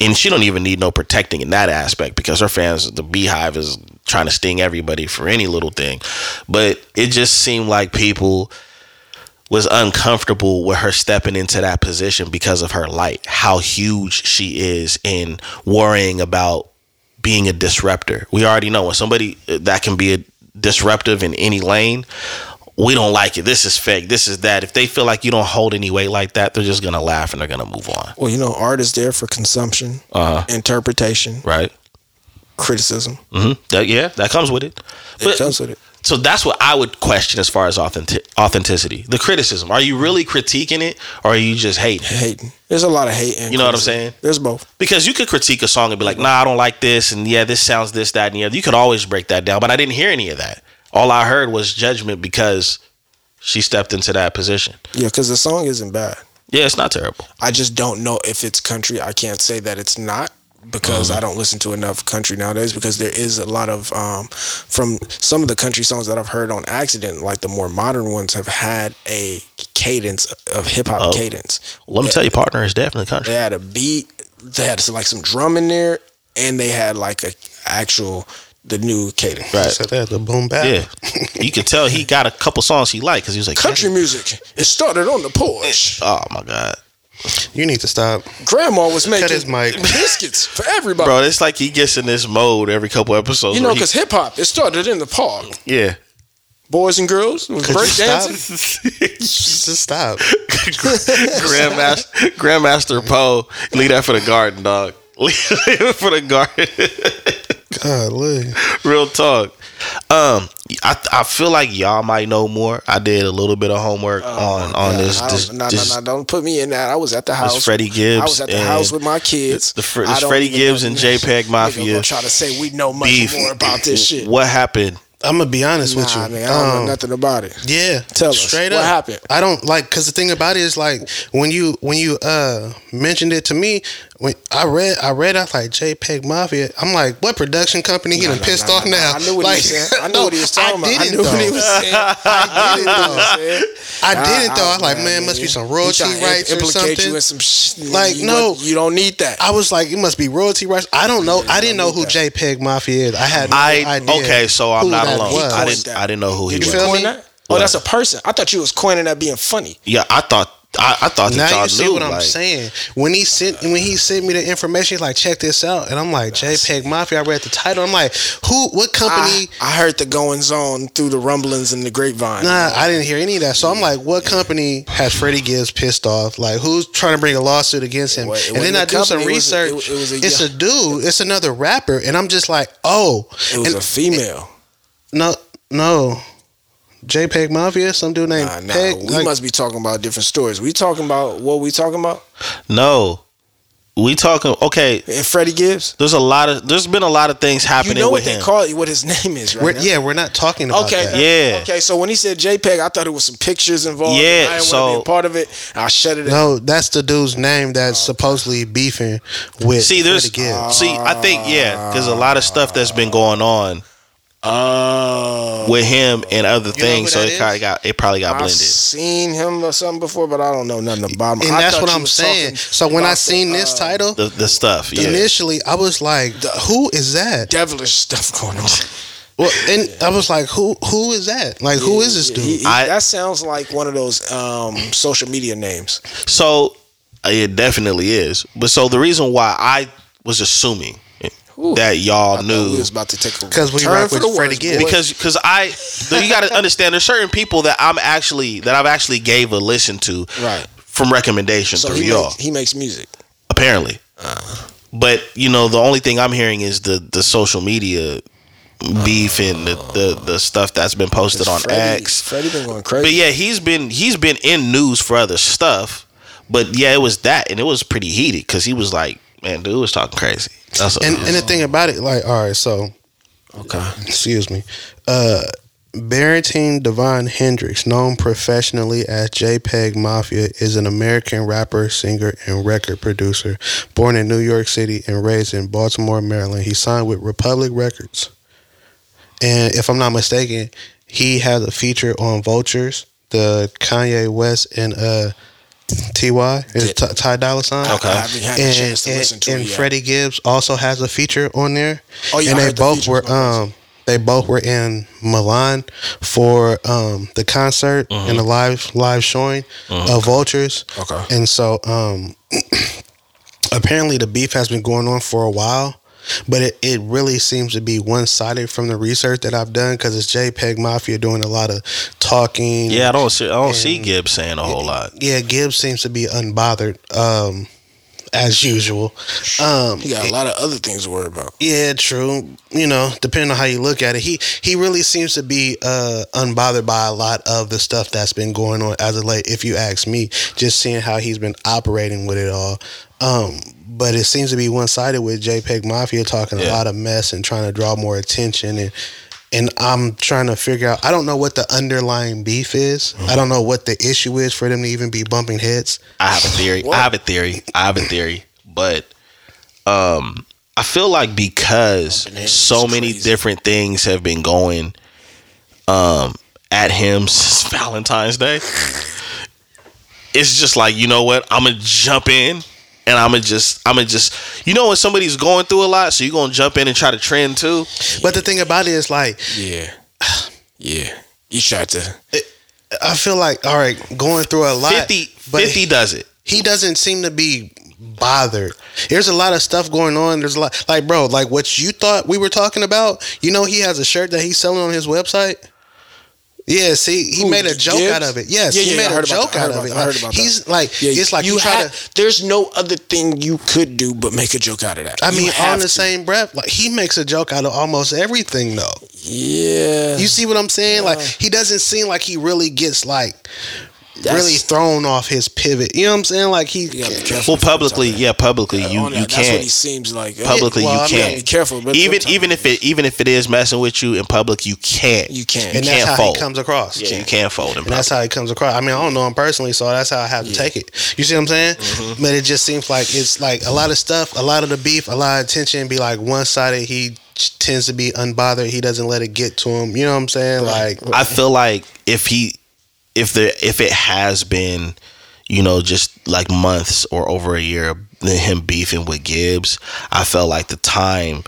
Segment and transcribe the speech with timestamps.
[0.00, 3.56] and she don't even need no protecting in that aspect because her fans, the BeyHive,
[3.56, 6.00] is trying to sting everybody for any little thing.
[6.48, 8.50] But it just seemed like people
[9.50, 14.60] was uncomfortable with her stepping into that position because of her light, how huge she
[14.60, 16.68] is in worrying about
[17.20, 18.26] being a disruptor.
[18.30, 20.24] We already know when somebody uh, that can be a
[20.58, 22.06] disruptive in any lane,
[22.76, 23.42] we don't like it.
[23.44, 24.08] This is fake.
[24.08, 24.62] This is that.
[24.64, 27.32] If they feel like you don't hold any weight like that, they're just gonna laugh
[27.32, 28.14] and they're gonna move on.
[28.16, 30.44] Well, you know, art is there for consumption, Uh huh.
[30.48, 31.72] interpretation, Right.
[32.56, 33.18] criticism.
[33.32, 34.78] hmm That, yeah, that comes with it.
[35.18, 35.78] It But- comes with it.
[36.02, 39.02] So that's what I would question as far as authentic, authenticity.
[39.02, 39.70] The criticism.
[39.70, 42.06] Are you really critiquing it or are you just hating?
[42.06, 42.52] Hating.
[42.68, 43.52] There's a lot of hating.
[43.52, 44.14] You know what I'm saying?
[44.22, 44.72] There's both.
[44.78, 47.26] Because you could critique a song and be like, nah, I don't like this, and
[47.26, 48.56] yeah, this sounds this, that, and the other.
[48.56, 50.62] You could always break that down, but I didn't hear any of that.
[50.92, 52.78] All I heard was judgment because
[53.40, 54.76] she stepped into that position.
[54.94, 56.16] Yeah, because the song isn't bad.
[56.50, 57.26] Yeah, it's not terrible.
[57.40, 59.00] I just don't know if it's country.
[59.00, 60.30] I can't say that it's not
[60.70, 64.26] because I don't listen to enough country nowadays because there is a lot of um,
[64.28, 68.10] from some of the country songs that I've heard on accident, like the more modern
[68.12, 69.40] ones have had a
[69.74, 71.12] cadence of hip hop Oh.
[71.12, 71.78] cadence.
[71.88, 73.32] Let me tell you, partner is definitely country.
[73.32, 75.98] They had a beat, they had like some drum in there,
[76.36, 77.32] and they had like a
[77.64, 78.26] actual
[78.62, 79.54] the new cadence.
[79.54, 79.70] Right.
[79.70, 80.66] So that the boom bap.
[80.66, 80.84] Yeah,
[81.42, 83.88] you can tell he got a couple songs he liked because he was like Country
[83.90, 84.38] music.
[84.56, 85.98] It started on the porch.
[86.02, 86.74] Oh my god,
[87.52, 88.22] You need to stop.
[88.44, 89.74] Grandma was making his mic.
[89.76, 91.06] biscuits for everybody.
[91.06, 93.56] bro, it's like he gets in this mode every couple episodes.
[93.58, 95.46] you know, because hip hop it started in the park.
[95.64, 95.94] yeah,
[96.70, 98.28] Boys and girls was Could break stop?
[98.28, 98.56] dancing.
[99.18, 100.18] Just stop.
[101.18, 104.94] Grandmaster Grandmaster Poe, leave that for the garden, dog.
[105.20, 105.34] Leave
[105.66, 106.66] it for the garden.
[107.82, 108.46] God, look.
[108.84, 109.54] Real talk.
[110.10, 110.48] Um,
[110.82, 112.82] I I feel like y'all might know more.
[112.88, 115.20] I did a little bit of homework on on Yeah, this.
[115.22, 116.90] I don't- this, no, no, no, don't put me in that.
[116.90, 117.64] I was at the house.
[117.64, 119.72] Freddie Gibbs I was at the house with my kids.
[119.72, 123.08] the Fre- I Freddie Gibbs know- and JPEG Mafia try to say we know much
[123.08, 123.32] beef.
[123.34, 124.26] more about this shit.
[124.28, 126.20] What happened I'm gonna be honest with you.
[126.22, 127.54] Nah, man, I don't know Um, nothing about it.
[127.66, 129.20] Yeah, Tell us, straight what happened?
[129.28, 132.72] I don't like because the thing about it is like when you when you uh
[132.90, 133.82] mentioned it to me
[134.20, 136.68] when I read I read I was like JPEG Mafia.
[136.80, 139.12] I'm like, what production company he Nah, done nah, pissed nah, off nah, now?
[139.16, 140.02] I knew what like, he was saying.
[140.04, 140.90] I knew no, what he was talking about.
[140.92, 141.54] I didn't knew what he though.
[141.56, 141.94] was saying.
[141.96, 144.06] I didn't though.
[144.06, 144.64] I didn't though.
[144.64, 147.08] I was like, nah, man, must be some He royalty trying to rights or something.
[147.08, 148.50] You in some sh- Like, you no.
[148.52, 149.40] want- you don't need that.
[149.40, 150.86] I was like, it must be royalty rights.
[150.92, 151.42] I don't know.
[151.48, 153.14] I didn't know who JPEG Mafia is.
[153.14, 154.14] I had no I idea.
[154.22, 155.32] okay, so I'm not alone.
[155.32, 155.52] was.
[155.52, 155.88] I didn't.
[155.88, 156.82] I didn't know who he Did you was.
[157.00, 157.24] feel that?
[157.48, 158.20] Oh, that's a person.
[158.24, 159.78] I thought you was coining that being funny.
[159.84, 160.50] Yeah, I thought.
[160.78, 161.92] I, I thought that Now y'all you see knew.
[161.94, 162.70] what I'm like, saying.
[162.94, 165.98] When he sent when he sent me the information, he's like, check this out, and
[165.98, 167.18] I'm like, JPEG Mafia.
[167.18, 167.82] I read the title.
[167.82, 168.14] I'm like,
[168.46, 168.68] who?
[168.68, 169.48] What company?
[169.60, 172.44] I heard the goings on through the rumblings and the grapevine.
[172.44, 173.56] Nah, I didn't hear any of that.
[173.56, 176.38] So I'm like, what company has Freddie Gibbs pissed off?
[176.38, 178.28] Like, who's trying to bring a lawsuit against him?
[178.28, 179.88] It it and then I do some company, it was a- research.
[179.90, 181.04] it- was a it's a dude.
[181.04, 184.48] It's another rapper, and I'm just like, oh, it was and- a female.
[185.12, 185.34] no,
[185.72, 186.20] no.
[187.06, 188.72] JPEG Mafia, some dude named Nah, nah.
[188.74, 188.96] Peg.
[188.96, 190.60] we like- must be talking about different stories.
[190.60, 192.24] We talking about what we talking about?
[192.68, 193.20] No,
[193.96, 194.54] we talking.
[194.62, 195.94] Okay, And Freddie Gibbs.
[195.98, 196.66] there's a lot of.
[196.68, 197.96] There's been a lot of things happening.
[197.96, 198.42] You happening know with what they him.
[198.42, 198.74] call it?
[198.74, 199.64] What his name is, right?
[199.64, 199.80] we're, now?
[199.80, 201.04] yeah, we're not talking about Okay.
[201.04, 201.16] that.
[201.16, 201.58] Yeah.
[201.62, 201.80] Okay.
[201.80, 204.20] So when he said JPEG, I thought it was some pictures involved.
[204.20, 205.72] Yeah, I didn't want to so- be a part of it.
[205.74, 206.26] I shut it.
[206.26, 206.32] Up.
[206.32, 209.20] No, that's the dude's name that's supposedly beefing
[209.62, 210.30] with See, there's.
[210.30, 210.76] Freddie Gibbs.
[210.76, 213.82] See, I think yeah, there's a lot of stuff that's been going on
[214.42, 215.66] Oh.
[215.68, 217.12] with him and other things.
[217.12, 217.38] So that it is?
[217.38, 217.84] kind of got.
[217.84, 218.56] It probably got I've blended.
[218.56, 221.42] seen him or something before, but I don't know nothing about him.
[221.48, 222.56] and I that's what I'm saying.
[222.56, 224.92] So when I seen the, this uh, title, The the stuff.
[224.92, 225.08] Yeah.
[225.08, 226.32] initially I was like,
[226.68, 228.68] "Who is that?" devilish stuff going on.
[229.38, 230.74] Well, and I was like, "Who?
[230.90, 231.62] Who is that?
[231.62, 234.76] Like, who is this dude?" He- he- I- that sounds like one of those um,
[234.92, 236.02] social media names.
[236.30, 236.76] So
[237.24, 238.44] it definitely is.
[238.54, 239.88] But so the reason why I
[240.26, 241.00] was assuming
[241.60, 241.74] Ooh.
[241.74, 244.22] that y'all I knew was about to take a 'Cause we turn rock for with
[244.22, 244.84] the Freddie worse, Gibbs.
[244.84, 245.64] because because I
[246.22, 249.58] you got to understand there's certain people that I'm actually that I've actually gave a
[249.58, 250.66] listen to right.
[250.76, 253.08] from recommendation So through he y'all makes, he makes music.
[253.50, 253.98] apparently.
[254.18, 254.40] Uh.
[254.92, 258.20] But you know the only thing I'm hearing is the the social media
[259.04, 262.22] beef and the the, the stuff that's been posted on Freddie, X.
[262.22, 263.04] Freddie been going crazy.
[263.04, 266.06] But yeah, he's been he's been in news for other stuff.
[266.48, 269.62] But yeah, it was that, and it was pretty heated because he was like, "Man,
[269.62, 272.90] dude was talking crazy." That's And and the thing about it, like, all right, so
[273.58, 273.84] Okay.
[274.06, 274.62] excuse me,
[275.08, 275.42] uh,
[275.92, 283.00] Barrington Devon Hendricks, known professionally as JPEG Mafia, is an American rapper, singer, and record
[283.00, 283.58] producer.
[283.96, 288.30] Born in New York City and raised in Baltimore, Maryland, he signed with Republic Records.
[289.42, 290.70] And if I'm not mistaken,
[291.06, 295.30] he has a feature on Vultures, the Kanye West and uh,
[296.20, 297.90] Ty is Ty Ty Dolla Sign.
[297.90, 298.08] Okay.
[298.08, 299.76] I haven't had a and, chance to and- listen to and it yet.
[299.76, 302.02] Freddie Gibbs also has a feature on there.
[302.34, 303.74] Oh, yeah, and I they heard the both were um
[304.06, 305.84] they both were in Milan
[306.20, 310.84] for um the concert and the live live showing of Vultures.
[310.98, 311.24] Okay.
[311.30, 312.34] And so um
[313.72, 315.99] apparently the beef has been going on for a while.
[316.48, 319.94] But it, it really seems to be one sided from the research that I've done
[319.94, 321.82] because it's JPEG Mafia doing a lot of
[322.20, 322.90] talking.
[322.90, 325.12] yeah, I don't see I don't see Gibbs saying a whole lot.
[325.22, 327.66] Yeah, Gibbs seems to be unbothered, um,
[328.32, 329.12] as usual.
[329.60, 331.52] Um, He got a lot of other things to worry about.
[331.58, 332.48] yeah, true.
[332.70, 335.76] You know, depending on how you look at it, he he really seems to be
[335.82, 339.48] uh, unbothered by a lot of the stuff that's been going on as of late.
[339.48, 342.78] If you ask me, just seeing how he's been operating with it all.
[343.20, 346.94] Um, but it seems to be one sided with JPEG Mafia talking a lot of
[346.94, 348.92] mess and trying to draw more attention and.
[349.52, 351.04] And I'm trying to figure out.
[351.04, 353.16] I don't know what the underlying beef is.
[353.22, 355.98] I don't know what the issue is for them to even be bumping heads.
[356.20, 356.84] I have a theory.
[356.88, 357.62] I have a theory.
[357.74, 358.44] I have a theory.
[358.64, 359.12] But
[359.86, 360.46] um
[360.76, 363.28] I feel like because so many crazy.
[363.28, 364.94] different things have been going
[365.88, 366.34] um
[366.70, 368.60] at him since Valentine's Day.
[370.32, 371.44] It's just like, you know what?
[371.50, 372.62] I'm gonna jump in
[373.06, 376.12] and I'm gonna just I'm gonna just you know when somebody's going through a lot,
[376.12, 377.84] so you're gonna jump in and try to trend too.
[378.22, 379.90] But the thing about it is like Yeah.
[380.78, 381.14] Yeah.
[381.50, 382.14] You tried to.
[383.02, 384.92] I feel like all right, going through a lot.
[384.92, 386.26] 50, but 50 does it.
[386.44, 388.72] he doesn't seem to be bothered.
[389.08, 390.40] There's a lot of stuff going on.
[390.40, 393.22] There's a lot like bro, like what you thought we were talking about.
[393.42, 395.56] You know, he has a shirt that he's selling on his website.
[396.70, 398.12] Yeah, see, he Who, made a joke Gibbs?
[398.14, 398.46] out of it.
[398.48, 399.70] Yes, Yeah, he yeah, made I a joke that.
[399.70, 399.88] Out of it.
[399.88, 399.96] that.
[399.96, 402.14] I heard about he's like, Yeah, it's like you you try had, to.
[402.14, 405.22] There's no other thing you could do but make a joke out of that.
[405.22, 405.88] I You mean, on the to.
[405.88, 408.94] same breath, like he makes a joke out of almost everything, though.
[409.22, 410.16] Yeah.
[410.16, 411.04] You see what I'm saying?
[411.04, 413.34] Like he doesn't seem like he really gets like
[414.24, 415.94] really thrown off his pivot.
[415.94, 416.50] You know what I'm saying?
[416.50, 416.84] Like he.
[416.84, 417.54] You gotta be careful.
[417.54, 420.42] Well, publicly, yeah, publicly, you On that, you That's what he seems like.
[420.42, 421.36] Publicly, well, you I can't.
[421.36, 424.24] Be careful, but even even if it even if it is messing with you in
[424.24, 425.30] public, you can't.
[425.30, 425.74] You can't.
[425.74, 426.36] and you that's can't how fold.
[426.36, 427.00] he comes across.
[427.00, 428.74] Yeah, you can't fold in And that's how he comes across.
[428.74, 430.90] I mean, I don't know him personally, so that's how I have to take it.
[431.16, 431.76] You see what I'm saying?
[431.76, 432.22] Mm-hmm.
[432.22, 434.76] But it just seems like it's like a lot of stuff, a lot of the
[434.76, 436.84] beef, a lot of tension be like one sided.
[436.84, 437.16] He
[437.58, 438.68] tends to be unbothered.
[438.68, 439.96] He doesn't let it get to him.
[439.96, 440.64] You know what I'm saying?
[440.64, 442.59] Like, I feel like if he
[443.14, 444.94] if the if it has been,
[445.48, 449.78] you know, just like months or over a year him beefing with Gibbs,
[450.12, 451.44] I felt like the time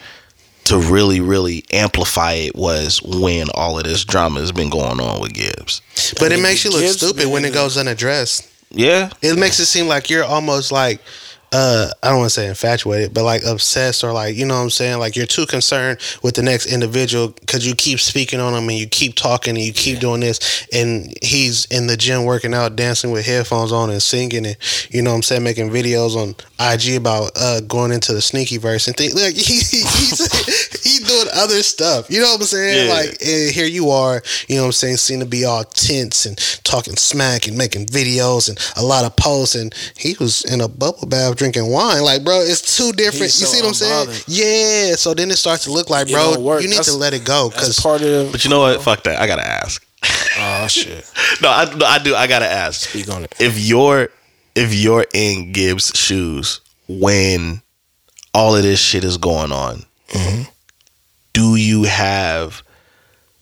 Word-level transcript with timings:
to 0.64 0.78
really 0.78 1.20
really 1.20 1.64
amplify 1.72 2.32
it 2.32 2.54
was 2.54 3.02
when 3.02 3.48
all 3.54 3.78
of 3.78 3.84
this 3.84 4.04
drama 4.04 4.40
has 4.40 4.52
been 4.52 4.70
going 4.70 5.00
on 5.00 5.20
with 5.20 5.34
Gibbs. 5.34 5.82
but 6.18 6.32
I 6.32 6.36
it 6.36 6.42
makes 6.42 6.64
you 6.64 6.70
look 6.70 6.80
Gibbs, 6.80 6.96
stupid 6.98 7.26
when 7.28 7.44
it 7.44 7.52
goes 7.52 7.76
unaddressed. 7.76 8.48
Yeah. 8.70 9.10
It 9.20 9.38
makes 9.38 9.60
it 9.60 9.66
seem 9.66 9.86
like 9.86 10.08
you're 10.08 10.24
almost 10.24 10.72
like 10.72 11.00
uh 11.52 11.90
I 12.02 12.08
don't 12.08 12.18
want 12.18 12.30
to 12.30 12.34
say 12.34 12.48
infatuated, 12.48 13.12
but 13.12 13.24
like 13.24 13.42
obsessed 13.44 14.04
or 14.04 14.12
like 14.12 14.36
you 14.36 14.46
know 14.46 14.54
what 14.54 14.62
I'm 14.62 14.70
saying, 14.70 14.98
like 14.98 15.16
you're 15.16 15.26
too 15.26 15.46
concerned 15.46 15.98
with 16.22 16.34
the 16.34 16.42
next 16.42 16.66
individual 16.66 17.28
because 17.28 17.66
you 17.66 17.74
keep 17.74 18.00
speaking 18.00 18.40
on 18.40 18.54
him 18.54 18.68
and 18.68 18.78
you 18.78 18.86
keep 18.86 19.14
talking 19.14 19.56
and 19.56 19.64
you 19.64 19.72
keep 19.72 20.00
doing 20.00 20.20
this, 20.20 20.66
and 20.72 21.12
he's 21.22 21.66
in 21.66 21.86
the 21.86 21.96
gym 21.96 22.24
working 22.24 22.54
out, 22.54 22.76
dancing 22.76 23.10
with 23.10 23.26
headphones 23.26 23.72
on 23.72 23.90
and 23.90 24.02
singing 24.02 24.46
and 24.46 24.56
you 24.90 25.02
know 25.02 25.10
what 25.10 25.16
I'm 25.16 25.22
saying, 25.22 25.42
making 25.42 25.70
videos 25.70 26.16
on 26.16 26.34
IG 26.58 26.96
about 26.96 27.32
uh 27.36 27.60
going 27.60 27.92
into 27.92 28.12
the 28.12 28.22
sneaky 28.22 28.56
verse 28.56 28.86
and 28.86 28.96
think 28.96 29.14
like 29.14 29.34
he, 29.36 29.56
he's 29.56 30.82
he's 30.82 31.06
doing 31.06 31.28
other 31.34 31.62
stuff. 31.62 32.10
You 32.10 32.20
know 32.20 32.32
what 32.32 32.40
I'm 32.40 32.46
saying? 32.46 32.88
Yeah. 32.88 32.94
Like 32.94 33.20
here 33.20 33.66
you 33.66 33.90
are, 33.90 34.22
you 34.48 34.56
know 34.56 34.62
what 34.62 34.66
I'm 34.68 34.72
saying, 34.72 34.96
seem 34.96 35.20
to 35.20 35.26
be 35.26 35.44
all 35.44 35.64
tense 35.64 36.24
and 36.24 36.36
talking 36.64 36.96
smack 36.96 37.46
and 37.46 37.58
making 37.58 37.86
videos 37.86 38.48
and 38.48 38.58
a 38.76 38.86
lot 38.86 39.04
of 39.04 39.16
posts 39.16 39.54
and 39.54 39.74
he 39.96 40.16
was 40.18 40.44
in 40.44 40.60
a 40.60 40.68
bubble 40.68 41.06
bath 41.06 41.41
drinking 41.42 41.70
wine. 41.70 42.02
Like, 42.02 42.22
bro, 42.24 42.40
it's 42.40 42.76
two 42.76 42.92
different. 42.92 43.24
He's 43.32 43.40
you 43.40 43.46
so 43.46 43.52
see 43.52 43.60
what 43.62 43.68
I'm 43.68 43.74
saying? 43.74 44.22
Yeah. 44.26 44.94
So 44.94 45.12
then 45.14 45.30
it 45.30 45.36
starts 45.36 45.64
to 45.64 45.72
look 45.72 45.90
like, 45.90 46.08
It 46.08 46.12
bro, 46.12 46.34
don't 46.34 46.44
work. 46.44 46.62
you 46.62 46.68
need 46.68 46.74
to 46.76 46.90
That's- 46.92 46.96
let 46.96 47.14
it 47.14 47.24
go 47.24 47.48
That's 47.48 47.60
because 47.62 47.80
part 47.80 48.02
of. 48.02 48.30
But 48.32 48.44
you 48.44 48.50
know 48.50 48.60
what? 48.60 48.82
Fuck 48.82 49.02
that. 49.04 49.20
I 49.20 49.26
gotta 49.26 49.46
ask. 49.46 49.84
Oh 50.38 50.66
shit! 50.68 51.04
No, 51.42 51.48
I, 51.50 51.74
no, 51.74 51.86
I 51.86 51.98
do. 51.98 52.14
I 52.14 52.26
gotta 52.26 52.50
ask. 52.50 52.88
Speak 52.88 53.08
on 53.08 53.24
it. 53.24 53.34
If 53.40 53.58
you're 53.58 54.08
if 54.54 54.74
you're 54.74 55.06
in 55.14 55.52
Gibbs' 55.52 55.92
shoes 55.94 56.60
when 56.88 57.62
all 58.34 58.54
of 58.56 58.62
this 58.62 58.80
shit 58.80 59.04
is 59.04 59.16
going 59.18 59.52
on, 59.52 59.84
Mm-hmm. 60.08 60.42
do 61.32 61.56
you 61.56 61.84
have 61.84 62.62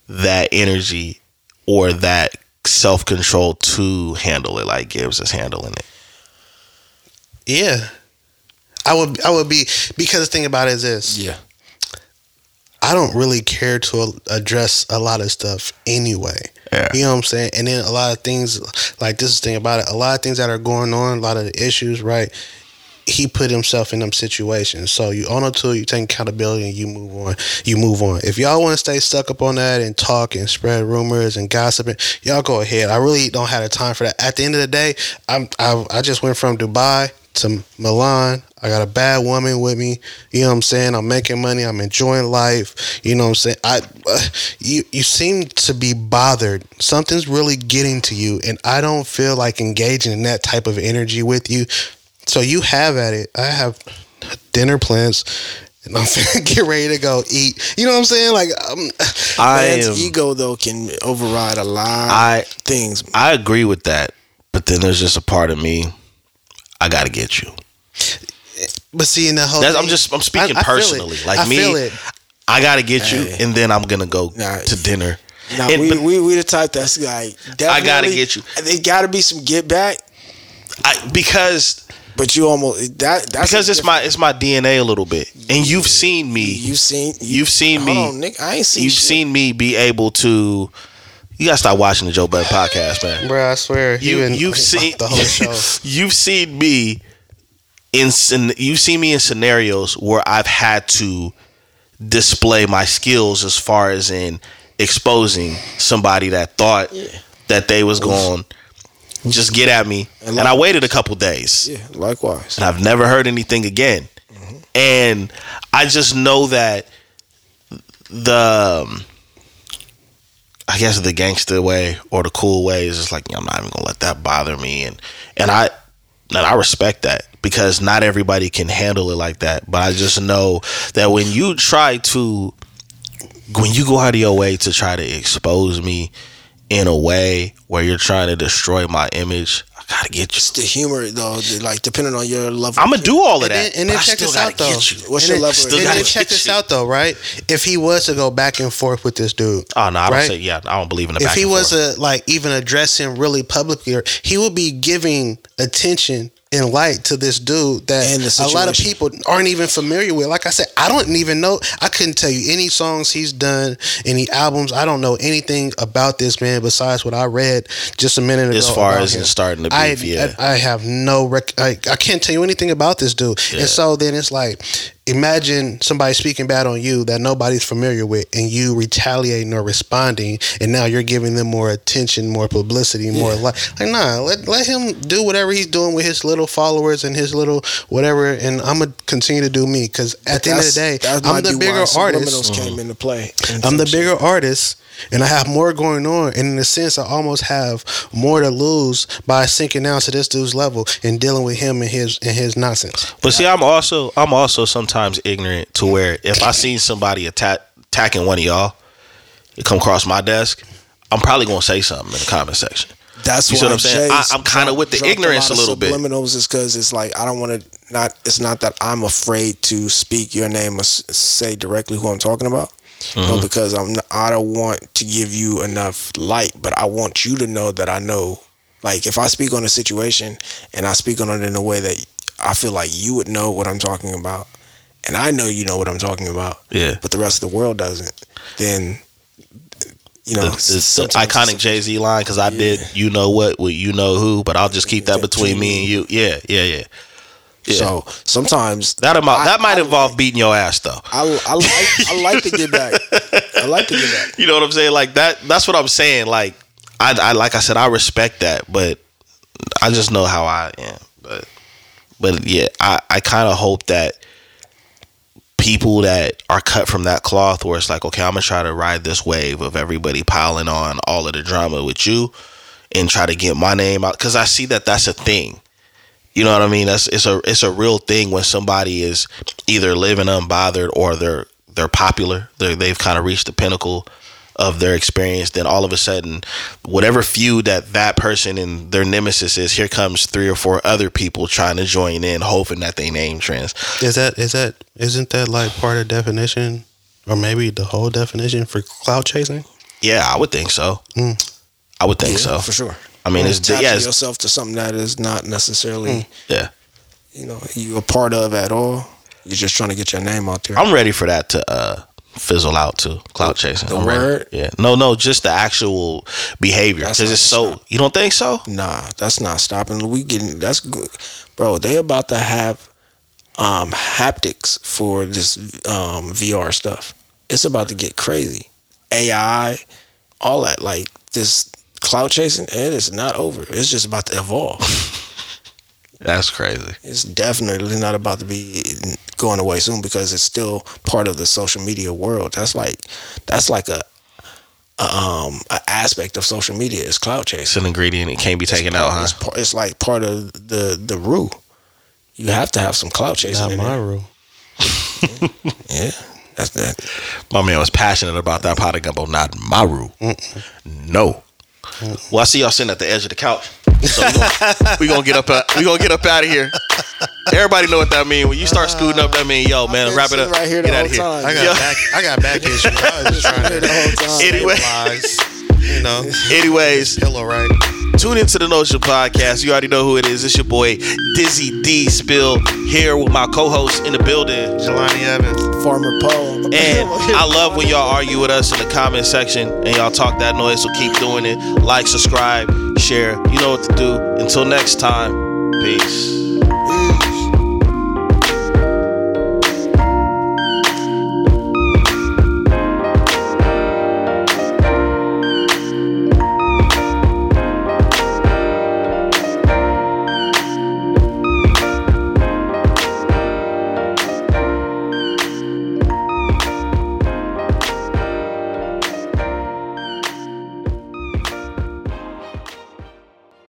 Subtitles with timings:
[0.09, 1.21] that energy
[1.67, 2.37] or that
[2.67, 5.87] self control to handle it like Gibbs is handling it?
[7.51, 7.89] Yeah.
[8.87, 9.65] I would, I would be
[9.97, 11.37] because the thing about it is this: Yeah.
[12.83, 16.41] I don't really care to address a lot of stuff anyway.
[16.73, 16.89] Yeah.
[16.95, 17.51] You know what I'm saying?
[17.57, 18.59] And then a lot of things,
[19.01, 21.19] like this is the thing about it, a lot of things that are going on,
[21.19, 22.31] a lot of the issues, right?
[23.07, 24.93] He put himself in them situations.
[24.93, 27.35] So you own up to it, you take accountability and you move on.
[27.65, 28.21] You move on.
[28.23, 31.51] If y'all want to stay stuck up on that and talk and spread rumors and
[31.51, 32.89] gossiping, y'all go ahead.
[32.89, 34.23] I really don't have the time for that.
[34.23, 34.95] At the end of the day,
[35.29, 38.43] I'm I, I just went from Dubai to Milan.
[38.63, 40.01] I got a bad woman with me.
[40.31, 40.95] You know what I'm saying?
[40.95, 41.65] I'm making money.
[41.65, 43.01] I'm enjoying life.
[43.03, 43.57] You know what I'm saying?
[43.65, 44.21] I uh,
[44.59, 46.65] you you seem to be bothered.
[46.81, 50.79] Something's really getting to you and I don't feel like engaging in that type of
[50.79, 51.65] energy with you.
[52.27, 53.31] So you have at it.
[53.37, 53.79] I have
[54.53, 55.25] dinner plans
[55.85, 57.75] and I'm finna get ready to go eat.
[57.79, 58.33] You know what I'm saying?
[58.33, 58.91] Like um,
[59.39, 63.05] I Man's am, ego though can override a lot I of things.
[63.15, 64.13] I agree with that,
[64.53, 65.87] but then there's just a part of me.
[66.81, 67.53] I gotta get you.
[68.93, 71.17] but see in the whole That's, I'm just I'm speaking I- I personally.
[71.27, 71.93] Like I me, feel it.
[72.49, 75.19] I gotta get you, and then I'm gonna go Nah, to dinner.
[75.57, 78.43] Now And- we, but- we we the type that's like I gotta get you.
[78.63, 79.99] There got to be some get back,
[80.85, 85.07] I, because but you almost that that's because it's my it's my DNA a little
[85.07, 86.45] bit, and you've seen me.
[86.45, 87.15] You've seen?
[87.21, 88.09] You've seen hold me.
[88.09, 88.85] On, Nick, I ain't seen.
[88.85, 89.03] You've shit.
[89.03, 90.71] seen me be able to.
[91.41, 93.27] You gotta stop watching the Joe Budden podcast, man.
[93.27, 95.55] Bro, I swear You you and you've seen the whole show.
[95.83, 97.01] you've seen me
[97.95, 98.11] in
[98.59, 101.33] you've seen me in scenarios where I've had to
[102.07, 104.39] display my skills as far as in
[104.79, 106.93] exposing somebody that thought
[107.49, 108.45] that they was going
[109.29, 111.69] just get at me, And and I waited a couple days.
[111.71, 112.57] Yeah, likewise.
[112.59, 114.09] and I've never heard anything again.
[114.75, 115.31] And
[115.75, 116.87] I just know that
[118.09, 119.05] the, um,
[120.71, 123.71] I guess the gangster way or the cool way is just like I'm not even
[123.75, 125.03] gonna let that bother me, and
[125.37, 125.71] and I
[126.31, 129.69] and I respect that because not everybody can handle it like that.
[129.69, 130.61] But I just know
[130.95, 132.55] that when you try to,
[133.59, 136.13] when you go out of your way to try to expose me
[136.69, 140.39] in a way where you're trying to destroy my image, gotta get you.
[140.39, 142.83] It's the humor though, the, like depending on your level.
[142.83, 144.69] I'm gonna do all of And that, then, and then check this out though.
[144.69, 144.75] you.
[145.11, 145.55] What's and your level?
[145.55, 146.53] Still and then check this you.
[146.53, 147.17] out though, right?
[147.49, 150.19] If he was to go back and forth with this dude, Oh no, I don't
[150.19, 150.27] right?
[150.29, 150.61] say yeah.
[150.65, 151.97] I don't believe in the if back he was forth.
[151.97, 157.05] to like even address him really publicly, or he would be giving attention and light
[157.05, 160.27] to this dude that a lot of people aren't even familiar with.
[160.27, 161.61] Like I said, I don't even know.
[161.81, 164.73] I couldn't tell you any songs he's done, any albums.
[164.73, 168.59] I don't know anything about this man besides what I read just a minute ago.
[168.59, 169.23] as far as him.
[169.23, 170.35] starting to I, yeah.
[170.41, 173.39] I, I have no rec- I, I can't tell you anything about this dude.
[173.53, 173.61] Yeah.
[173.61, 174.61] And so then it's like
[175.11, 180.39] imagine somebody speaking bad on you that nobody's familiar with, and you retaliating or responding,
[180.61, 184.67] and now you're giving them more attention, more publicity, more like, like nah, let let
[184.67, 188.79] him do whatever he's doing with his little followers and his little whatever, and I'm
[188.79, 191.85] gonna continue to do me because at the end of the day, I'm the bigger
[191.93, 192.27] why artist.
[192.27, 192.81] subliminals came mm-hmm.
[192.81, 193.33] into play.
[193.65, 194.81] I'm the bigger artist
[195.13, 196.33] and I have more going on.
[196.37, 200.29] And in a sense, I almost have more to lose by sinking down to this
[200.29, 203.15] dude's level and dealing with him and his and his nonsense.
[203.23, 204.91] But see, I'm also I'm also sometimes
[205.25, 208.77] ignorant to where if I seen somebody attack attacking one of y'all,
[209.57, 210.63] it come across my desk,
[211.11, 212.91] I'm probably gonna say something in the comment section.
[213.25, 214.11] That's You what I'm saying?
[214.13, 215.93] I- I'm kinda with the ignorance a of little bit.
[215.93, 217.69] Subliminals is because it's like I don't want to.
[217.93, 222.19] Not it's not that I'm afraid to speak your name or say directly who I'm
[222.21, 222.71] talking about.
[223.01, 223.21] Mm-hmm.
[223.29, 223.93] No, because I'm.
[223.95, 227.73] not- I don't want to give you enough light, but I want you to know
[227.73, 228.41] that I know.
[228.83, 230.39] Like if I speak on a situation
[230.73, 232.07] and I speak on it in a way that
[232.39, 234.47] I feel like you would know what I'm talking about,
[235.07, 236.97] and I know you know what I'm talking about, Yeah.
[237.03, 238.13] but the rest of the world doesn't,
[238.59, 238.99] then
[240.25, 243.93] you know The, iconic Jay Z line because I did you know what with you
[243.93, 246.07] know who, but I'll just keep that between me and you.
[246.09, 246.85] Yeah, yeah, yeah.
[247.67, 247.75] Yeah.
[247.75, 250.99] So sometimes That amount, I- that might I- involve beating your ass though.
[251.13, 252.95] I, I like I like to get back.
[253.57, 254.35] I like to get back.
[254.39, 254.93] You know what I'm saying?
[254.93, 255.41] Like that.
[255.43, 256.27] That's what I'm saying.
[256.27, 256.55] Like
[256.99, 258.99] I, I like I said, I respect that, but
[259.83, 260.99] I just know how I am.
[261.23, 261.45] But
[262.19, 264.15] but yeah, I I kind of hope that
[265.61, 268.73] people that are cut from that cloth, where it's like, okay, I'm gonna try to
[268.73, 272.33] ride this wave of everybody piling on all of the drama with you,
[272.93, 275.61] and try to get my name out because I see that that's a thing.
[276.33, 276.87] You know what I mean?
[276.87, 279.27] That's it's a it's a real thing when somebody is
[279.67, 282.49] either living unbothered or they're they're popular.
[282.59, 284.07] They they've kind of reached the pinnacle
[284.61, 285.51] of their experience.
[285.51, 286.43] Then all of a sudden,
[286.85, 291.11] whatever feud that that person and their nemesis is, here comes three or four other
[291.11, 293.75] people trying to join in, hoping that they name trends.
[294.03, 296.85] Is that is that isn't that like part of definition,
[297.27, 299.65] or maybe the whole definition for clout chasing?
[300.03, 301.01] Yeah, I would think so.
[301.17, 301.59] Mm.
[302.01, 302.59] I would think Yeah, so.
[302.61, 302.97] for sure.
[303.25, 306.71] I mean, it's attaching yeah, it's, yourself to something that is not necessarily yeah.
[307.33, 309.07] you know you a part of at all.
[309.45, 310.79] You're just trying to get your name out there.
[310.79, 312.03] I'm ready for that to uh,
[312.41, 313.19] fizzle out too.
[313.35, 313.89] Clout chasing.
[313.89, 314.19] the I'm ready.
[314.21, 314.49] word?
[314.51, 314.71] Yeah.
[314.79, 316.27] No, no, just the actual
[316.61, 317.05] behavior.
[317.05, 317.73] Because it's so.
[317.73, 317.85] stop.
[317.89, 318.61] You don't think so?
[318.67, 320.09] Nah, that's not stopping.
[320.09, 321.11] We getting that's good,
[321.57, 321.79] bro.
[321.79, 322.89] They about to have
[323.59, 327.15] um haptics for this um VR stuff.
[327.49, 328.69] It's about to get crazy.
[329.13, 329.79] AI,
[330.41, 331.71] all that like this
[332.01, 332.65] clout chasing.
[332.65, 333.63] It is not over.
[333.69, 334.81] It's just about to evolve.
[336.21, 336.95] That's crazy.
[337.03, 338.83] it's definitely not about to be
[339.39, 342.53] going away soon because it's still part of the social media world.
[342.53, 343.01] That's like
[343.47, 344.03] that's like a,
[344.99, 347.63] a um a aspect of social media is clout chasing.
[347.63, 348.31] It's an ingredient.
[348.31, 349.23] It can't be taken out, huh?
[349.23, 351.49] It's, par- it's like part of the the roux.
[352.35, 353.63] You have to have some clout chasing.
[353.63, 354.03] Not in my there.
[354.03, 354.25] rule.
[355.91, 356.11] Yeah,
[356.57, 356.95] that's that.
[357.53, 359.27] My man was passionate about that pot of gumbo.
[359.27, 360.09] Not Maru.
[360.85, 361.43] No.
[362.31, 363.69] Well, I see y'all sitting at the edge of the couch.
[364.03, 364.23] So
[364.99, 365.51] we gonna, gonna get up.
[365.51, 366.71] uh, We gonna get up out of here.
[367.53, 368.49] Everybody know what that mean.
[368.49, 370.51] When you start scooting up, that mean, yo, man, been wrap it up.
[370.51, 371.21] right here the get out of here.
[371.21, 371.45] time.
[371.47, 371.73] I got Yo.
[371.75, 371.97] back.
[372.15, 372.85] I got back issues.
[372.87, 374.55] I was just trying The to whole time.
[374.55, 375.60] Anyway, stabilize.
[375.81, 377.69] You know, anyways, pillow right.
[378.19, 379.65] tune into the Notion Podcast.
[379.65, 380.45] You already know who it is.
[380.45, 380.97] It's your boy
[381.35, 382.59] Dizzy D Spill
[382.89, 384.79] here with my co-host in the building.
[384.79, 385.85] Jelani Evans.
[385.85, 386.57] Farmer Poe.
[386.73, 390.39] And I love when y'all argue with us in the comment section and y'all talk
[390.39, 390.83] that noise.
[390.83, 391.57] So keep doing it.
[391.83, 392.69] Like, subscribe,
[392.99, 393.33] share.
[393.49, 394.17] You know what to do.
[394.37, 395.33] Until next time,
[395.83, 396.70] peace.